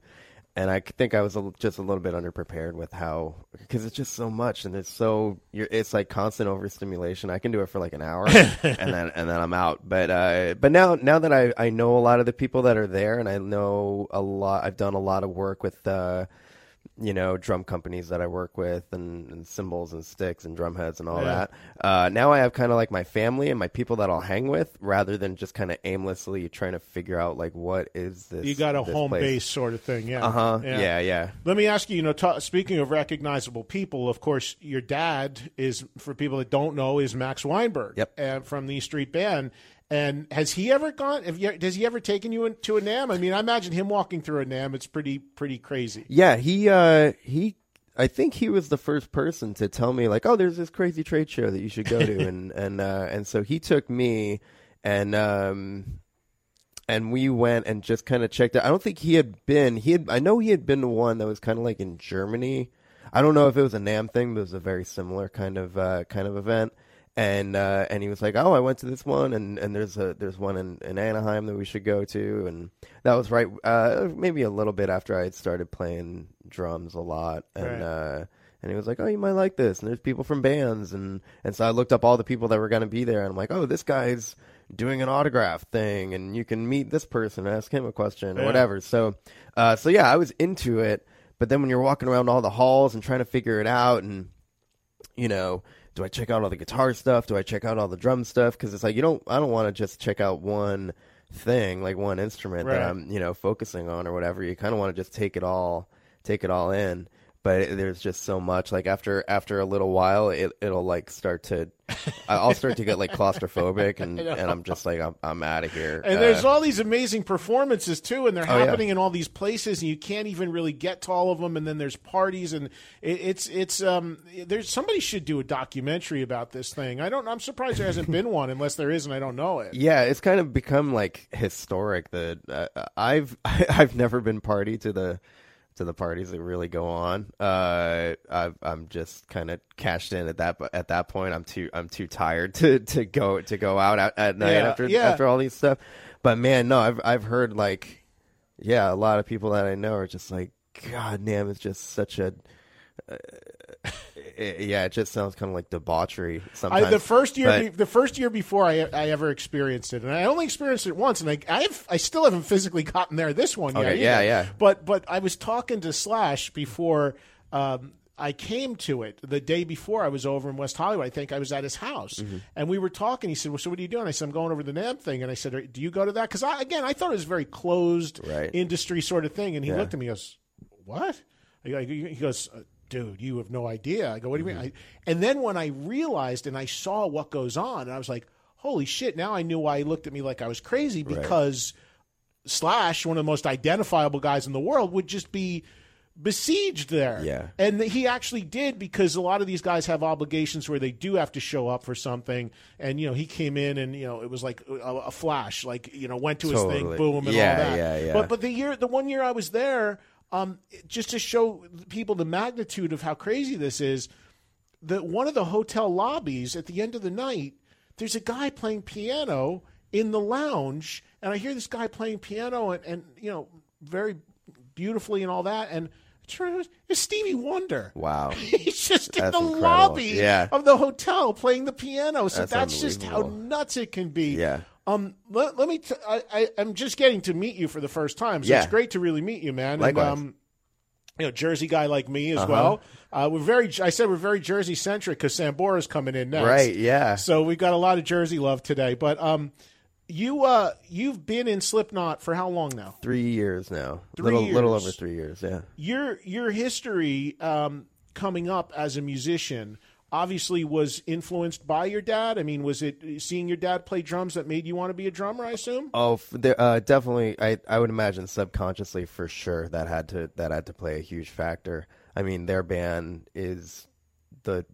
and 0.54 0.70
I 0.70 0.80
think 0.80 1.14
I 1.14 1.22
was 1.22 1.36
a, 1.36 1.50
just 1.58 1.78
a 1.78 1.82
little 1.82 2.02
bit 2.02 2.14
underprepared 2.14 2.74
with 2.74 2.92
how 2.92 3.36
because 3.58 3.84
it's 3.86 3.96
just 3.96 4.12
so 4.12 4.28
much, 4.28 4.64
and 4.64 4.74
it's 4.74 4.90
so 4.90 5.38
you're 5.50 5.68
it's 5.70 5.94
like 5.94 6.08
constant 6.08 6.48
overstimulation. 6.48 7.30
I 7.30 7.38
can 7.38 7.52
do 7.52 7.60
it 7.62 7.68
for 7.68 7.78
like 7.78 7.94
an 7.94 8.02
hour, 8.02 8.28
and 8.62 8.92
then 8.92 9.12
and 9.14 9.28
then 9.28 9.40
I'm 9.40 9.54
out. 9.54 9.80
But 9.88 10.10
uh, 10.10 10.54
but 10.60 10.70
now 10.70 10.94
now 10.96 11.18
that 11.20 11.32
I 11.32 11.54
I 11.56 11.70
know 11.70 11.96
a 11.96 12.00
lot 12.00 12.20
of 12.20 12.26
the 12.26 12.32
people 12.32 12.62
that 12.62 12.76
are 12.76 12.86
there, 12.86 13.18
and 13.18 13.28
I 13.28 13.38
know 13.38 14.08
a 14.10 14.20
lot, 14.20 14.64
I've 14.64 14.76
done 14.76 14.94
a 14.94 15.00
lot 15.00 15.24
of 15.24 15.30
work 15.30 15.62
with. 15.62 15.86
Uh, 15.86 16.26
you 17.04 17.12
know, 17.12 17.36
drum 17.36 17.64
companies 17.64 18.08
that 18.10 18.20
I 18.20 18.26
work 18.26 18.56
with 18.56 18.84
and, 18.92 19.28
and 19.30 19.46
cymbals 19.46 19.92
and 19.92 20.04
sticks 20.04 20.44
and 20.44 20.56
drum 20.56 20.74
heads 20.76 21.00
and 21.00 21.08
all 21.08 21.20
Yeah. 21.22 21.24
that. 21.24 21.50
Uh, 21.80 22.08
now 22.10 22.32
I 22.32 22.38
have 22.38 22.52
kind 22.52 22.70
of 22.70 22.76
like 22.76 22.90
my 22.90 23.04
family 23.04 23.50
and 23.50 23.58
my 23.58 23.68
people 23.68 23.96
that 23.96 24.08
I'll 24.10 24.20
hang 24.20 24.48
with 24.48 24.76
rather 24.80 25.16
than 25.16 25.36
just 25.36 25.54
kind 25.54 25.70
of 25.70 25.78
aimlessly 25.84 26.48
trying 26.48 26.72
to 26.72 26.78
figure 26.78 27.18
out 27.18 27.36
like 27.36 27.54
what 27.54 27.88
is 27.94 28.26
this. 28.26 28.44
you 28.46 28.54
got 28.54 28.76
a 28.76 28.82
home 28.82 29.08
place. 29.10 29.22
base 29.22 29.44
sort 29.44 29.74
of 29.74 29.80
thing, 29.80 30.06
yeah. 30.06 30.24
Uh 30.24 30.30
huh. 30.30 30.60
Yeah. 30.62 30.98
yeah. 31.00 31.30
Let 31.44 31.56
me 31.56 31.66
ask 31.66 31.90
you, 31.90 31.96
you 31.96 32.02
know, 32.02 32.12
ta 32.12 32.38
speaking 32.38 32.78
of 32.78 32.90
recognizable 32.90 33.64
people, 33.64 34.08
of 34.08 34.20
course, 34.20 34.56
your 34.60 34.80
dad 34.80 35.50
is, 35.56 35.84
for 35.98 36.14
people 36.14 36.38
that 36.38 36.50
don't 36.50 36.74
know, 36.76 36.98
is 36.98 37.14
Max 37.14 37.44
Weinberg 37.44 37.96
Yep. 37.96 38.20
uh, 38.20 38.40
from 38.40 38.66
the 38.66 38.80
Street 38.80 39.12
Band. 39.12 39.50
And 39.92 40.26
has 40.32 40.52
he 40.52 40.72
ever 40.72 40.90
gone? 40.90 41.22
Have 41.24 41.38
you, 41.38 41.52
has 41.60 41.74
he 41.74 41.84
ever 41.84 42.00
taken 42.00 42.32
you 42.32 42.48
to 42.48 42.78
a 42.78 42.80
NAMM? 42.80 43.12
I 43.12 43.18
mean, 43.18 43.34
I 43.34 43.40
imagine 43.40 43.72
him 43.74 43.90
walking 43.90 44.22
through 44.22 44.40
a 44.40 44.46
NAMM. 44.46 44.74
It's 44.74 44.86
pretty 44.86 45.18
pretty 45.18 45.58
crazy. 45.58 46.06
Yeah, 46.08 46.36
he 46.36 46.70
uh 46.70 47.12
he 47.20 47.56
I 47.94 48.06
think 48.06 48.32
he 48.32 48.48
was 48.48 48.70
the 48.70 48.78
first 48.78 49.12
person 49.12 49.52
to 49.52 49.68
tell 49.68 49.92
me 49.92 50.08
like, 50.08 50.24
"Oh, 50.24 50.34
there's 50.34 50.56
this 50.56 50.70
crazy 50.70 51.04
trade 51.04 51.28
show 51.28 51.50
that 51.50 51.60
you 51.60 51.68
should 51.68 51.90
go 51.90 51.98
to." 51.98 52.20
and 52.26 52.52
and 52.52 52.80
uh 52.80 53.08
and 53.10 53.26
so 53.26 53.42
he 53.42 53.60
took 53.60 53.90
me 53.90 54.40
and 54.82 55.14
um 55.14 56.00
and 56.88 57.12
we 57.12 57.28
went 57.28 57.66
and 57.66 57.82
just 57.82 58.06
kind 58.06 58.22
of 58.22 58.30
checked 58.30 58.56
it. 58.56 58.64
I 58.64 58.68
don't 58.68 58.82
think 58.82 59.00
he 59.00 59.16
had 59.16 59.44
been. 59.44 59.76
He 59.76 59.92
had 59.92 60.06
I 60.08 60.20
know 60.20 60.38
he 60.38 60.48
had 60.48 60.64
been 60.64 60.80
to 60.80 60.88
one 60.88 61.18
that 61.18 61.26
was 61.26 61.38
kind 61.38 61.58
of 61.58 61.66
like 61.66 61.80
in 61.80 61.98
Germany. 61.98 62.70
I 63.12 63.20
don't 63.20 63.34
know 63.34 63.48
if 63.48 63.58
it 63.58 63.62
was 63.62 63.74
a 63.74 63.78
NAMM 63.78 64.10
thing, 64.10 64.32
but 64.32 64.40
it 64.40 64.44
was 64.44 64.54
a 64.54 64.58
very 64.58 64.86
similar 64.86 65.28
kind 65.28 65.58
of 65.58 65.76
uh 65.76 66.04
kind 66.04 66.26
of 66.26 66.38
event. 66.38 66.72
And 67.14 67.54
uh, 67.56 67.84
and 67.90 68.02
he 68.02 68.08
was 68.08 68.22
like, 68.22 68.36
"Oh, 68.36 68.54
I 68.54 68.60
went 68.60 68.78
to 68.78 68.86
this 68.86 69.04
one, 69.04 69.34
and, 69.34 69.58
and 69.58 69.74
there's 69.74 69.98
a 69.98 70.14
there's 70.14 70.38
one 70.38 70.56
in, 70.56 70.78
in 70.80 70.98
Anaheim 70.98 71.44
that 71.44 71.54
we 71.56 71.66
should 71.66 71.84
go 71.84 72.06
to." 72.06 72.46
And 72.46 72.70
that 73.02 73.12
was 73.14 73.30
right, 73.30 73.46
uh, 73.64 74.08
maybe 74.14 74.40
a 74.42 74.50
little 74.50 74.72
bit 74.72 74.88
after 74.88 75.18
I 75.18 75.24
had 75.24 75.34
started 75.34 75.70
playing 75.70 76.28
drums 76.48 76.94
a 76.94 77.00
lot, 77.00 77.44
and 77.54 77.66
Right. 77.66 77.82
uh, 77.82 78.24
and 78.62 78.70
he 78.70 78.76
was 78.76 78.86
like, 78.86 78.98
"Oh, 78.98 79.06
you 79.06 79.18
might 79.18 79.32
like 79.32 79.56
this." 79.56 79.80
And 79.80 79.88
there's 79.90 79.98
people 80.00 80.24
from 80.24 80.40
bands, 80.40 80.94
and 80.94 81.20
and 81.44 81.54
so 81.54 81.66
I 81.66 81.70
looked 81.70 81.92
up 81.92 82.02
all 82.02 82.16
the 82.16 82.24
people 82.24 82.48
that 82.48 82.58
were 82.58 82.70
going 82.70 82.80
to 82.80 82.86
be 82.86 83.04
there, 83.04 83.20
and 83.20 83.28
I'm 83.28 83.36
like, 83.36 83.50
"Oh, 83.52 83.66
this 83.66 83.82
guy's 83.82 84.34
doing 84.74 85.02
an 85.02 85.10
autograph 85.10 85.66
thing, 85.70 86.14
and 86.14 86.34
you 86.34 86.46
can 86.46 86.66
meet 86.66 86.88
this 86.88 87.04
person, 87.04 87.46
ask 87.46 87.70
him 87.70 87.84
a 87.84 87.92
question, 87.92 88.38
or 88.38 88.40
Yeah. 88.40 88.46
whatever. 88.46 88.80
So, 88.80 89.16
uh, 89.54 89.76
so 89.76 89.90
yeah, 89.90 90.10
I 90.10 90.16
was 90.16 90.30
into 90.38 90.78
it. 90.78 91.06
But 91.38 91.50
then 91.50 91.60
when 91.60 91.68
you're 91.68 91.80
walking 91.82 92.08
around 92.08 92.30
all 92.30 92.40
the 92.40 92.48
halls 92.48 92.94
and 92.94 93.02
trying 93.02 93.18
to 93.18 93.26
figure 93.26 93.60
it 93.60 93.66
out, 93.66 94.02
and 94.02 94.30
you 95.14 95.28
know, 95.28 95.62
do 95.94 96.04
I 96.04 96.08
check 96.08 96.30
out 96.30 96.42
all 96.42 96.50
the 96.50 96.56
guitar 96.56 96.94
stuff? 96.94 97.26
Do 97.26 97.36
I 97.36 97.42
check 97.42 97.64
out 97.64 97.78
all 97.78 97.88
the 97.88 97.96
drum 97.96 98.24
stuff? 98.24 98.56
Because 98.56 98.72
it's 98.74 98.82
like 98.82 98.96
you 98.96 99.02
don't. 99.02 99.22
I 99.26 99.38
don't 99.38 99.50
want 99.50 99.68
to 99.68 99.72
just 99.72 100.00
check 100.00 100.20
out 100.20 100.40
one 100.40 100.92
thing, 101.32 101.82
like 101.82 101.96
one 101.96 102.18
instrument 102.18 102.66
Right. 102.66 102.74
that 102.74 102.90
I'm, 102.90 103.10
you 103.10 103.18
know, 103.20 103.34
focusing 103.34 103.88
on 103.88 104.06
or 104.06 104.12
whatever. 104.12 104.42
You 104.42 104.54
kind 104.56 104.72
of 104.74 104.78
want 104.78 104.94
to 104.94 105.00
just 105.00 105.12
take 105.14 105.36
it 105.36 105.42
all, 105.42 105.88
take 106.24 106.44
it 106.44 106.50
all 106.50 106.70
in. 106.70 107.08
But 107.44 107.62
it, 107.62 107.76
there's 107.76 108.00
just 108.00 108.22
so 108.22 108.40
much. 108.40 108.70
Like 108.70 108.86
after 108.86 109.24
after 109.26 109.58
a 109.58 109.64
little 109.64 109.90
while, 109.90 110.30
it 110.30 110.52
it'll 110.60 110.84
like 110.84 111.10
start 111.10 111.44
to. 111.44 111.70
I- 112.28 112.36
I'll 112.36 112.54
start 112.54 112.76
to 112.78 112.84
get 112.84 112.98
like 112.98 113.10
claustrophobic, 113.12 113.98
and 114.00 114.18
and 114.20 114.50
I'm 114.50 114.62
just 114.62 114.86
like 114.86 115.00
I'm 115.00 115.16
I'm 115.22 115.42
out 115.42 115.64
of 115.64 115.72
here. 115.72 116.00
And 116.04 116.18
Uh, 116.18 116.20
there's 116.20 116.44
all 116.44 116.60
these 116.60 116.78
amazing 116.78 117.24
performances 117.24 118.00
too, 118.00 118.26
and 118.28 118.36
they're 118.36 118.48
Oh, 118.48 118.58
yeah. 118.58 118.64
happening 118.66 118.88
in 118.90 118.96
all 118.98 119.10
these 119.10 119.26
places, 119.28 119.82
and 119.82 119.88
you 119.88 119.96
can't 119.96 120.28
even 120.28 120.52
really 120.52 120.72
get 120.72 121.02
to 121.02 121.12
all 121.12 121.32
of 121.32 121.40
them. 121.40 121.56
And 121.56 121.66
then 121.66 121.78
there's 121.78 121.96
parties, 121.96 122.52
and 122.52 122.66
it, 123.02 123.20
it's 123.20 123.48
it's 123.48 123.82
um 123.82 124.18
there's 124.46 124.68
somebody 124.70 125.00
should 125.00 125.24
do 125.24 125.40
a 125.40 125.44
documentary 125.44 126.22
about 126.22 126.52
this 126.52 126.72
thing. 126.72 127.00
I 127.00 127.08
don't. 127.08 127.26
I'm 127.26 127.40
surprised 127.40 127.78
there 127.78 127.86
hasn't 127.86 128.10
been 128.10 128.28
one, 128.30 128.50
unless 128.50 128.76
there 128.76 128.90
is, 128.90 129.04
and 129.04 129.12
I 129.14 129.18
don't 129.18 129.36
know 129.36 129.58
it. 129.60 129.74
Yeah, 129.74 130.02
it's 130.02 130.20
kind 130.20 130.38
of 130.38 130.52
become 130.52 130.94
like 130.94 131.26
historic. 131.32 132.10
That 132.12 132.38
uh, 132.48 132.86
I've 132.96 133.36
I've 133.44 133.96
never 133.96 134.20
been 134.20 134.40
party 134.40 134.78
to 134.78 134.92
the 134.92 135.20
to 135.76 135.84
the 135.84 135.94
parties 135.94 136.30
that 136.30 136.40
really 136.40 136.68
go 136.68 136.86
on. 136.86 137.32
Uh, 137.40 138.14
I've, 138.30 138.56
I'm 138.62 138.88
just 138.88 139.28
kind 139.28 139.50
of 139.50 139.60
cashed 139.76 140.12
in 140.12 140.28
at 140.28 140.38
that 140.38 140.58
at 140.72 140.88
that 140.88 141.08
point. 141.08 141.34
I'm 141.34 141.44
too 141.44 141.70
I'm 141.72 141.88
too 141.88 142.06
tired 142.06 142.54
to, 142.56 142.78
to 142.80 143.04
go 143.04 143.40
to 143.40 143.56
go 143.56 143.78
out 143.78 143.98
at, 143.98 144.18
at 144.18 144.38
night 144.38 144.52
Yeah, 144.52 144.68
after 144.68 144.86
yeah. 144.88 145.08
after 145.10 145.26
all 145.26 145.38
these 145.38 145.54
stuff. 145.54 145.78
But 146.22 146.38
man, 146.38 146.68
no, 146.68 146.78
I've 146.78 147.00
I've 147.04 147.24
heard 147.24 147.54
like 147.54 148.04
yeah, 148.58 148.92
a 148.92 148.94
lot 148.94 149.18
of 149.18 149.26
people 149.26 149.50
that 149.50 149.64
I 149.64 149.74
know 149.74 149.94
are 149.94 150.06
just 150.06 150.30
like, 150.30 150.52
God 150.90 151.24
damn, 151.24 151.50
it's 151.50 151.58
just 151.58 151.90
such 151.90 152.18
a. 152.18 152.34
Uh, 153.84 153.90
yeah, 154.58 154.84
it 154.84 154.92
just 154.92 155.12
sounds 155.12 155.34
kind 155.34 155.50
of 155.50 155.54
like 155.54 155.68
debauchery. 155.70 156.42
Sometimes 156.54 156.86
I, 156.86 156.90
the 156.90 156.98
first 156.98 157.36
year, 157.36 157.48
But- 157.48 157.60
be, 157.60 157.68
the 157.68 157.86
first 157.86 158.18
year 158.18 158.30
before 158.30 158.64
I, 158.64 158.80
I 158.92 159.10
ever 159.10 159.30
experienced 159.30 159.92
it, 159.92 160.02
and 160.02 160.10
I 160.12 160.24
only 160.24 160.44
experienced 160.44 160.86
it 160.86 160.96
once, 160.96 161.20
and 161.20 161.28
I, 161.30 161.38
I, 161.48 161.62
have, 161.62 161.86
I 161.90 161.96
still 161.98 162.24
haven't 162.24 162.42
physically 162.42 162.82
gotten 162.82 163.16
there 163.16 163.32
this 163.32 163.56
one 163.56 163.74
yet. 163.74 163.84
Okay, 163.86 164.02
yeah, 164.02 164.16
either. 164.18 164.24
yeah. 164.26 164.46
But, 164.58 164.84
but 164.86 165.04
I 165.08 165.18
was 165.18 165.36
talking 165.36 165.80
to 165.82 165.92
Slash 165.92 166.50
before 166.50 167.14
um, 167.52 167.92
I 168.18 168.32
came 168.32 168.76
to 168.76 169.02
it. 169.02 169.18
The 169.22 169.40
day 169.40 169.64
before 169.64 170.02
I 170.04 170.08
was 170.08 170.24
over 170.24 170.48
in 170.48 170.56
West 170.56 170.76
Hollywood, 170.76 171.06
I 171.06 171.10
think 171.10 171.32
I 171.32 171.38
was 171.38 171.52
at 171.52 171.62
his 171.64 171.76
house, 171.76 172.14
Mm-hmm. 172.14 172.38
and 172.56 172.68
we 172.68 172.78
were 172.78 172.90
talking. 172.90 173.28
He 173.28 173.34
said, 173.34 173.52
"Well, 173.52 173.58
so 173.58 173.68
what 173.70 173.78
are 173.78 173.82
you 173.82 173.88
doing?" 173.88 174.06
I 174.06 174.12
said, 174.12 174.26
"I'm 174.26 174.30
going 174.32 174.52
over 174.52 174.62
the 174.62 174.72
NAMM 174.72 174.98
thing," 175.00 175.22
and 175.22 175.30
I 175.30 175.34
said, 175.34 175.72
"Do 175.72 175.80
you 175.82 175.90
go 175.90 176.04
to 176.04 176.12
that?" 176.12 176.22
Because 176.28 176.42
I, 176.42 176.60
again, 176.60 176.84
I 176.84 176.92
thought 176.94 177.10
it 177.10 177.14
was 177.16 177.24
a 177.24 177.28
very 177.28 177.44
closed 177.44 178.20
Right. 178.26 178.50
industry 178.52 179.00
sort 179.02 179.24
of 179.24 179.32
thing, 179.32 179.56
and 179.56 179.64
he 179.64 179.70
Yeah. 179.70 179.78
looked 179.78 179.92
at 179.94 180.00
me, 180.00 180.06
and 180.08 180.16
goes, 180.16 180.38
"What?" 180.84 181.20
He 181.64 181.70
goes, 182.16 182.48
"Dude, 182.92 183.20
you 183.20 183.38
have 183.38 183.50
no 183.50 183.66
idea." 183.66 184.12
I 184.12 184.18
go, 184.20 184.28
"What 184.28 184.38
do 184.40 184.44
you 184.44 184.50
Mm-hmm. 184.50 184.62
mean?" 184.62 184.72
I, 185.06 185.10
and 185.10 185.22
then 185.22 185.42
when 185.42 185.56
I 185.56 185.66
realized 185.66 186.46
and 186.46 186.56
I 186.56 186.66
saw 186.66 187.06
what 187.06 187.30
goes 187.30 187.56
on, 187.56 187.82
and 187.82 187.92
I 187.92 187.98
was 187.98 188.08
like, 188.08 188.26
"Holy 188.56 188.84
shit!" 188.84 189.16
Now 189.16 189.34
I 189.34 189.42
knew 189.42 189.58
why 189.58 189.78
he 189.78 189.84
looked 189.84 190.06
at 190.06 190.12
me 190.12 190.22
like 190.22 190.42
I 190.42 190.48
was 190.48 190.60
crazy 190.60 191.02
because 191.02 191.72
Slash, 192.44 193.06
one 193.06 193.16
of 193.16 193.24
the 193.24 193.30
most 193.30 193.46
identifiable 193.46 194.18
guys 194.20 194.46
in 194.48 194.52
the 194.52 194.58
world, 194.60 194.92
would 194.92 195.06
just 195.06 195.30
be 195.30 195.62
besieged 196.20 196.90
there. 196.90 197.20
Yeah. 197.24 197.48
And 197.56 197.80
he 197.80 198.06
actually 198.08 198.42
did 198.42 198.78
because 198.80 199.14
a 199.14 199.20
lot 199.20 199.40
of 199.40 199.46
these 199.46 199.62
guys 199.62 199.86
have 199.86 200.02
obligations 200.02 200.68
where 200.68 200.80
they 200.80 200.90
do 200.90 201.14
have 201.14 201.30
to 201.32 201.40
show 201.40 201.68
up 201.68 201.84
for 201.84 201.94
something. 201.94 202.50
And, 202.80 203.00
you 203.00 203.06
know, 203.06 203.14
he 203.14 203.26
came 203.26 203.56
in 203.56 203.78
and, 203.78 203.94
you 203.94 204.06
know, 204.06 204.22
it 204.22 204.28
was 204.28 204.42
like 204.42 204.62
a, 204.68 204.74
a 204.74 205.10
flash, 205.12 205.64
like, 205.64 205.94
you 205.94 206.08
know, 206.08 206.16
went 206.16 206.40
to 206.40 206.50
his 206.50 206.62
thing, 206.64 206.96
boom, 206.96 207.26
and 207.28 207.34
Yeah, 207.36 207.50
all 207.52 207.56
that. 207.70 207.76
yeah, 207.78 208.06
yeah. 208.06 208.12
But, 208.12 208.28
but 208.28 208.40
the 208.40 208.50
year, 208.50 208.74
the 208.76 208.88
one 208.88 209.08
year 209.08 209.22
I 209.22 209.30
was 209.32 209.50
there, 209.50 210.00
um, 210.32 210.58
just 210.86 211.10
to 211.10 211.18
show 211.18 211.64
people 211.88 212.14
the 212.14 212.24
magnitude 212.24 212.92
of 212.92 213.02
how 213.02 213.14
crazy 213.14 213.54
this 213.54 213.80
is, 213.80 214.08
that 214.82 215.04
one 215.04 215.28
of 215.28 215.34
the 215.34 215.44
hotel 215.44 215.92
lobbies 215.92 216.56
at 216.56 216.66
the 216.66 216.80
end 216.82 216.94
of 216.94 217.02
the 217.02 217.10
night, 217.10 217.54
there's 217.98 218.16
a 218.16 218.20
guy 218.20 218.50
playing 218.50 218.82
piano 218.82 219.62
in 219.92 220.10
the 220.10 220.18
lounge, 220.20 221.04
and 221.20 221.32
I 221.32 221.36
hear 221.36 221.54
this 221.54 221.66
guy 221.66 221.86
playing 221.86 222.18
piano 222.20 222.70
and, 222.70 222.84
and 222.84 223.04
you 223.20 223.30
know 223.30 223.48
very 223.82 224.16
beautifully 224.74 225.22
and 225.22 225.30
all 225.30 225.42
that, 225.42 225.68
and 225.70 225.88
I 225.88 226.26
turn 226.26 226.54
around, 226.54 226.68
it's 226.88 227.00
Stevie 227.00 227.34
Wonder. 227.34 227.92
Wow. 227.94 228.30
He's 228.36 228.88
just 228.88 229.14
in 229.16 229.20
the 229.20 229.26
incredible. 229.38 229.60
lobby 229.60 230.04
Yeah. 230.14 230.48
of 230.50 230.64
the 230.64 230.76
hotel 230.78 231.34
playing 231.34 231.66
the 231.66 231.72
piano. 231.72 232.28
So 232.28 232.40
That's 232.46 232.50
that's, 232.52 232.80
just 232.80 233.02
how 233.02 233.22
nuts 233.22 233.76
it 233.76 233.92
can 233.92 234.08
be. 234.08 234.36
Yeah. 234.36 234.60
Um. 234.86 235.14
Let, 235.30 235.56
let 235.58 235.68
me. 235.68 235.78
T- 235.78 235.94
I, 236.08 236.22
I. 236.32 236.48
I'm 236.58 236.74
just 236.74 236.96
getting 236.96 237.20
to 237.22 237.34
meet 237.34 237.56
you 237.56 237.68
for 237.68 237.80
the 237.80 237.88
first 237.88 238.18
time, 238.18 238.42
so 238.42 238.50
Yeah. 238.50 238.62
it's 238.62 238.70
great 238.70 238.90
to 238.92 239.00
really 239.00 239.20
meet 239.20 239.42
you, 239.42 239.52
man. 239.52 239.78
Likewise. 239.80 240.06
And, 240.18 240.18
um, 240.28 240.34
you 241.18 241.26
know, 241.26 241.30
Jersey 241.30 241.66
guy 241.66 241.86
like 241.86 242.08
me 242.08 242.30
as 242.32 242.38
Uh-huh. 242.38 242.46
well. 242.50 242.80
Uh, 243.12 243.28
we're 243.30 243.38
very. 243.38 243.70
I 243.82 243.90
said 243.90 244.08
we're 244.08 244.16
very 244.16 244.40
Jersey 244.40 244.74
centric 244.74 245.18
because 245.18 245.34
Sambora's 245.34 245.86
coming 245.86 246.14
in 246.14 246.30
next. 246.30 246.46
Right, 246.46 246.74
yeah. 246.74 247.16
So 247.16 247.42
we've 247.42 247.58
got 247.58 247.74
a 247.74 247.76
lot 247.76 247.98
of 247.98 248.04
Jersey 248.04 248.38
love 248.38 248.62
today. 248.62 248.94
But 248.94 249.20
um, 249.22 249.52
you 250.08 250.44
uh, 250.44 250.72
you've 250.88 251.24
been 251.26 251.46
in 251.48 251.60
Slipknot 251.60 252.22
for 252.22 252.34
how 252.34 252.48
long 252.48 252.70
now? 252.74 252.96
Three 253.02 253.30
years 253.30 253.70
now. 253.70 254.00
Three 254.16 254.24
little 254.32 254.42
little 254.48 254.74
over 254.74 254.90
three 254.90 255.14
years. 255.14 255.42
Yeah. 255.42 255.60
Your 255.76 256.18
your 256.24 256.50
history 256.50 257.36
um, 257.40 257.86
coming 258.14 258.48
up 258.48 258.72
as 258.76 258.96
a 258.96 259.02
musician 259.02 259.78
obviously 260.12 260.62
was 260.62 261.02
influenced 261.06 261.66
by 261.66 261.86
your 261.86 262.02
dad. 262.02 262.38
I 262.38 262.42
mean, 262.42 262.62
was 262.62 262.82
it 262.82 263.02
seeing 263.22 263.48
your 263.48 263.56
dad 263.56 263.86
play 263.86 264.02
drums 264.02 264.34
that 264.34 264.46
made 264.46 264.66
you 264.66 264.76
want 264.76 264.90
to 264.90 264.94
be 264.94 265.06
a 265.06 265.10
drummer? 265.10 265.44
I 265.44 265.52
assume. 265.52 265.90
Oh, 265.94 266.20
there, 266.30 266.60
uh, 266.60 266.80
definitely. 266.80 267.34
I 267.40 267.58
I 267.68 267.78
would 267.78 267.90
imagine 267.90 268.26
subconsciously 268.26 269.06
for 269.06 269.26
sure 269.26 269.68
that 269.70 269.88
had 269.88 270.10
to 270.10 270.30
that 270.36 270.50
had 270.50 270.66
to 270.66 270.72
play 270.74 270.98
a 270.98 271.02
huge 271.02 271.30
factor. 271.30 271.86
I 272.14 272.22
mean, 272.22 272.46
their 272.46 272.62
band 272.62 273.28
is 273.34 273.88
the 274.42 274.66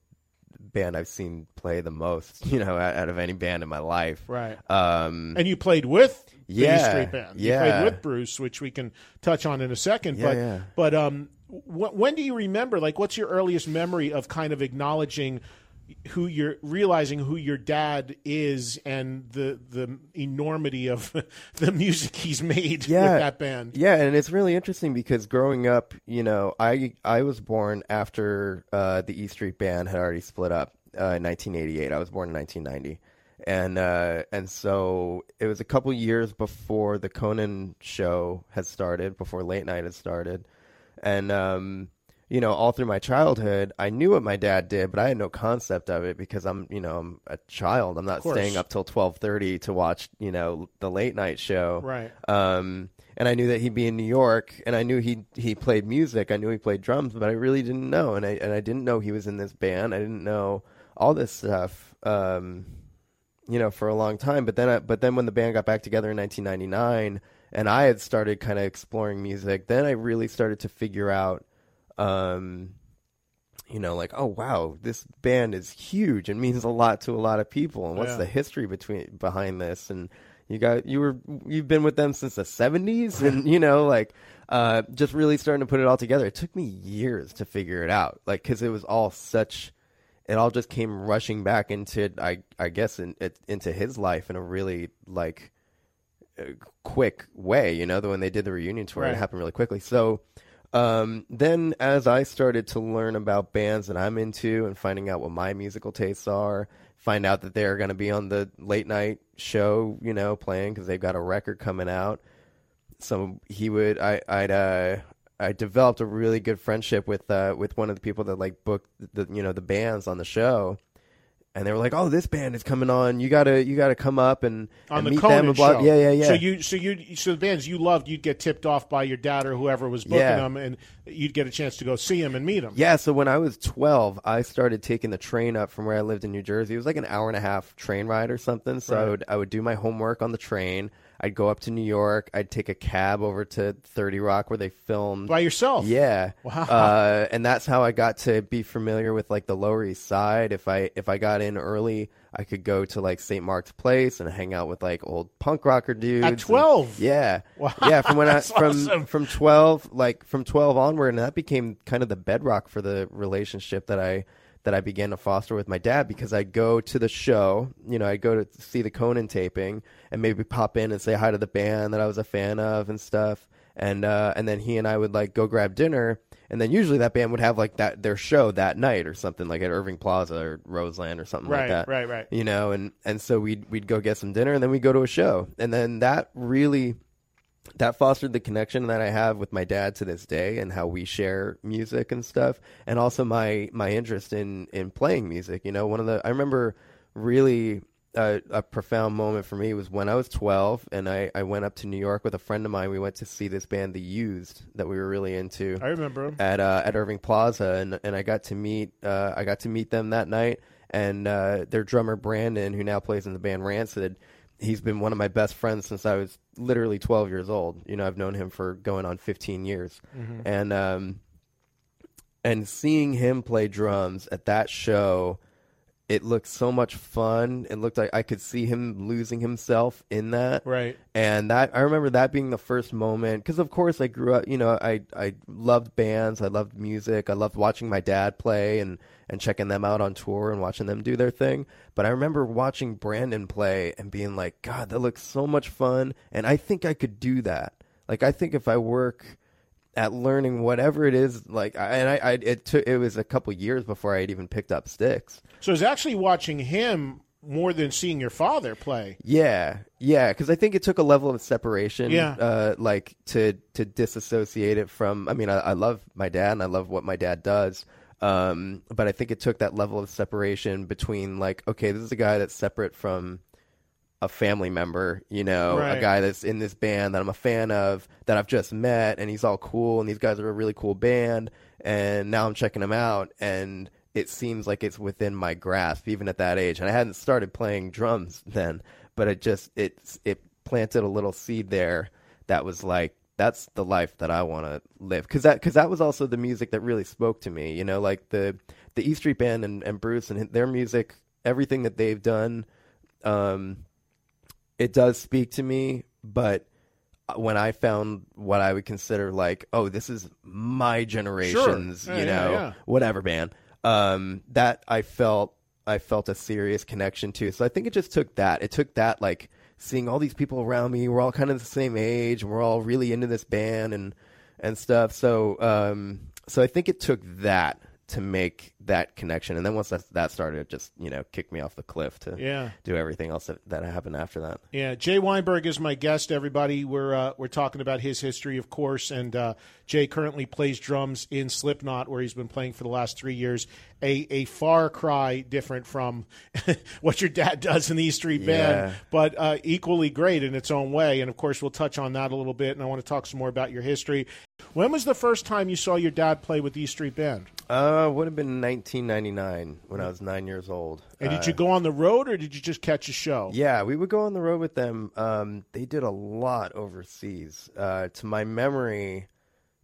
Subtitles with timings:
[0.61, 2.45] band I've seen play the most.
[2.47, 4.23] You know, out of any band in my life.
[4.27, 4.59] Right.
[4.71, 5.35] Um.
[5.39, 7.39] And you played with the Yeah, Street Band.
[7.41, 7.65] yeah.
[7.65, 8.91] You played with Bruce, which we can
[9.23, 10.19] touch on in a second.
[10.19, 10.61] Yeah, but yeah.
[10.75, 12.81] but um, wh- when do you remember?
[12.81, 15.41] Like, what's your earliest memory of kind of acknowledging
[16.09, 21.15] who you're realizing who your dad is and the the enormity of
[21.55, 23.77] the music he's made yeah, with that band?
[23.77, 28.65] Yeah, and it's really interesting because growing up, you know, I I was born after
[28.73, 31.93] uh, the E Street Band had already split up uh, in 1988.
[31.93, 33.01] I was born in 1990,
[33.47, 39.17] and uh, and so it was a couple years before the Conan show had started,
[39.17, 40.47] before late night had started,
[41.03, 41.89] and um,
[42.29, 45.17] you know, all through my childhood, I knew what my dad did, but I had
[45.17, 47.97] no concept of it because I'm, you know, I'm a child.
[47.97, 51.81] I'm not staying up till 12:30 to watch, you know, the late night show.
[51.83, 52.13] Right.
[52.29, 55.55] Um, and I knew that he'd be in New York, and I knew he he
[55.55, 56.31] played music.
[56.31, 58.85] I knew he played drums, but I really didn't know, and I and I didn't
[58.85, 59.95] know he was in this band.
[59.95, 60.63] I didn't know
[60.97, 61.95] all this stuff.
[62.03, 62.67] Um,
[63.49, 64.45] you know, for a long time.
[64.45, 67.23] But then, I, but then when the band got back together in 1999,
[67.53, 71.45] and I had started kind of exploring music, then I really started to figure out,
[71.97, 72.71] um,
[73.69, 77.21] you know, like, oh wow, this band is huge and means a lot to a
[77.21, 77.89] lot of people.
[77.89, 78.19] And what's Yeah.
[78.19, 79.91] the history between behind this?
[79.91, 80.09] And
[80.49, 84.15] you got you were you've been with them since the 70s, and you know, like,
[84.49, 86.25] uh, just really starting to put it all together.
[86.27, 89.73] It took me years to figure it out, like, because it was all such
[90.27, 94.31] it all just came rushing back into I I guess in, it, into his life
[94.31, 95.53] in a really like
[96.85, 97.73] quick way.
[97.75, 99.13] You know, the when they did the reunion tour, Right.
[99.13, 99.81] it happened really quickly.
[99.81, 100.21] So,
[100.73, 105.21] um, then as I started to learn about bands that I'm into and finding out
[105.21, 108.87] what my musical tastes are, find out that they're going to be on the late
[108.87, 112.21] night show, you know, playing because they've got a record coming out.
[113.01, 114.97] So he would, I, I'd, uh,
[115.41, 118.65] I developed a really good friendship with uh, with one of the people that like
[118.65, 120.79] booked the you know the bands on the show,
[121.59, 123.19] and they were like, "Oh, this band is coming on.
[123.19, 125.73] You gotta you gotta come up and, on and the meet Conan them." and blah-
[125.73, 125.81] show.
[125.85, 126.27] Yeah, yeah, yeah.
[126.27, 129.17] So you, so you, so the bands you loved, you'd get tipped off by your
[129.17, 130.37] dad or whoever was booking Yeah.
[130.37, 132.75] them, and you'd get a chance to go see them and meet them.
[132.77, 136.03] Yeah, so when I was 12, I started taking the train up from where I
[136.03, 136.75] lived in New Jersey.
[136.75, 138.79] It was like an hour and a half train ride or something.
[138.79, 140.91] So I would I would do my homework on the train.
[141.21, 142.31] I'd go up to New York.
[142.33, 145.29] I'd take a cab over to 30 Rock where they filmed.
[145.29, 145.85] by yourself.
[145.85, 146.31] Yeah.
[146.45, 146.63] Wow.
[146.63, 150.53] Uh, and that's how I got to be familiar with like the Lower East Side.
[150.53, 153.45] If I if I got in early, I could go to like St.
[153.45, 156.25] Mark's Place and hang out with like old punk rocker dudes.
[156.25, 157.01] At and- 12?
[157.01, 157.41] yeah.
[157.57, 157.75] Wow.
[157.83, 159.07] Yeah, from when I from awesome.
[159.07, 163.09] from 12 like from 12 onward and that became kind of the bedrock for the
[163.11, 164.25] relationship that I
[164.65, 167.99] that I began to foster with my dad because I'd go to the show, you
[167.99, 171.31] know, I'd go to see the Conan taping and maybe pop in and say hi
[171.31, 173.47] to the band that I was a fan of and stuff.
[173.77, 176.19] And uh, and then he and I would like go grab dinner,
[176.51, 179.47] and then usually that band would have like that their show that night or something
[179.47, 181.89] like at Irving Plaza or Roseland or something Right, like that.
[181.89, 182.27] right, right.
[182.33, 184.93] You know, and and so we'd we'd go get some dinner and then we'd go
[184.93, 186.97] to a show, and then that really
[187.77, 190.89] that fostered the connection that I have with my dad to this day and how
[190.89, 195.71] we share music and stuff and also my my interest in in playing music you
[195.71, 196.77] know one of the I remember
[197.15, 197.83] really
[198.17, 201.65] uh, a profound moment for me was when I was 12 and I, I went
[201.65, 202.91] up to New York with a friend of mine.
[202.91, 206.35] We went to see this band The Used that we were really into I remember
[206.39, 209.69] at uh, at Irving Plaza, and and I got to meet uh, I got to
[209.69, 213.65] meet them that night, and uh, their drummer Brandon, who now plays in the band
[213.65, 214.17] Rancid,
[214.59, 217.83] he's been one of my best friends since I was literally 12 years old.
[217.87, 220.01] You know, I've known him for going on 15 years,
[220.45, 221.21] and um,
[222.43, 225.39] and seeing him play drums at that show.
[226.09, 227.67] It looked so much fun.
[227.69, 230.97] It looked like I could see him losing himself in that Right.
[231.15, 234.49] and that I remember that being the first moment because of course I grew up
[234.49, 238.81] you know I I loved bands I loved music I loved watching my dad play
[238.81, 238.99] and
[239.29, 242.47] and checking them out on tour and watching them do their thing but I remember
[242.47, 246.87] watching Brandon play and being like god that looks so much fun and I think
[246.87, 247.75] I could do that
[248.09, 249.37] like I think if I work
[249.99, 253.53] at learning whatever it is like and I, I it took it was a couple
[253.53, 257.91] years before I had even picked up sticks So it's actually watching him more than
[257.93, 259.17] seeing your father play.
[259.23, 262.33] Yeah, yeah, because I think it took a level of separation, Yeah.
[262.33, 265.29] uh, like to to disassociate it from.
[265.29, 267.87] I mean, I, I love my dad and I love what my dad does,
[268.21, 272.11] um, but I think it took that level of separation between like, okay, this is
[272.13, 273.39] a guy that's separate from
[274.21, 275.97] a family member, you know, Right.
[275.97, 279.19] a guy that's in this band that I'm a fan of, that I've just met,
[279.19, 281.51] and he's all cool, and these guys are a really cool band,
[281.81, 286.27] and now I'm checking them out, and it seems like it's within my grasp, even
[286.29, 286.81] at that age.
[286.81, 288.83] And I hadn't started playing drums then,
[289.15, 292.11] but it just it it planted a little seed there
[292.49, 295.89] that was like, that's the life that I want to live, because that because that
[295.91, 298.59] was also the music that really spoke to me, you know, like the
[298.97, 301.15] the E Street Band and, and Bruce and their music,
[301.45, 302.65] everything that they've done.
[303.23, 303.85] Um,
[304.79, 306.67] it does speak to me, but
[307.37, 312.25] when I found what I would consider like, oh, this is my generation's, Yeah, you
[312.25, 312.73] yeah, know, yeah.
[312.87, 313.55] whatever band,
[313.85, 315.55] um, that I felt
[315.87, 317.51] I felt a serious connection to.
[317.51, 318.63] So I think it just took that.
[318.63, 321.09] It took that like seeing all these people around me.
[321.09, 322.43] We're all kind of the same age.
[322.43, 324.15] and We're all really into this band and
[324.61, 325.13] and stuff.
[325.13, 329.57] So um, so I think it took that to make that connection.
[329.59, 332.19] And then once that, that started, it just you know kicked me off the cliff
[332.21, 332.71] to Yeah.
[332.85, 334.61] do everything else that, that happened after that.
[334.73, 336.33] Yeah, Jay Weinberg is my guest.
[336.33, 339.55] Everybody, we're uh, we're talking about his history, of course, and uh,
[339.87, 343.67] Jay currently plays drums in Slipknot, where he's been playing for the last three years.
[344.03, 346.25] A a far cry different from
[347.01, 350.71] what your dad does in the E Street Band, but uh, equally great in its
[350.71, 351.21] own way.
[351.21, 352.73] And of course, we'll touch on that a little bit.
[352.77, 354.27] And I want to talk some more about your history.
[354.75, 357.47] When was the first time you saw your dad play with the E Street Band?
[357.69, 361.03] Uh, would have been 1999 when I was nine years old.
[361.21, 363.51] And Uh, did you go on the road, or did you just catch a show?
[363.53, 365.11] Yeah, we would go on the road with them.
[365.17, 367.69] Um, they did a lot overseas.
[367.77, 369.29] Uh, to my memory,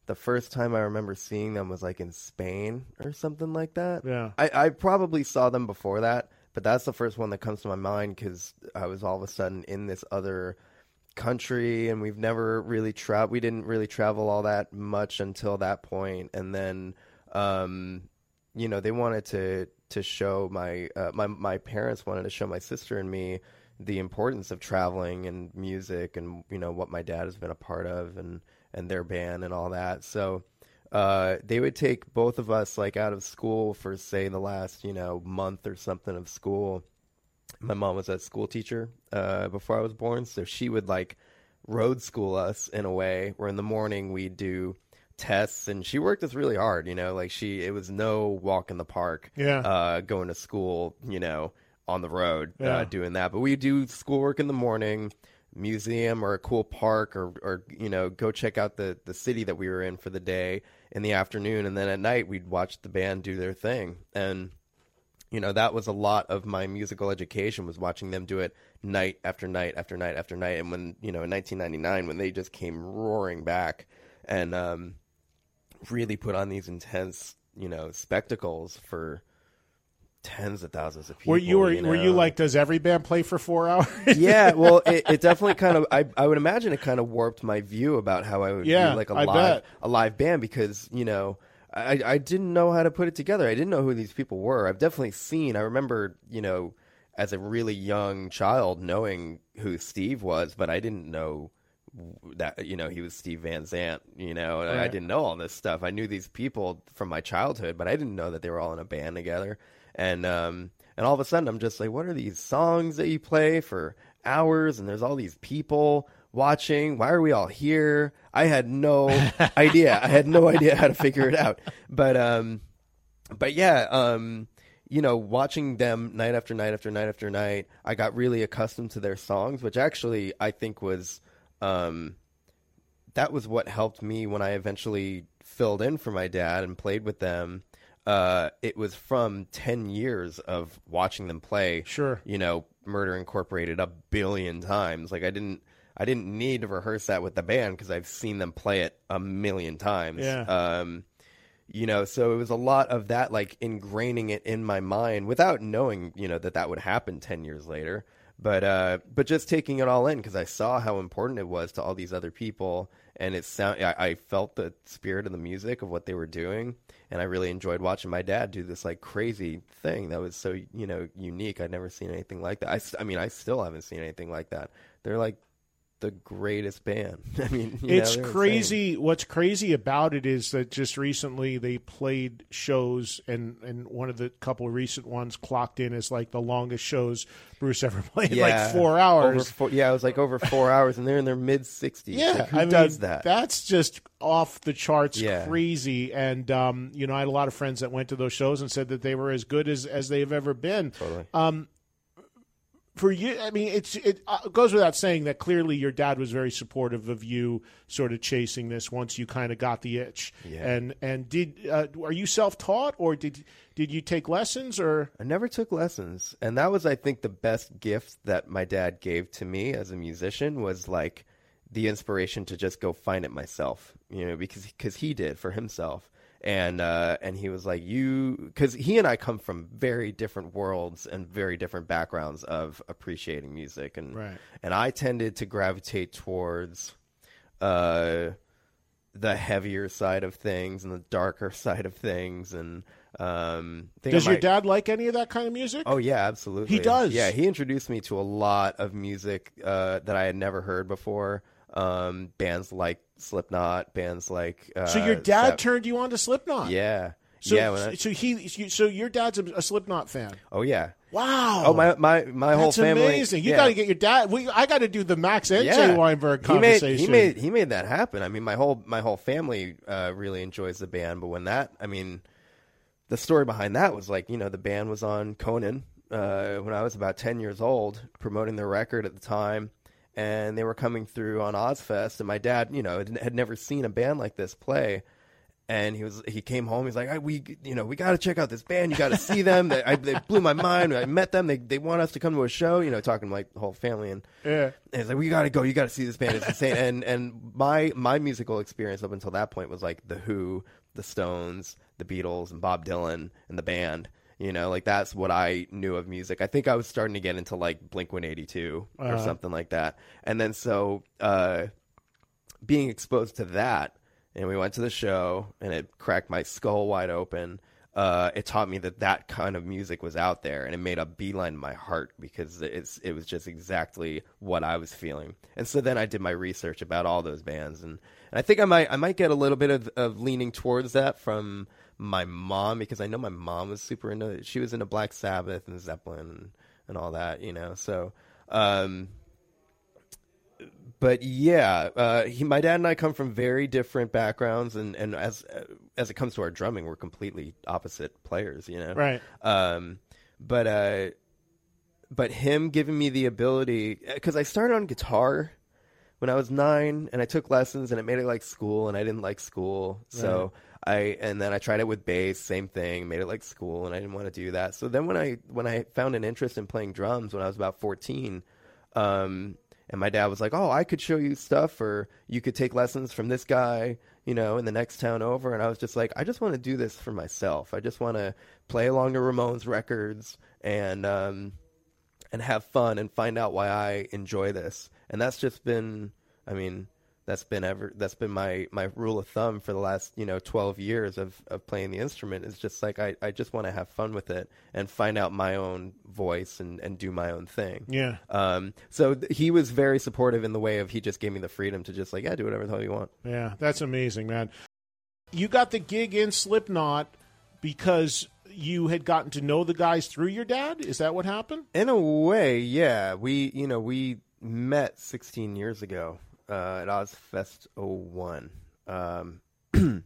[0.07, 4.03] the first time I remember seeing them was like in Spain or something like that.
[4.05, 4.31] Yeah.
[4.39, 7.69] I, I probably saw them before that, but that's the first one that comes to
[7.69, 10.57] my mind because I was all of a sudden in this other
[11.15, 13.31] country and we've never really traveled.
[13.31, 16.95] We didn't really travel all that much until that point, and then,
[17.33, 18.03] um,
[18.55, 22.47] you know, they wanted to to show my uh, my my parents wanted to show
[22.47, 23.41] my sister and me
[23.81, 27.57] the importance of traveling and music and you know what my dad has been a
[27.57, 28.41] part of and
[28.73, 30.05] and their band and all that.
[30.05, 30.45] So
[30.93, 34.85] uh, they would take both of us like out of school for say the last
[34.85, 36.83] you know month or something of school.
[37.61, 41.17] My mom was a school teacher uh, before I was born, so she would like
[41.67, 44.77] road school us in a way where in the morning we'd do
[45.17, 48.71] tests and she worked us really hard you know like she it was no walk
[48.73, 49.61] in the park Yeah.
[49.61, 51.53] uh going to school you know
[51.87, 52.79] on the road Yeah.
[52.79, 55.13] uh, doing that but we do schoolwork in the morning
[55.55, 59.45] museum or a cool park or or you know go check out the the city
[59.45, 62.49] that we were in for the day in the afternoon and then at night we'd
[62.49, 64.51] watch the band do their thing and
[65.35, 68.55] you know that was a lot of my musical education was watching them do it
[68.85, 72.31] night after night after night after night and when you know in 1999 when they
[72.31, 73.87] just came roaring back
[74.27, 74.95] and um
[75.91, 79.25] really put on these intense you know spectacles for
[80.23, 83.23] tens of thousands of people Were you were, were you like, does every band play
[83.23, 83.87] for four hours?
[84.17, 85.87] yeah, well, it, it definitely kind of.
[85.93, 88.95] I, I would imagine it kind of warped my view about how I would Yeah,
[88.95, 89.65] like a I live bet.
[89.83, 91.37] a live band because you know
[91.75, 93.49] I I didn't know how to put it together.
[93.49, 94.69] I didn't know who these people were.
[94.69, 95.57] I've definitely seen.
[95.57, 96.75] I remember you know
[97.17, 101.51] as a really young child knowing who Steve was, but I didn't know
[102.37, 104.03] that you know he was Steve Van Zandt.
[104.17, 105.83] You know, and I didn't know all this stuff.
[105.83, 108.73] I knew these people from my childhood, but I didn't know that they were all
[108.73, 109.59] in a band together.
[109.95, 113.09] And um, and all of a sudden, I'm just like, what are these songs that
[113.09, 114.79] you play for hours?
[114.79, 116.99] And there's all these people watching.
[116.99, 118.13] Why are we all here?
[118.33, 119.09] I had no
[119.57, 120.01] idea.
[120.03, 121.61] I had no idea how to figure it out.
[121.89, 122.61] But um,
[123.37, 124.49] but yeah, um,
[124.89, 128.93] you know, watching them night after night after night after night, I got really accustomed
[128.93, 131.21] to their songs, which actually I think was
[131.61, 132.17] um,
[133.15, 137.05] that was what helped me when I eventually filled in for my dad and played
[137.05, 137.63] with them.
[138.07, 141.83] Uh, it was from ten years of watching them play.
[141.87, 142.21] Sure.
[142.25, 145.11] you know, Murder Incorporated a billion times.
[145.11, 145.63] Like I didn't,
[145.97, 148.99] I didn't need to rehearse that with the band because I've seen them play it
[149.09, 150.25] a million times.
[150.25, 150.43] Yeah.
[150.43, 151.05] Um,
[151.69, 155.27] you know, so it was a lot of that, like ingraining it in my mind
[155.27, 158.05] without knowing, you know, that that would happen ten years later.
[158.39, 161.73] But uh, but just taking it all in because I saw how important it was
[161.73, 165.39] to all these other people, and it sound I, I felt the spirit of the
[165.39, 166.75] music of what they were doing,
[167.13, 170.59] and I really enjoyed watching my dad do this like crazy thing that was so
[170.75, 171.61] you know unique.
[171.61, 172.71] I'd never seen anything like that.
[172.71, 174.71] I, I mean, I still haven't seen anything like that.
[175.05, 175.37] They're like
[176.01, 177.19] the greatest band.
[177.43, 178.25] I mean, you it's know, they're insane.
[178.25, 178.97] crazy.
[178.97, 184.17] What's crazy about it is that just recently they played shows, and and one of
[184.19, 187.27] the couple of recent ones clocked in as like the longest shows
[187.59, 189.51] Bruce ever played, like four hours.
[189.51, 192.17] Four, yeah, it was like over four hours, and they're in their mid sixties.
[192.17, 193.23] yeah, like, who I mean, does that?
[193.23, 195.47] That's just off the charts, Yeah.
[195.47, 196.13] crazy.
[196.13, 198.61] And um, you know, I had a lot of friends that went to those shows
[198.61, 200.91] and said that they were as good as as they've ever been.
[200.91, 201.25] Totally.
[201.33, 201.69] Um,
[202.95, 206.31] for you, I mean, it's it uh, goes without saying that clearly your dad was
[206.31, 210.33] very supportive of you sort of chasing this once you kind of got the itch.
[210.45, 210.69] Yeah.
[210.69, 215.11] And and did uh, are you self taught or did did you take lessons or
[215.19, 219.01] I never took lessons, and that was, I think, the best gift that my dad
[219.01, 221.25] gave to me as a musician was like
[221.73, 223.93] the inspiration to just go find it myself.
[224.09, 226.09] You know, because because he did for himself,
[226.45, 230.55] and uh, and he was like, you, because he and I come from very different
[230.55, 234.39] worlds and very different backgrounds of appreciating music, and Right.
[234.63, 236.95] and I tended to gravitate towards.
[237.61, 238.31] Uh,
[239.17, 242.83] the heavier side of things and the darker side of things and
[243.21, 245.85] um I think I does your might- dad like any of that kind of music?
[245.87, 246.75] Oh yeah, absolutely.
[246.77, 247.13] He does?
[247.13, 250.89] Yeah, he introduced me to a lot of music uh, that I had never heard
[250.89, 251.45] before.
[251.75, 254.71] Um, bands like Slipknot, bands like.
[254.77, 256.71] Uh, so your dad Sap- turned you on to Slipknot.
[256.71, 257.73] Yeah, So yeah.
[257.73, 260.33] I, so he so your dad's a, a Slipknot fan.
[260.53, 260.91] oh yeah.
[261.11, 261.63] Wow.
[261.67, 263.05] Oh my my my whole That's family.
[263.05, 263.45] amazing.
[263.45, 263.57] You yeah.
[263.57, 264.33] got to get your dad.
[264.33, 265.87] We, I got to do the Max and yeah.
[265.87, 267.07] Jay Weinberg He made, conversation.
[267.07, 268.21] he made he made that happen.
[268.23, 271.21] I mean, my whole my whole family uh, really enjoys the band.
[271.21, 272.23] But when that, I mean,
[273.11, 276.75] the story behind that was like you know the band was on Conan uh, when
[276.75, 279.71] I was about ten years old, promoting their record at the time,
[280.17, 283.57] and they were coming through on Ozzfest, and my dad, you know, had, had never
[283.57, 285.03] seen a band like this play.
[285.67, 286.85] And he was he came home.
[286.85, 288.91] He's like, I, we you know we got to check out this band.
[288.93, 289.69] You got to see them.
[289.71, 290.93] They, I, they blew my mind.
[290.95, 291.47] I met them.
[291.47, 292.81] They they want us to come to a show.
[292.81, 294.73] You know, talking to like the whole family and Yeah.
[294.93, 295.63] and it's like we gotta go.
[295.63, 296.35] You gotta see this band.
[296.35, 296.77] It's insane.
[296.77, 301.03] and and my my musical experience up until that point was like the Who, the
[301.03, 304.11] Stones, the Beatles, and Bob Dylan and the band.
[304.39, 306.41] You know, like that's what I knew of music.
[306.41, 309.25] I think I was starting to get into like Blink One Eighty Two or Uh-huh.
[309.25, 309.97] something like that.
[310.25, 311.67] And then so uh,
[312.65, 313.97] being exposed to that,
[314.35, 317.61] and we went to the show, and it cracked my skull wide open.
[317.95, 320.99] uh, it taught me that that kind of music was out there, and it made
[320.99, 325.37] a beeline to my heart because it's it was just exactly what I was feeling.
[325.57, 328.01] And so then I did my research about all those bands, and,
[328.33, 330.93] and I think I might I might get a little bit of, of leaning towards
[330.95, 334.87] that from my mom because I know my mom was super into she was into
[334.87, 336.51] Black Sabbath and Zeppelin and,
[336.89, 337.75] and all that, you know.
[337.75, 338.13] So,
[338.49, 339.09] um,
[341.01, 345.15] but yeah, uh, he, my dad and I come from very different backgrounds, and and
[345.15, 345.45] as
[345.97, 348.95] as it comes to our drumming, we're completely opposite players, you know.
[348.95, 349.21] Right.
[349.43, 349.99] Um,
[350.41, 351.11] but uh,
[352.11, 355.53] but him giving me the ability because I started on guitar
[356.19, 358.97] when I was nine, and I took lessons, and it made it like school, and
[358.97, 360.53] I didn't like school, so.
[360.87, 363.95] I and then I tried it with bass, same thing, made it like school, and
[363.95, 364.75] I didn't want to do that.
[364.75, 367.57] So then when I when I found an interest in playing drums when I was
[367.57, 368.43] about fourteen,
[368.95, 369.57] um,
[369.89, 372.75] and my dad was like, "Oh, I could show you stuff, or you could take
[372.75, 375.97] lessons from this guy, you know, in the next town over." And I was just
[375.97, 377.73] like, "I just want to do this for myself.
[377.73, 378.35] I just want to
[378.69, 381.53] play along to Ramones records and um,
[382.31, 386.13] and have fun and find out why I enjoy this." And that's just been,
[386.47, 386.89] I mean,
[387.27, 390.39] that's been ever that's been my my rule of thumb for the last you know
[390.39, 393.73] 12 years of of playing the instrument is just like i i just want to
[393.73, 397.47] have fun with it and find out my own voice and and do my own
[397.47, 398.17] thing Yeah.
[398.29, 401.41] um so th- he was very supportive in the way of he just gave me
[401.41, 404.27] the freedom to just like yeah do whatever the hell you want Yeah, that's amazing,
[404.27, 404.51] man.
[405.33, 407.09] You got the gig in Slipknot
[407.61, 410.81] because you had gotten to know the guys through your dad.
[410.85, 411.65] Is that what happened?
[411.75, 416.19] in a way yeah we you know we met 16 years ago
[416.49, 418.51] uh at Ozzfest 01
[418.87, 419.41] um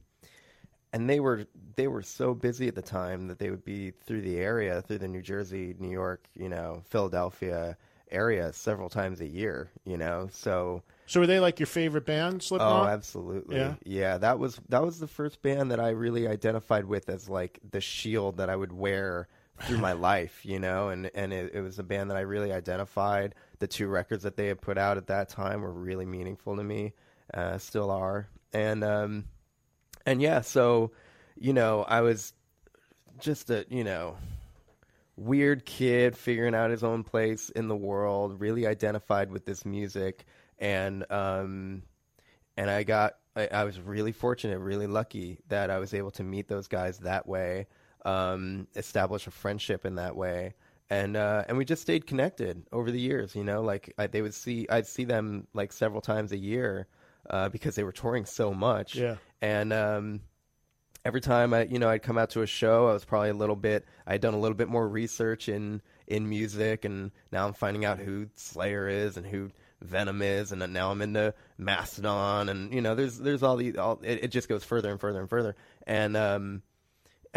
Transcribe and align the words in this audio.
and 0.92 1.08
they 1.10 1.20
were 1.20 1.46
they 1.76 1.88
were 1.88 2.02
so 2.02 2.34
busy 2.34 2.68
at 2.68 2.74
the 2.74 2.82
time 2.82 3.28
that 3.28 3.38
they 3.38 3.50
would 3.50 3.64
be 3.64 3.90
through 3.90 4.22
the 4.22 4.36
area 4.38 4.82
through 4.82 4.98
the 4.98 5.08
New 5.08 5.22
Jersey, 5.22 5.74
New 5.78 5.90
York, 5.90 6.26
you 6.34 6.48
know, 6.48 6.82
Philadelphia 6.88 7.76
area 8.10 8.52
several 8.52 8.88
times 8.88 9.20
a 9.20 9.26
year, 9.26 9.70
you 9.84 9.96
know. 9.96 10.28
So 10.32 10.82
So 11.06 11.20
were 11.20 11.26
they 11.26 11.40
like 11.40 11.60
your 11.60 11.66
favorite 11.66 12.06
band, 12.06 12.36
oh, 12.36 12.46
Slipknot? 12.46 12.88
absolutely. 12.88 13.76
Yeah? 13.84 14.18
that 14.18 14.38
was 14.38 14.60
that 14.68 14.82
was 14.82 14.98
the 14.98 15.06
first 15.06 15.42
band 15.42 15.70
that 15.70 15.80
I 15.80 15.90
really 15.90 16.26
identified 16.26 16.86
with 16.86 17.08
as 17.08 17.28
like 17.28 17.60
the 17.70 17.80
shield 17.80 18.38
that 18.38 18.48
I 18.50 18.56
would 18.56 18.72
wear 18.72 19.28
through 19.62 19.78
my 19.78 19.92
life, 19.92 20.40
you 20.44 20.58
know, 20.58 20.88
and 20.88 21.10
and 21.14 21.32
it, 21.32 21.52
it 21.54 21.60
was 21.60 21.78
a 21.78 21.82
band 21.82 22.10
that 22.10 22.16
I 22.16 22.20
really 22.20 22.52
identified. 22.52 23.34
The 23.58 23.66
two 23.66 23.88
records 23.88 24.22
that 24.22 24.36
they 24.36 24.46
had 24.46 24.60
put 24.60 24.78
out 24.78 24.96
at 24.96 25.08
that 25.08 25.28
time 25.28 25.62
were 25.62 25.72
really 25.72 26.06
meaningful 26.06 26.56
to 26.56 26.64
me, 26.64 26.94
uh, 27.34 27.58
still 27.58 27.90
are, 27.90 28.28
and 28.52 28.84
um, 28.84 29.24
and 30.06 30.22
yeah, 30.22 30.40
so 30.40 30.92
you 31.36 31.52
know, 31.52 31.82
I 31.82 32.00
was 32.00 32.32
just 33.18 33.50
a 33.50 33.66
you 33.68 33.84
know 33.84 34.16
weird 35.16 35.66
kid 35.66 36.16
figuring 36.16 36.54
out 36.54 36.70
his 36.70 36.84
own 36.84 37.02
place 37.02 37.50
in 37.50 37.68
the 37.68 37.76
world, 37.76 38.40
really 38.40 38.66
identified 38.66 39.30
with 39.30 39.44
this 39.44 39.64
music, 39.64 40.24
and 40.58 41.04
um, 41.10 41.82
and 42.56 42.70
I 42.70 42.84
got 42.84 43.14
I, 43.36 43.48
I 43.52 43.64
was 43.64 43.80
really 43.80 44.12
fortunate, 44.12 44.58
really 44.58 44.86
lucky 44.86 45.38
that 45.48 45.70
I 45.70 45.78
was 45.78 45.94
able 45.94 46.10
to 46.12 46.24
meet 46.24 46.48
those 46.48 46.68
guys 46.68 46.98
that 46.98 47.26
way, 47.26 47.66
um, 48.04 48.66
establish 48.74 49.26
a 49.26 49.30
friendship 49.30 49.84
in 49.84 49.96
that 49.96 50.16
way. 50.16 50.54
And 50.90 51.16
uh, 51.16 51.44
and 51.46 51.58
we 51.58 51.66
just 51.66 51.82
stayed 51.82 52.06
connected 52.06 52.64
over 52.72 52.90
the 52.90 53.00
years, 53.00 53.34
you 53.34 53.44
know. 53.44 53.60
Like 53.60 53.92
I, 53.98 54.06
they 54.06 54.22
would 54.22 54.32
see, 54.32 54.66
I'd 54.70 54.86
see 54.86 55.04
them 55.04 55.46
like 55.52 55.72
several 55.72 56.00
times 56.00 56.32
a 56.32 56.38
year 56.38 56.86
uh, 57.28 57.50
because 57.50 57.74
they 57.74 57.84
were 57.84 57.92
touring 57.92 58.24
so 58.24 58.54
much. 58.54 58.96
Yeah. 58.96 59.16
And 59.42 59.72
um, 59.72 60.20
every 61.04 61.20
time 61.20 61.52
I, 61.54 61.64
you 61.64 61.78
know, 61.78 61.88
I'd 61.88 62.02
come 62.02 62.18
out 62.18 62.30
to 62.30 62.42
a 62.42 62.46
show, 62.46 62.88
I 62.88 62.92
was 62.92 63.04
probably 63.04 63.30
a 63.30 63.34
little 63.34 63.56
bit, 63.56 63.84
I'd 64.06 64.20
done 64.20 64.34
a 64.34 64.38
little 64.38 64.56
bit 64.56 64.68
more 64.68 64.88
research 64.88 65.48
in 65.48 65.82
in 66.06 66.28
music, 66.28 66.86
and 66.86 67.10
now 67.30 67.46
I'm 67.46 67.52
finding 67.52 67.84
out 67.84 67.98
who 67.98 68.28
Slayer 68.34 68.88
is 68.88 69.18
and 69.18 69.26
who 69.26 69.50
Venom 69.82 70.22
is, 70.22 70.52
and 70.52 70.72
now 70.72 70.90
I'm 70.90 71.02
into 71.02 71.34
Mastodon, 71.58 72.48
and 72.48 72.72
you 72.72 72.80
know, 72.80 72.94
there's 72.94 73.18
there's 73.18 73.42
all 73.42 73.56
the, 73.56 73.76
all 73.76 74.00
it, 74.02 74.24
it 74.24 74.28
just 74.28 74.48
goes 74.48 74.64
further 74.64 74.90
and 74.90 75.00
further 75.00 75.20
and 75.20 75.28
further, 75.28 75.54
and 75.86 76.16
um, 76.16 76.62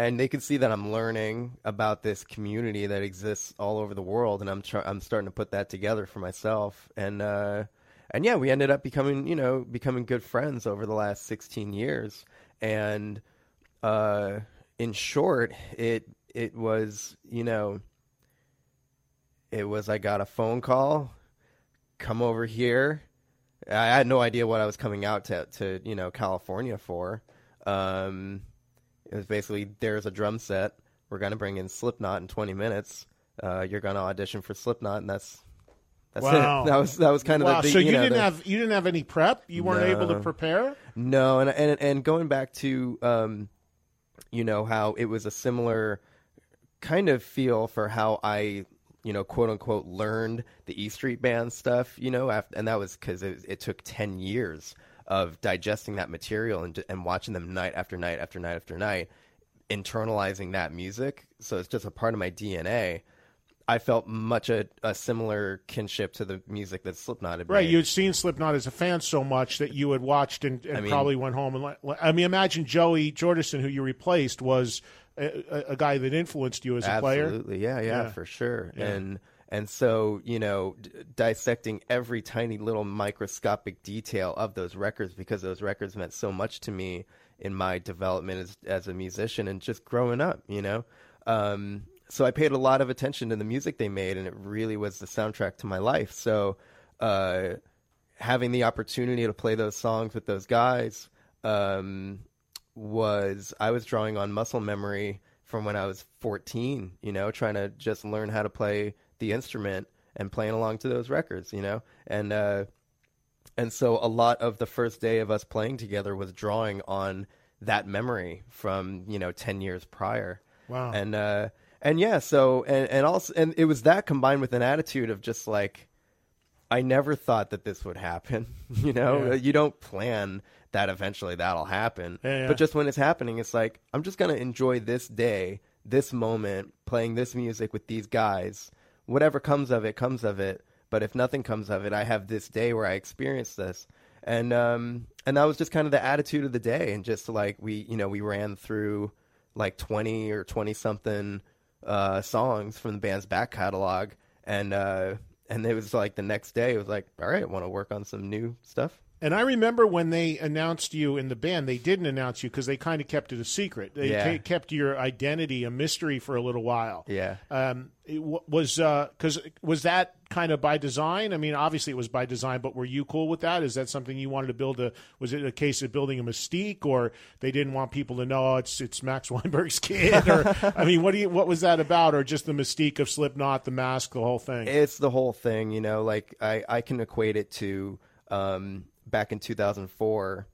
and 0.02 0.18
they 0.18 0.26
can 0.26 0.40
see 0.40 0.56
that 0.56 0.72
I'm 0.72 0.90
learning 0.90 1.58
about 1.64 2.02
this 2.02 2.24
community 2.24 2.86
that 2.86 3.02
exists 3.02 3.54
all 3.58 3.78
over 3.78 3.94
the 3.94 4.02
world, 4.02 4.40
and 4.40 4.50
I'm 4.50 4.60
try- 4.60 4.82
I'm 4.84 5.00
starting 5.00 5.26
to 5.26 5.32
put 5.32 5.52
that 5.52 5.68
together 5.68 6.06
for 6.06 6.18
myself, 6.18 6.88
and 6.96 7.22
uh, 7.22 7.64
and 8.10 8.24
yeah, 8.24 8.34
we 8.34 8.50
ended 8.50 8.70
up 8.70 8.82
becoming 8.82 9.28
you 9.28 9.36
know 9.36 9.60
becoming 9.60 10.04
good 10.04 10.24
friends 10.24 10.66
over 10.66 10.86
the 10.86 10.94
last 10.94 11.26
16 11.26 11.72
years, 11.72 12.24
and 12.60 13.22
uh, 13.82 14.40
in 14.78 14.92
short, 14.92 15.52
it 15.78 16.08
it 16.34 16.56
was 16.56 17.16
you 17.30 17.44
know 17.44 17.80
it 19.52 19.64
was 19.64 19.88
I 19.88 19.98
got 19.98 20.20
a 20.20 20.26
phone 20.26 20.60
call, 20.60 21.14
come 21.98 22.22
over 22.22 22.44
here. 22.44 23.02
I 23.70 23.86
had 23.86 24.08
no 24.08 24.20
idea 24.20 24.48
what 24.48 24.60
I 24.60 24.66
was 24.66 24.76
coming 24.76 25.04
out 25.04 25.26
to 25.26 25.46
to 25.58 25.80
you 25.84 25.94
know 25.94 26.10
California 26.10 26.76
for. 26.76 27.22
Um, 27.64 28.42
it 29.12 29.16
was 29.16 29.26
basically 29.26 29.68
there's 29.80 30.06
a 30.06 30.10
drum 30.10 30.38
set. 30.38 30.72
We're 31.10 31.18
gonna 31.18 31.36
bring 31.36 31.58
in 31.58 31.68
Slipknot 31.68 32.22
in 32.22 32.28
20 32.28 32.54
minutes. 32.54 33.06
Uh, 33.42 33.60
you're 33.68 33.80
gonna 33.80 34.00
audition 34.00 34.40
for 34.42 34.54
Slipknot, 34.54 35.02
and 35.02 35.10
that's 35.10 35.44
that's 36.14 36.24
Wow. 36.24 36.62
it. 36.62 36.66
That 36.66 36.76
was 36.78 36.96
that 36.96 37.10
was 37.10 37.22
kind 37.22 37.42
of 37.42 37.46
wow. 37.48 37.60
the, 37.60 37.70
so 37.70 37.78
you, 37.78 37.92
know, 37.92 38.02
didn't 38.02 38.14
the- 38.16 38.22
have 38.22 38.46
you 38.46 38.58
didn't 38.58 38.72
have 38.72 38.86
any 38.86 39.02
prep. 39.02 39.44
You 39.48 39.64
weren't 39.64 39.88
able 39.88 40.08
to 40.08 40.20
prepare. 40.20 40.74
no, 40.96 41.40
and 41.40 41.50
and 41.50 41.80
and 41.80 42.02
going 42.04 42.28
back 42.28 42.52
to 42.54 42.98
um, 43.02 43.48
you 44.30 44.44
know 44.44 44.64
how 44.64 44.92
it 44.94 45.04
was 45.06 45.26
a 45.26 45.30
similar 45.30 46.00
kind 46.80 47.08
of 47.08 47.22
feel 47.22 47.68
for 47.68 47.88
how 47.88 48.18
I 48.24 48.64
you 49.04 49.12
know 49.12 49.24
quote 49.24 49.50
unquote 49.50 49.86
learned 49.86 50.44
the 50.66 50.82
E 50.82 50.88
Street 50.88 51.20
Band 51.22 51.52
stuff. 51.52 51.98
You 51.98 52.10
know, 52.10 52.30
after, 52.30 52.56
and 52.56 52.66
that 52.68 52.78
was 52.78 52.96
because 52.96 53.22
it, 53.22 53.44
it 53.48 53.60
took 53.60 53.80
ten 53.84 54.18
years 54.18 54.74
of 55.12 55.38
digesting 55.42 55.96
that 55.96 56.08
material 56.08 56.64
and 56.64 56.82
and 56.88 57.04
watching 57.04 57.34
them 57.34 57.52
night 57.52 57.74
after 57.76 57.98
night 57.98 58.18
after 58.18 58.40
night 58.40 58.54
after 58.54 58.78
night, 58.78 59.10
internalizing 59.68 60.52
that 60.52 60.72
music. 60.72 61.26
So 61.38 61.58
it's 61.58 61.68
just 61.68 61.84
a 61.84 61.90
part 61.90 62.14
of 62.14 62.18
my 62.18 62.30
DNA. 62.30 63.02
I 63.68 63.78
felt 63.78 64.06
much 64.06 64.48
a, 64.50 64.66
a 64.82 64.94
similar 64.94 65.62
kinship 65.68 66.14
to 66.14 66.24
the 66.24 66.42
music 66.48 66.82
that 66.82 66.96
Slipknot 66.96 67.38
had 67.38 67.48
Right, 67.48 67.64
made. 67.64 67.70
you 67.70 67.76
had 67.76 67.86
seen 67.86 68.12
Slipknot 68.12 68.54
as 68.56 68.66
a 68.66 68.70
fan 68.72 69.00
so 69.00 69.22
much 69.22 69.58
that 69.58 69.72
you 69.72 69.92
had 69.92 70.00
watched 70.00 70.44
and, 70.44 70.64
and 70.66 70.78
I 70.78 70.80
mean- 70.80 70.90
probably 70.90 71.14
went 71.16 71.34
home 71.34 71.54
and. 71.54 71.62
Let, 71.64 71.78
I 72.02 72.10
mean, 72.12 72.24
imagine 72.24 72.64
Joey 72.64 73.12
Jordison, 73.12 73.60
who 73.60 73.68
you 73.68 73.82
replaced, 73.82 74.42
was 74.42 74.82
a, 75.16 75.72
a, 75.72 75.76
guy 75.76 75.98
that 75.98 76.12
influenced 76.12 76.64
you 76.64 76.76
as 76.78 76.86
a 76.86 76.98
player. 77.00 77.24
Absolutely, 77.26 77.58
yeah, 77.62 77.80
yeah, 77.80 77.86
Yeah. 78.02 78.08
for 78.10 78.24
sure. 78.24 78.72
Yeah. 78.76 78.86
And 78.86 79.20
and 79.52 79.68
so 79.68 80.20
you 80.24 80.38
know, 80.38 80.74
d- 80.80 80.90
dissecting 81.14 81.82
every 81.88 82.22
tiny 82.22 82.58
little 82.58 82.84
microscopic 82.84 83.82
detail 83.82 84.34
of 84.36 84.54
those 84.54 84.74
records 84.74 85.14
because 85.14 85.42
those 85.42 85.62
records 85.62 85.94
meant 85.94 86.12
so 86.12 86.32
much 86.32 86.58
to 86.60 86.72
me 86.72 87.04
in 87.38 87.54
my 87.54 87.78
development 87.78 88.40
as 88.40 88.56
as 88.66 88.88
a 88.88 88.94
musician 88.94 89.46
and 89.46 89.60
just 89.60 89.84
growing 89.84 90.20
up. 90.20 90.42
You 90.48 90.62
know, 90.62 90.84
um, 91.26 91.84
so 92.08 92.24
I 92.24 92.30
paid 92.30 92.52
a 92.52 92.58
lot 92.58 92.80
of 92.80 92.90
attention 92.90 93.28
to 93.28 93.36
the 93.36 93.44
music 93.44 93.78
they 93.78 93.90
made, 93.90 94.16
and 94.16 94.26
it 94.26 94.34
really 94.34 94.76
was 94.76 94.98
the 94.98 95.06
soundtrack 95.06 95.58
to 95.58 95.66
my 95.66 95.78
life. 95.78 96.10
So. 96.10 96.56
Uh, 96.98 97.56
having 98.22 98.52
the 98.52 98.62
opportunity 98.62 99.26
to 99.26 99.32
play 99.32 99.56
those 99.56 99.74
songs 99.74 100.14
with 100.14 100.26
those 100.26 100.46
guys 100.46 101.08
um, 101.42 102.20
was 102.76 103.52
I 103.58 103.72
was 103.72 103.84
drawing 103.84 104.16
on 104.16 104.32
muscle 104.32 104.60
memory 104.60 105.20
from 105.42 105.64
when 105.64 105.76
I 105.76 105.86
was 105.86 106.04
14, 106.20 106.92
you 107.02 107.12
know, 107.12 107.30
trying 107.30 107.54
to 107.54 107.68
just 107.70 108.04
learn 108.04 108.28
how 108.28 108.42
to 108.42 108.48
play 108.48 108.94
the 109.22 109.32
instrument 109.32 109.86
and 110.16 110.30
playing 110.30 110.52
along 110.52 110.78
to 110.78 110.88
those 110.88 111.08
records, 111.08 111.52
you 111.52 111.62
know, 111.62 111.82
and 112.06 112.32
uh, 112.32 112.64
and 113.56 113.72
so 113.72 113.98
a 114.02 114.08
lot 114.08 114.40
of 114.42 114.58
the 114.58 114.66
first 114.66 115.00
day 115.00 115.20
of 115.20 115.30
us 115.30 115.44
playing 115.44 115.76
together 115.78 116.14
was 116.16 116.32
drawing 116.32 116.82
on 116.88 117.26
that 117.60 117.86
memory 117.86 118.42
from 118.48 119.04
you 119.08 119.18
know 119.18 119.30
ten 119.32 119.60
years 119.60 119.84
prior. 119.84 120.40
Wow. 120.68 120.90
And 120.92 121.14
uh, 121.14 121.48
and 121.80 122.00
yeah, 122.00 122.18
so 122.18 122.64
and 122.64 122.88
and 122.90 123.06
also 123.06 123.32
and 123.36 123.54
it 123.56 123.64
was 123.66 123.82
that 123.82 124.06
combined 124.06 124.40
with 124.40 124.52
an 124.52 124.62
attitude 124.62 125.08
of 125.10 125.20
just 125.20 125.46
like 125.46 125.88
I 126.70 126.82
never 126.82 127.14
thought 127.14 127.50
that 127.50 127.64
this 127.64 127.84
would 127.84 127.96
happen. 127.96 128.46
You 128.74 128.92
know, 128.92 129.26
Yeah. 129.26 129.34
you 129.34 129.52
don't 129.52 129.78
plan 129.80 130.42
that 130.72 130.88
eventually 130.88 131.34
that'll 131.36 131.66
happen. 131.66 132.18
Yeah, 132.24 132.38
yeah. 132.42 132.46
But 132.48 132.56
just 132.56 132.74
when 132.74 132.88
it's 132.88 132.96
happening, 132.96 133.38
it's 133.38 133.54
like 133.54 133.80
I'm 133.94 134.02
just 134.02 134.18
gonna 134.18 134.34
enjoy 134.34 134.80
this 134.80 135.06
day, 135.08 135.60
this 135.84 136.12
moment, 136.12 136.72
playing 136.86 137.14
this 137.14 137.34
music 137.34 137.72
with 137.72 137.86
these 137.86 138.06
guys. 138.06 138.70
Whatever 139.12 139.40
comes 139.40 139.70
of 139.70 139.84
it, 139.84 139.94
comes 139.94 140.24
of 140.24 140.40
it. 140.40 140.64
But 140.90 141.02
if 141.02 141.14
nothing 141.14 141.42
comes 141.42 141.70
of 141.70 141.86
it, 141.86 141.94
I 141.94 142.04
have 142.04 142.26
this 142.26 142.48
day 142.48 142.74
where 142.74 142.84
I 142.84 142.92
experience 142.92 143.54
this, 143.54 143.86
and 144.22 144.52
um, 144.52 145.06
and 145.24 145.38
that 145.38 145.44
was 145.44 145.56
just 145.56 145.72
kind 145.72 145.86
of 145.86 145.90
the 145.90 146.04
attitude 146.04 146.44
of 146.44 146.52
the 146.52 146.58
day, 146.58 146.92
and 146.92 147.02
just 147.02 147.30
like 147.30 147.56
we, 147.58 147.86
you 147.88 147.96
know, 147.96 148.08
we 148.08 148.20
ran 148.20 148.56
through 148.56 149.10
like 149.54 149.78
twenty 149.78 150.30
or 150.30 150.44
twenty 150.44 150.74
something 150.74 151.40
uh, 151.86 152.20
songs 152.20 152.78
from 152.78 152.92
the 152.92 152.98
band's 152.98 153.24
back 153.24 153.52
catalog, 153.52 154.10
and 154.44 154.74
uh, 154.74 155.14
and 155.48 155.64
it 155.64 155.72
was 155.72 155.94
like 155.94 156.14
the 156.14 156.22
next 156.22 156.52
day, 156.52 156.74
it 156.74 156.78
was 156.78 156.88
like, 156.88 157.06
all 157.20 157.28
right, 157.28 157.48
want 157.48 157.64
to 157.64 157.70
work 157.70 157.90
on 157.90 158.04
some 158.04 158.28
new 158.28 158.54
stuff. 158.60 159.00
And 159.22 159.32
I 159.34 159.40
remember 159.42 159.86
when 159.86 160.10
they 160.10 160.36
announced 160.38 160.92
you 160.92 161.16
in 161.16 161.28
the 161.28 161.36
band, 161.36 161.68
they 161.68 161.78
didn't 161.78 162.06
announce 162.06 162.42
you 162.42 162.50
because 162.50 162.66
they 162.66 162.76
kind 162.76 163.00
of 163.00 163.06
kept 163.08 163.32
it 163.32 163.40
a 163.40 163.44
secret. 163.44 163.94
They 163.94 164.10
Yeah. 164.10 164.36
ke- 164.36 164.44
kept 164.44 164.72
your 164.72 164.98
identity 164.98 165.62
a 165.64 165.70
mystery 165.70 166.18
for 166.18 166.34
a 166.36 166.42
little 166.42 166.64
while. 166.64 167.04
Yeah. 167.06 167.36
Um, 167.50 167.92
was 168.08 168.76
because 168.78 169.38
was 169.62 169.82
that 169.82 170.16
kind 170.28 170.50
of 170.50 170.60
by 170.60 170.76
design? 170.76 171.32
I 171.32 171.36
mean, 171.36 171.54
obviously 171.54 171.92
it 171.92 171.96
was 171.96 172.08
by 172.08 172.26
design, 172.26 172.60
but 172.60 172.74
were 172.74 172.84
you 172.84 173.04
cool 173.04 173.28
with 173.28 173.40
that? 173.40 173.62
Is 173.62 173.74
that 173.74 173.88
something 173.88 174.18
you 174.18 174.28
wanted 174.28 174.48
to 174.48 174.54
build? 174.54 174.80
A 174.80 174.92
was 175.20 175.32
it 175.32 175.44
a 175.44 175.52
case 175.52 175.82
of 175.82 175.92
building 175.92 176.18
a 176.18 176.24
mystique, 176.24 176.84
or 176.84 177.12
they 177.38 177.52
didn't 177.52 177.74
want 177.74 177.92
people 177.92 178.16
to 178.16 178.26
know 178.26 178.54
oh, 178.54 178.56
it's 178.56 178.80
it's 178.80 179.04
Max 179.04 179.30
Weinberg's 179.30 179.78
kid? 179.78 180.28
Or 180.28 180.52
I 180.76 180.84
mean, 180.84 181.00
what 181.02 181.12
do 181.12 181.18
you 181.18 181.28
what 181.28 181.46
was 181.46 181.60
that 181.60 181.78
about? 181.78 182.16
Or 182.16 182.24
just 182.24 182.44
the 182.44 182.52
mystique 182.52 182.98
of 182.98 183.08
Slipknot, 183.08 183.64
the 183.66 183.70
mask, 183.70 184.14
the 184.14 184.20
whole 184.20 184.40
thing? 184.40 184.66
It's 184.66 184.98
the 184.98 185.10
whole 185.10 185.32
thing, 185.32 185.70
you 185.70 185.80
know. 185.80 186.02
Like 186.02 186.34
I, 186.40 186.64
I 186.68 186.80
can 186.80 186.98
equate 187.00 187.36
it 187.36 187.52
to 187.52 188.00
um, 188.32 188.86
back 189.12 189.30
in 189.30 189.38
2004 189.38 190.48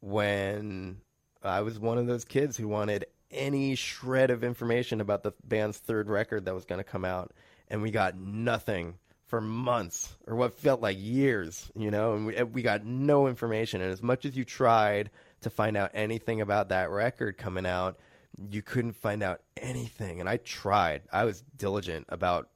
when 0.00 0.96
I 1.44 1.60
was 1.60 1.78
one 1.78 1.98
of 1.98 2.08
those 2.08 2.24
kids 2.24 2.56
who 2.56 2.66
wanted 2.66 3.06
any 3.30 3.76
shred 3.76 4.30
of 4.30 4.42
information 4.42 5.00
about 5.00 5.22
the 5.22 5.32
band's 5.44 5.78
third 5.78 6.08
record 6.08 6.44
that 6.46 6.54
was 6.54 6.64
going 6.64 6.80
to 6.80 6.84
come 6.84 7.04
out, 7.04 7.32
and 7.68 7.82
we 7.82 7.92
got 7.92 8.16
nothing 8.16 8.94
for 9.26 9.40
months 9.40 10.16
or 10.26 10.36
what 10.36 10.58
felt 10.58 10.80
like 10.80 10.96
years, 10.98 11.70
you 11.76 11.90
know. 11.90 12.14
And 12.14 12.26
we 12.26 12.42
we 12.42 12.62
got 12.62 12.84
no 12.84 13.28
information, 13.28 13.80
and 13.80 13.92
as 13.92 14.02
much 14.02 14.24
as 14.24 14.36
you 14.36 14.44
tried 14.44 15.10
to 15.42 15.50
find 15.50 15.76
out 15.76 15.90
anything 15.94 16.40
about 16.40 16.70
that 16.70 16.90
record 16.90 17.36
coming 17.36 17.66
out, 17.66 17.98
you 18.50 18.62
couldn't 18.62 18.94
find 18.94 19.22
out 19.22 19.42
anything. 19.56 20.20
And 20.20 20.28
I 20.28 20.38
tried. 20.38 21.02
I 21.12 21.24
was 21.24 21.42
diligent 21.56 22.06
about 22.08 22.48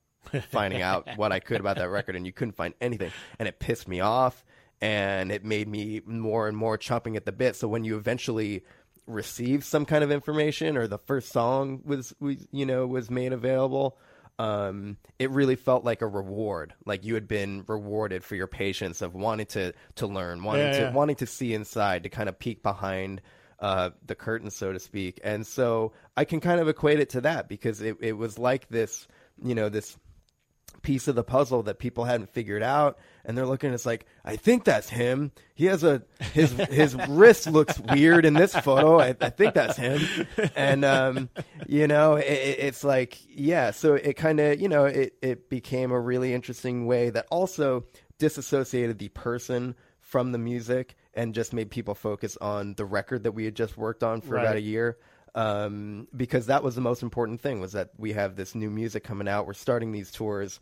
finding 0.51 0.83
out 0.83 1.09
what 1.17 1.33
I 1.33 1.41
could 1.41 1.61
about 1.61 1.77
that 1.77 1.91
record, 1.91 2.17
and 2.17 2.27
you 2.27 2.33
couldn't 2.33 2.57
find 2.57 2.75
anything, 2.81 3.13
and 3.39 3.49
it 3.49 3.59
pissed 3.59 3.89
me 3.89 4.01
off, 4.01 4.45
and 4.81 5.31
it 5.33 5.45
made 5.45 5.69
me 5.69 6.01
more 6.07 6.49
and 6.49 6.57
more 6.57 6.79
chomping 6.79 7.17
at 7.17 7.25
the 7.27 7.33
bit. 7.33 7.57
So 7.57 7.69
when 7.69 7.85
you 7.85 7.97
eventually 7.97 8.65
received 9.07 9.65
some 9.65 9.85
kind 9.87 10.05
of 10.05 10.11
information, 10.11 10.77
or 10.77 10.87
the 10.87 10.99
first 10.99 11.33
song 11.33 11.83
was, 11.85 12.15
was 12.21 12.47
you 12.53 12.67
know 12.67 12.87
was 12.87 13.11
made 13.11 13.33
available, 13.33 13.99
um, 14.39 14.97
it 15.19 15.31
really 15.31 15.57
felt 15.57 15.85
like 15.85 16.01
a 16.01 16.07
reward, 16.07 16.73
like 16.87 17.05
you 17.05 17.15
had 17.15 17.29
been 17.29 17.65
rewarded 17.67 18.25
for 18.25 18.37
your 18.37 18.47
patience 18.47 19.03
of 19.03 19.15
wanting 19.15 19.47
to 19.47 19.73
to 19.97 20.07
learn, 20.07 20.43
wanting 20.45 20.69
Yeah, 20.69 20.77
to 20.77 20.83
yeah. 20.85 20.91
wanting 20.93 21.17
to 21.17 21.27
see 21.27 21.53
inside, 21.53 22.05
to 22.05 22.09
kind 22.09 22.29
of 22.29 22.39
peek 22.39 22.63
behind 22.63 23.21
uh, 23.59 23.91
the 24.07 24.15
curtain, 24.15 24.51
so 24.51 24.73
to 24.73 24.79
speak. 24.79 25.21
And 25.23 25.47
so 25.47 25.93
I 26.17 26.25
can 26.25 26.41
kind 26.41 26.61
of 26.61 26.69
equate 26.69 27.01
it 27.01 27.11
to 27.11 27.21
that 27.23 27.49
because 27.49 27.83
it, 27.83 27.99
it 28.01 28.13
was 28.15 28.39
like 28.39 28.69
this, 28.69 29.07
you 29.43 29.55
know, 29.55 29.69
this 29.69 29.99
piece 30.83 31.09
of 31.09 31.15
the 31.15 31.25
puzzle 31.25 31.63
that 31.63 31.79
people 31.79 32.05
hadn't 32.05 32.31
figured 32.31 32.63
out 32.63 32.99
and 33.25 33.37
they're 33.37 33.47
looking 33.47 33.69
at 33.71 33.75
it's 33.75 33.85
like 33.87 34.07
i 34.25 34.35
think 34.37 34.65
that's 34.65 34.89
him 34.89 35.31
he 35.55 35.67
has 35.67 35.85
a 35.85 36.03
his 36.33 36.53
his 36.53 36.95
wrist 37.09 37.47
looks 37.47 37.79
weird 37.79 38.25
in 38.25 38.35
this 38.35 38.55
photo 38.55 38.99
i, 38.99 39.15
I 39.21 39.31
think 39.31 39.55
that's 39.55 39.77
him 39.77 40.01
and 40.57 40.85
um 40.85 41.29
you 41.69 41.87
know 41.87 42.15
it- 42.15 42.25
it's 42.25 42.83
like 42.85 43.19
yeah 43.29 43.71
so 43.73 43.95
it 43.95 44.15
kind 44.17 44.41
of 44.41 44.61
you 44.61 44.69
know 44.69 44.87
it 44.87 45.15
it 45.23 45.51
became 45.51 45.91
a 45.93 46.01
really 46.01 46.33
interesting 46.35 46.87
way 46.87 47.11
that 47.11 47.27
also 47.31 47.85
disassociated 48.19 48.99
the 48.99 49.09
person 49.09 49.75
from 50.01 50.33
the 50.33 50.39
music 50.39 50.95
and 51.15 51.35
just 51.35 51.53
made 51.53 51.71
people 51.71 51.95
focus 51.95 52.37
on 52.41 52.75
the 52.75 52.85
record 52.85 53.25
that 53.25 53.33
we 53.33 53.45
had 53.45 53.55
just 53.55 53.77
worked 53.77 54.03
on 54.03 54.21
for 54.21 54.35
Right. 54.35 54.43
about 54.45 54.57
a 54.57 54.61
year 54.61 54.99
um, 55.35 56.09
because 56.17 56.47
that 56.47 56.63
was 56.65 56.75
the 56.75 56.81
most 56.81 57.03
important 57.03 57.41
thing 57.41 57.61
was 57.61 57.73
that 57.73 57.91
we 57.97 58.13
have 58.15 58.35
this 58.35 58.55
new 58.57 58.69
music 58.71 59.05
coming 59.05 59.29
out. 59.29 59.47
We're 59.47 59.53
starting 59.55 59.93
these 59.93 60.11
tours. 60.11 60.59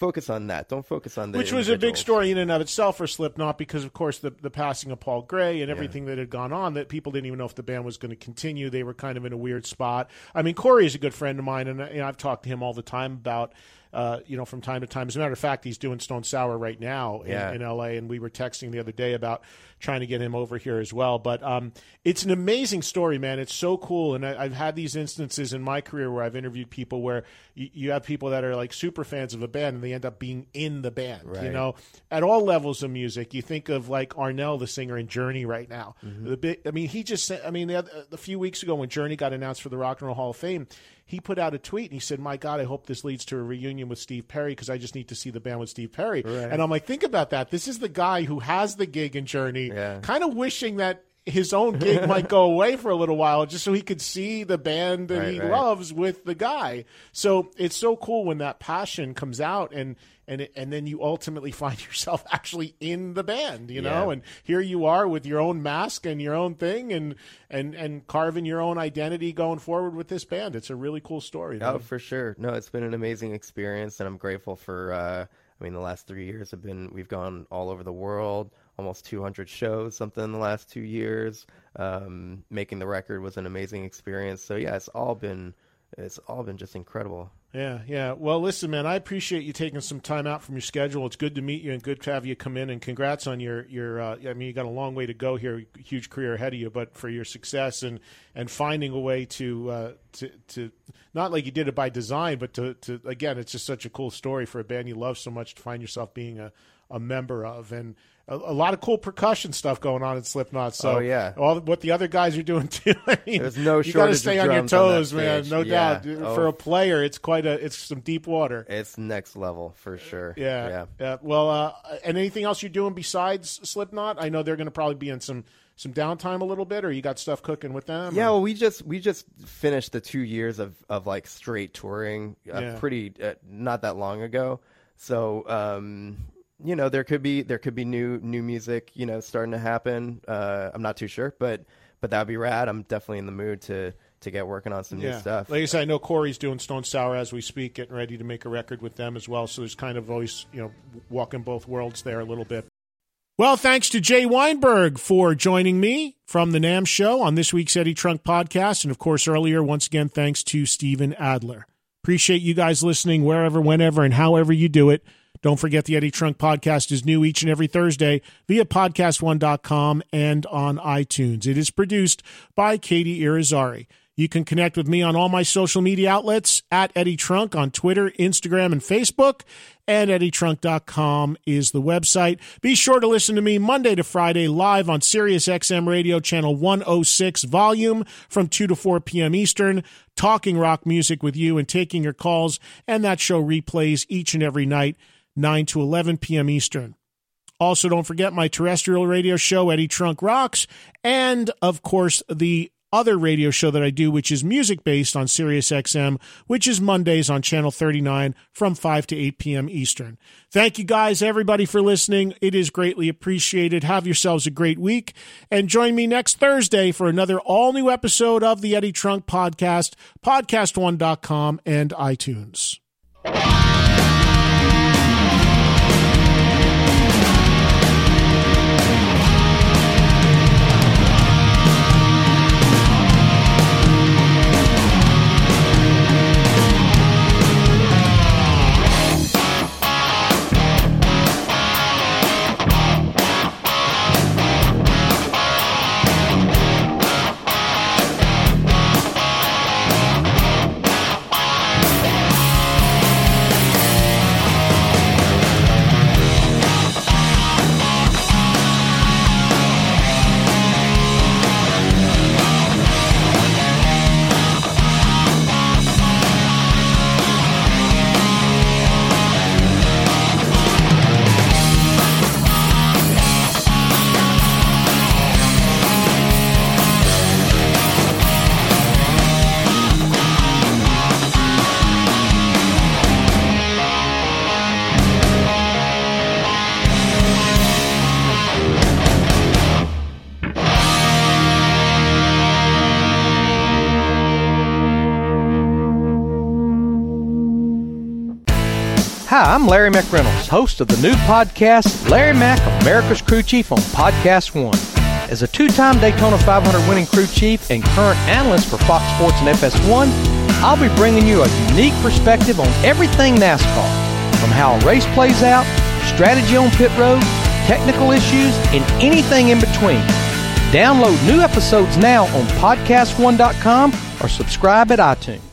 Focus 0.00 0.30
on 0.30 0.46
that. 0.46 0.70
Don't 0.70 0.86
focus 0.86 1.18
on 1.18 1.30
the 1.30 1.36
Which 1.36 1.52
was 1.52 1.68
a 1.68 1.76
big 1.76 1.94
story 1.94 2.30
in 2.30 2.38
and 2.38 2.50
of 2.50 2.62
itself 2.62 2.96
for 2.96 3.06
Slipknot 3.06 3.58
because, 3.58 3.84
of 3.84 3.92
course, 3.92 4.16
the, 4.16 4.30
the 4.30 4.48
passing 4.48 4.90
of 4.92 4.98
Paul 4.98 5.20
Gray 5.20 5.60
and 5.60 5.70
everything 5.70 6.06
that 6.06 6.16
had 6.16 6.30
gone 6.30 6.54
on, 6.54 6.72
that 6.72 6.88
people 6.88 7.12
didn't 7.12 7.26
even 7.26 7.38
know 7.38 7.44
if 7.44 7.54
the 7.54 7.62
band 7.62 7.84
was 7.84 7.98
going 7.98 8.08
to 8.08 8.16
continue. 8.16 8.70
They 8.70 8.82
were 8.82 8.94
kind 8.94 9.18
of 9.18 9.26
in 9.26 9.34
a 9.34 9.36
weird 9.36 9.66
spot. 9.66 10.08
I 10.34 10.40
mean, 10.40 10.54
Corey 10.54 10.86
is 10.86 10.94
a 10.94 10.98
good 10.98 11.12
friend 11.12 11.38
of 11.38 11.44
mine, 11.44 11.68
and 11.68 11.78
know, 11.80 12.06
I've 12.06 12.16
talked 12.16 12.44
to 12.44 12.48
him 12.48 12.62
all 12.62 12.72
the 12.72 12.80
time 12.80 13.12
about, 13.12 13.52
uh, 13.92 14.20
you 14.26 14.36
know, 14.36 14.44
from 14.44 14.60
time 14.60 14.80
to 14.82 14.86
time. 14.86 15.08
As 15.08 15.16
a 15.16 15.18
matter 15.18 15.32
of 15.32 15.38
fact, 15.38 15.64
he's 15.64 15.78
doing 15.78 15.98
Stone 16.00 16.24
Sour 16.24 16.56
right 16.56 16.78
now 16.78 17.22
in, 17.22 17.30
Yeah. 17.32 17.52
in 17.52 17.62
L.A., 17.62 17.96
and 17.96 18.08
we 18.08 18.18
were 18.18 18.30
texting 18.30 18.70
the 18.70 18.78
other 18.78 18.92
day 18.92 19.14
about 19.14 19.42
trying 19.80 20.00
to 20.00 20.06
get 20.06 20.20
him 20.20 20.34
over 20.34 20.58
here 20.58 20.78
as 20.78 20.92
well. 20.92 21.18
But 21.18 21.42
um, 21.42 21.72
it's 22.04 22.22
an 22.24 22.30
amazing 22.30 22.82
story, 22.82 23.18
man. 23.18 23.38
It's 23.38 23.54
so 23.54 23.76
cool, 23.78 24.14
and 24.14 24.24
I, 24.26 24.44
I've 24.44 24.52
had 24.52 24.76
these 24.76 24.94
instances 24.94 25.52
in 25.52 25.62
my 25.62 25.80
career 25.80 26.10
where 26.12 26.22
I've 26.22 26.36
interviewed 26.36 26.70
people 26.70 27.02
where 27.02 27.24
you, 27.54 27.70
you 27.72 27.90
have 27.92 28.04
people 28.04 28.30
that 28.30 28.44
are 28.44 28.54
like 28.54 28.72
super 28.72 29.04
fans 29.04 29.34
of 29.34 29.42
a 29.42 29.48
band, 29.48 29.76
and 29.76 29.84
they 29.84 29.92
end 29.92 30.04
up 30.04 30.18
being 30.18 30.46
in 30.54 30.82
the 30.82 30.90
band. 30.90 31.22
You 31.42 31.50
know, 31.50 31.74
at 32.10 32.22
all 32.22 32.44
levels 32.44 32.82
of 32.82 32.90
music. 32.90 33.34
You 33.34 33.42
think 33.42 33.68
of 33.68 33.88
like 33.88 34.14
Arnel, 34.16 34.58
the 34.58 34.66
singer 34.66 34.96
in 34.98 35.08
Journey, 35.08 35.46
right 35.46 35.68
now. 35.68 35.94
Mm-hmm. 36.04 36.28
The 36.30 36.36
bit, 36.36 36.62
I 36.66 36.70
mean, 36.70 36.88
he 36.88 37.02
just. 37.02 37.30
I 37.44 37.50
mean, 37.50 37.68
the 37.68 37.76
other, 37.76 37.90
a 38.12 38.16
few 38.16 38.38
weeks 38.38 38.62
ago 38.62 38.74
when 38.74 38.88
Journey 38.88 39.16
got 39.16 39.32
announced 39.32 39.62
for 39.62 39.68
the 39.70 39.78
Rock 39.78 40.00
and 40.00 40.06
Roll 40.06 40.14
Hall 40.14 40.30
of 40.30 40.36
Fame, 40.36 40.66
he 41.10 41.20
put 41.20 41.38
out 41.38 41.54
a 41.54 41.58
tweet 41.58 41.90
and 41.90 41.94
he 41.94 42.00
said, 42.00 42.20
"My 42.20 42.36
God, 42.36 42.60
I 42.60 42.64
hope 42.64 42.86
this 42.86 43.04
leads 43.04 43.24
to 43.26 43.36
a 43.36 43.42
reunion 43.42 43.88
with 43.88 43.98
Steve 43.98 44.28
Perry 44.28 44.52
because 44.52 44.70
I 44.70 44.78
just 44.78 44.94
need 44.94 45.08
to 45.08 45.14
see 45.14 45.30
the 45.30 45.40
band 45.40 45.60
with 45.60 45.68
Steve 45.68 45.92
Perry." 45.92 46.22
And 46.24 46.62
I'm 46.62 46.70
like, 46.70 46.86
think 46.86 47.02
about 47.02 47.30
that. 47.30 47.50
This 47.50 47.66
is 47.68 47.80
the 47.80 47.88
guy 47.88 48.22
who 48.22 48.38
has 48.38 48.76
the 48.76 48.86
gig 48.86 49.16
in 49.16 49.26
Journey, 49.26 49.66
Yeah. 49.68 49.98
kind 50.00 50.22
of 50.24 50.34
wishing 50.34 50.76
that. 50.76 51.04
His 51.26 51.52
own 51.52 51.78
gig 51.78 52.08
might 52.08 52.28
go 52.30 52.44
away 52.44 52.76
for 52.76 52.90
a 52.90 52.96
little 52.96 53.16
while 53.16 53.44
just 53.44 53.62
so 53.62 53.74
he 53.74 53.82
could 53.82 54.00
see 54.00 54.42
the 54.42 54.56
band 54.56 55.08
that 55.08 55.18
Right, 55.18 55.32
he 55.34 55.38
right. 55.40 55.50
loves 55.50 55.92
with 55.92 56.24
the 56.24 56.34
guy. 56.34 56.86
So 57.12 57.50
it's 57.58 57.76
so 57.76 57.94
cool 57.94 58.24
when 58.24 58.38
that 58.38 58.58
passion 58.58 59.12
comes 59.12 59.38
out 59.38 59.72
and 59.74 59.96
and 60.30 60.42
it, 60.42 60.52
and 60.54 60.72
then 60.72 60.86
you 60.86 61.02
ultimately 61.02 61.50
find 61.64 61.84
yourself 61.84 62.24
actually 62.30 62.74
in 62.80 63.14
the 63.14 63.24
band, 63.24 63.70
you 63.70 63.82
know. 63.82 64.06
Yeah. 64.06 64.12
And 64.12 64.22
here 64.44 64.60
you 64.60 64.86
are 64.86 65.06
with 65.06 65.26
your 65.26 65.40
own 65.40 65.62
mask 65.62 66.06
and 66.06 66.22
your 66.22 66.34
own 66.34 66.54
thing 66.54 66.92
and 66.92 67.16
and 67.50 67.74
and 67.74 68.06
carving 68.06 68.46
your 68.46 68.62
own 68.62 68.78
identity 68.78 69.32
going 69.32 69.58
forward 69.58 69.94
with 69.94 70.08
this 70.08 70.24
band. 70.24 70.54
It's 70.56 70.70
a 70.70 70.76
really 70.76 71.00
cool 71.00 71.20
story. 71.20 71.60
Oh, 71.60 71.80
for 71.80 71.98
sure. 71.98 72.36
No, 72.38 72.54
it's 72.54 72.70
been 72.70 72.84
an 72.84 72.94
amazing 72.94 73.34
experience, 73.34 74.00
and 74.00 74.06
I'm 74.06 74.16
grateful 74.16 74.56
for. 74.56 74.92
Uh, 74.92 75.26
I 75.60 75.64
mean, 75.64 75.74
the 75.74 75.80
last 75.80 76.06
three 76.06 76.24
years 76.24 76.52
have 76.52 76.62
been. 76.62 76.90
We've 76.92 77.08
gone 77.08 77.46
all 77.50 77.68
over 77.68 77.82
the 77.82 77.92
world, 77.92 78.50
almost 78.78 79.04
200 79.04 79.46
shows, 79.46 79.94
something 79.94 80.24
in 80.24 80.32
the 80.32 80.38
last 80.38 80.70
two 80.70 80.80
years. 80.80 81.46
Um, 81.76 82.44
making 82.48 82.78
the 82.78 82.86
record 82.86 83.20
was 83.20 83.36
an 83.36 83.44
amazing 83.44 83.84
experience. 83.84 84.42
So 84.42 84.56
yeah, 84.56 84.76
it's 84.76 84.88
all 84.88 85.14
been. 85.14 85.54
It's 85.98 86.18
all 86.18 86.44
been 86.44 86.56
just 86.56 86.76
incredible. 86.76 87.32
Yeah, 87.52 87.80
yeah. 87.88 88.12
Well, 88.12 88.40
listen, 88.40 88.70
man, 88.70 88.86
I 88.86 88.94
appreciate 88.94 89.42
you 89.42 89.52
taking 89.52 89.80
some 89.80 89.98
time 89.98 90.24
out 90.24 90.40
from 90.40 90.54
your 90.54 90.62
schedule. 90.62 91.04
It's 91.06 91.16
good 91.16 91.34
to 91.34 91.42
meet 91.42 91.62
you 91.62 91.72
and 91.72 91.82
good 91.82 92.00
to 92.02 92.12
have 92.12 92.24
you 92.24 92.36
come 92.36 92.56
in. 92.56 92.70
And 92.70 92.80
congrats 92.80 93.26
on 93.26 93.40
your 93.40 93.66
your. 93.66 94.00
Uh, 94.00 94.16
I 94.24 94.34
mean, 94.34 94.46
you 94.46 94.52
got 94.52 94.66
a 94.66 94.70
long 94.70 94.94
way 94.94 95.06
to 95.06 95.14
go 95.14 95.34
here, 95.34 95.64
huge 95.76 96.10
career 96.10 96.34
ahead 96.34 96.54
of 96.54 96.60
you. 96.60 96.70
But 96.70 96.94
for 96.94 97.08
your 97.08 97.24
success 97.24 97.82
and 97.82 97.98
and 98.36 98.48
finding 98.48 98.92
a 98.92 99.00
way 99.00 99.24
to 99.24 99.70
uh, 99.70 99.92
to 100.12 100.28
to 100.48 100.70
not 101.12 101.32
like 101.32 101.44
you 101.44 101.50
did 101.50 101.66
it 101.66 101.74
by 101.74 101.88
design, 101.88 102.38
but 102.38 102.54
to 102.54 102.74
to 102.74 103.00
again, 103.04 103.36
it's 103.36 103.50
just 103.50 103.66
such 103.66 103.84
a 103.84 103.90
cool 103.90 104.12
story 104.12 104.46
for 104.46 104.60
a 104.60 104.64
band 104.64 104.88
you 104.88 104.94
love 104.94 105.18
so 105.18 105.32
much 105.32 105.56
to 105.56 105.62
find 105.62 105.82
yourself 105.82 106.14
being 106.14 106.38
a 106.38 106.52
a 106.88 107.00
member 107.00 107.44
of 107.44 107.72
and. 107.72 107.96
A, 108.30 108.34
a 108.36 108.54
lot 108.54 108.72
of 108.72 108.80
cool 108.80 108.96
percussion 108.96 109.52
stuff 109.52 109.80
going 109.80 110.02
on 110.02 110.16
in 110.16 110.22
Slipknot. 110.22 110.74
So 110.74 110.92
Oh, 110.96 110.98
yeah. 111.00 111.34
all 111.36 111.60
what 111.60 111.80
the 111.80 111.90
other 111.90 112.08
guys 112.08 112.38
are 112.38 112.42
doing 112.42 112.68
too. 112.68 112.94
I 113.06 113.18
mean, 113.26 113.42
There's 113.42 113.58
no 113.58 113.80
you 113.80 113.92
got 113.92 114.06
to 114.06 114.14
stay 114.16 114.38
on 114.38 114.46
your 114.46 114.54
drums 114.54 114.72
on 114.72 114.78
toes, 114.88 115.12
man. 115.12 115.48
No 115.48 115.60
Yeah. 115.60 116.00
doubt. 116.00 116.06
Oh. 116.22 116.34
For 116.34 116.46
a 116.46 116.52
player, 116.52 117.02
it's 117.04 117.18
quite 117.18 117.44
a 117.44 117.62
it's 117.62 117.76
some 117.76 118.00
deep 118.00 118.26
water. 118.26 118.64
It's 118.68 118.96
next 118.96 119.36
level 119.36 119.74
for 119.76 119.98
sure. 119.98 120.32
Yeah, 120.36 120.68
yeah. 120.68 120.86
yeah. 120.98 121.16
Well, 121.20 121.50
uh, 121.50 121.72
and 122.04 122.16
anything 122.16 122.44
else 122.44 122.62
you're 122.62 122.70
doing 122.70 122.94
besides 122.94 123.60
Slipknot? 123.68 124.16
I 124.22 124.28
know 124.30 124.42
they're 124.42 124.56
going 124.56 124.66
to 124.68 124.70
probably 124.70 124.94
be 124.94 125.10
in 125.10 125.20
some 125.20 125.44
some 125.76 125.94
downtime 125.94 126.42
a 126.42 126.44
little 126.44 126.66
bit, 126.66 126.84
or 126.84 126.92
you 126.92 127.00
got 127.00 127.18
stuff 127.18 127.42
cooking 127.42 127.72
with 127.72 127.86
them. 127.86 128.14
Yeah, 128.14 128.28
or- 128.28 128.32
well, 128.32 128.42
we 128.42 128.54
just 128.54 128.82
we 128.84 129.00
just 129.00 129.24
finished 129.46 129.92
the 129.92 130.00
two 130.00 130.20
years 130.20 130.58
of 130.58 130.76
of 130.88 131.06
like 131.06 131.26
straight 131.26 131.74
touring, 131.74 132.36
uh, 132.52 132.60
Yeah. 132.60 132.78
pretty 132.78 133.12
uh, 133.22 133.34
not 133.48 133.82
that 133.82 133.96
long 133.96 134.22
ago. 134.22 134.60
So 134.98 135.48
um, 135.48 136.18
you 136.64 136.76
know, 136.76 136.88
there 136.88 137.04
could 137.04 137.22
be 137.22 137.42
there 137.42 137.58
could 137.58 137.74
be 137.74 137.84
new 137.84 138.18
new 138.22 138.42
music, 138.42 138.90
you 138.94 139.06
know, 139.06 139.20
starting 139.20 139.52
to 139.52 139.58
happen. 139.58 140.20
Uh, 140.26 140.70
I'm 140.72 140.82
not 140.82 140.96
too 140.96 141.06
sure, 141.06 141.34
but 141.38 141.64
but 142.00 142.10
that'd 142.10 142.28
be 142.28 142.36
rad. 142.36 142.68
I'm 142.68 142.82
definitely 142.82 143.18
in 143.18 143.26
the 143.26 143.32
mood 143.32 143.62
to 143.62 143.92
to 144.20 144.30
get 144.30 144.46
working 144.46 144.72
on 144.72 144.84
some 144.84 144.98
new 144.98 145.12
stuff. 145.18 145.48
Like 145.48 145.62
I 145.62 145.64
said, 145.64 145.82
I 145.82 145.84
know 145.86 145.98
Corey's 145.98 146.38
doing 146.38 146.58
Stone 146.58 146.84
Sour 146.84 147.16
as 147.16 147.32
we 147.32 147.40
speak, 147.40 147.74
getting 147.74 147.94
ready 147.94 148.18
to 148.18 148.24
make 148.24 148.44
a 148.44 148.48
record 148.48 148.82
with 148.82 148.96
them 148.96 149.16
as 149.16 149.28
well. 149.28 149.46
So 149.46 149.62
there's 149.62 149.74
kind 149.74 149.96
of 149.96 150.10
always, 150.10 150.46
you 150.52 150.60
know, 150.60 150.72
walking 151.08 151.42
both 151.42 151.66
worlds 151.66 152.02
there 152.02 152.20
a 152.20 152.24
little 152.24 152.44
bit. 152.44 152.66
Well, 153.38 153.56
thanks 153.56 153.88
to 153.90 154.00
Jay 154.02 154.26
Weinberg 154.26 154.98
for 154.98 155.34
joining 155.34 155.80
me 155.80 156.18
from 156.26 156.50
the 156.50 156.58
NAMM 156.58 156.86
show 156.86 157.22
on 157.22 157.34
this 157.34 157.54
week's 157.54 157.74
Eddie 157.74 157.94
Trunk 157.94 158.22
podcast. 158.22 158.84
And 158.84 158.90
of 158.90 158.98
course, 158.98 159.26
earlier, 159.26 159.62
once 159.62 159.86
again, 159.86 160.10
thanks 160.10 160.42
to 160.44 160.66
Steven 160.66 161.14
Adler. 161.14 161.66
Appreciate 162.04 162.42
you 162.42 162.52
guys 162.52 162.82
listening 162.82 163.24
wherever, 163.24 163.58
whenever, 163.58 164.04
and 164.04 164.12
however 164.12 164.52
you 164.52 164.68
do 164.68 164.90
it. 164.90 165.02
Don't 165.42 165.58
forget 165.58 165.86
the 165.86 165.96
Eddie 165.96 166.10
Trunk 166.10 166.38
podcast 166.38 166.92
is 166.92 167.04
new 167.04 167.24
each 167.24 167.42
and 167.42 167.50
every 167.50 167.66
Thursday 167.66 168.20
via 168.46 168.64
podcast1.com 168.64 170.02
and 170.12 170.44
on 170.46 170.76
iTunes. 170.78 171.46
It 171.46 171.56
is 171.56 171.70
produced 171.70 172.22
by 172.54 172.76
Katie 172.76 173.20
Irizarry. 173.20 173.86
You 174.16 174.28
can 174.28 174.44
connect 174.44 174.76
with 174.76 174.86
me 174.86 175.00
on 175.00 175.16
all 175.16 175.30
my 175.30 175.42
social 175.42 175.80
media 175.80 176.10
outlets 176.10 176.62
at 176.70 176.92
Eddie 176.94 177.16
Trunk 177.16 177.56
on 177.56 177.70
Twitter, 177.70 178.10
Instagram, 178.18 178.70
and 178.70 178.82
Facebook. 178.82 179.42
And 179.88 180.10
EddieTrunk.com 180.10 181.38
is 181.46 181.70
the 181.70 181.80
website. 181.80 182.38
Be 182.60 182.74
sure 182.74 183.00
to 183.00 183.06
listen 183.08 183.34
to 183.36 183.40
me 183.40 183.56
Monday 183.56 183.94
to 183.94 184.04
Friday 184.04 184.46
live 184.46 184.90
on 184.90 185.00
Sirius 185.00 185.46
XM 185.46 185.88
Radio 185.88 186.20
Channel 186.20 186.54
106 186.54 187.44
volume 187.44 188.04
from 188.28 188.46
2 188.46 188.66
to 188.66 188.76
4 188.76 189.00
p.m. 189.00 189.34
Eastern, 189.34 189.82
talking 190.16 190.58
rock 190.58 190.84
music 190.84 191.22
with 191.22 191.34
you 191.34 191.56
and 191.56 191.66
taking 191.66 192.04
your 192.04 192.12
calls. 192.12 192.60
And 192.86 193.02
that 193.02 193.20
show 193.20 193.42
replays 193.42 194.04
each 194.10 194.34
and 194.34 194.42
every 194.42 194.66
night, 194.66 194.96
9 195.36 195.66
to 195.66 195.80
11 195.80 196.18
p.m. 196.18 196.50
Eastern. 196.50 196.94
Also, 197.58 197.88
don't 197.88 198.06
forget 198.06 198.32
my 198.32 198.48
terrestrial 198.48 199.06
radio 199.06 199.36
show, 199.36 199.68
Eddie 199.70 199.88
Trunk 199.88 200.22
Rocks, 200.22 200.66
and 201.04 201.50
of 201.60 201.82
course, 201.82 202.22
the 202.28 202.72
other 202.92 203.16
radio 203.16 203.50
show 203.50 203.70
that 203.70 203.82
I 203.82 203.90
do, 203.90 204.10
which 204.10 204.32
is 204.32 204.42
music 204.42 204.82
based 204.82 205.16
on 205.16 205.28
Sirius 205.28 205.70
XM, 205.70 206.20
which 206.46 206.66
is 206.66 206.80
Mondays 206.80 207.30
on 207.30 207.42
Channel 207.42 207.70
39 207.70 208.34
from 208.52 208.74
5 208.74 209.06
to 209.08 209.16
8 209.16 209.38
p.m. 209.38 209.68
Eastern. 209.68 210.18
Thank 210.50 210.78
you 210.78 210.84
guys, 210.84 211.22
everybody, 211.22 211.66
for 211.66 211.80
listening. 211.80 212.34
It 212.40 212.54
is 212.54 212.70
greatly 212.70 213.08
appreciated. 213.08 213.84
Have 213.84 214.06
yourselves 214.06 214.46
a 214.46 214.50
great 214.50 214.78
week 214.78 215.12
and 215.50 215.68
join 215.68 215.94
me 215.94 216.06
next 216.06 216.38
Thursday 216.38 216.90
for 216.90 217.08
another 217.08 217.40
all 217.40 217.72
new 217.72 217.90
episode 217.90 218.42
of 218.42 218.60
the 218.60 218.74
Eddie 218.74 218.92
Trunk 218.92 219.26
Podcast, 219.26 219.94
podcast1.com, 220.24 221.60
and 221.64 221.90
iTunes. 221.90 222.78
I'm 299.50 299.66
Larry 299.66 299.90
McReynolds, 299.90 300.46
host 300.46 300.80
of 300.80 300.86
the 300.86 300.96
new 301.02 301.14
podcast, 301.26 302.08
Larry 302.08 302.34
Mac, 302.34 302.60
America's 302.82 303.20
Crew 303.20 303.42
Chief 303.42 303.72
on 303.72 303.78
Podcast 303.78 304.54
One. 304.54 304.78
As 305.28 305.42
a 305.42 305.48
two 305.48 305.66
time 305.66 305.98
Daytona 305.98 306.38
500 306.38 306.88
winning 306.88 307.04
crew 307.06 307.26
chief 307.26 307.68
and 307.68 307.82
current 307.82 308.16
analyst 308.28 308.70
for 308.70 308.78
Fox 308.78 309.04
Sports 309.16 309.38
and 309.40 309.48
FS1, 309.48 310.06
I'll 310.62 310.76
be 310.76 310.94
bringing 310.94 311.26
you 311.26 311.42
a 311.42 311.48
unique 311.70 311.94
perspective 311.94 312.60
on 312.60 312.68
everything 312.84 313.34
NASCAR, 313.34 314.38
from 314.38 314.50
how 314.50 314.74
a 314.74 314.86
race 314.86 315.06
plays 315.14 315.42
out, 315.42 315.66
strategy 316.06 316.56
on 316.56 316.70
pit 316.70 316.96
road, 316.96 317.20
technical 317.66 318.12
issues, 318.12 318.54
and 318.68 318.84
anything 319.02 319.48
in 319.48 319.58
between. 319.58 319.98
Download 320.70 321.20
new 321.26 321.40
episodes 321.40 321.96
now 321.96 322.26
on 322.36 322.46
podcast1.com 322.62 323.92
or 324.20 324.28
subscribe 324.28 324.92
at 324.92 325.00
iTunes. 325.00 325.49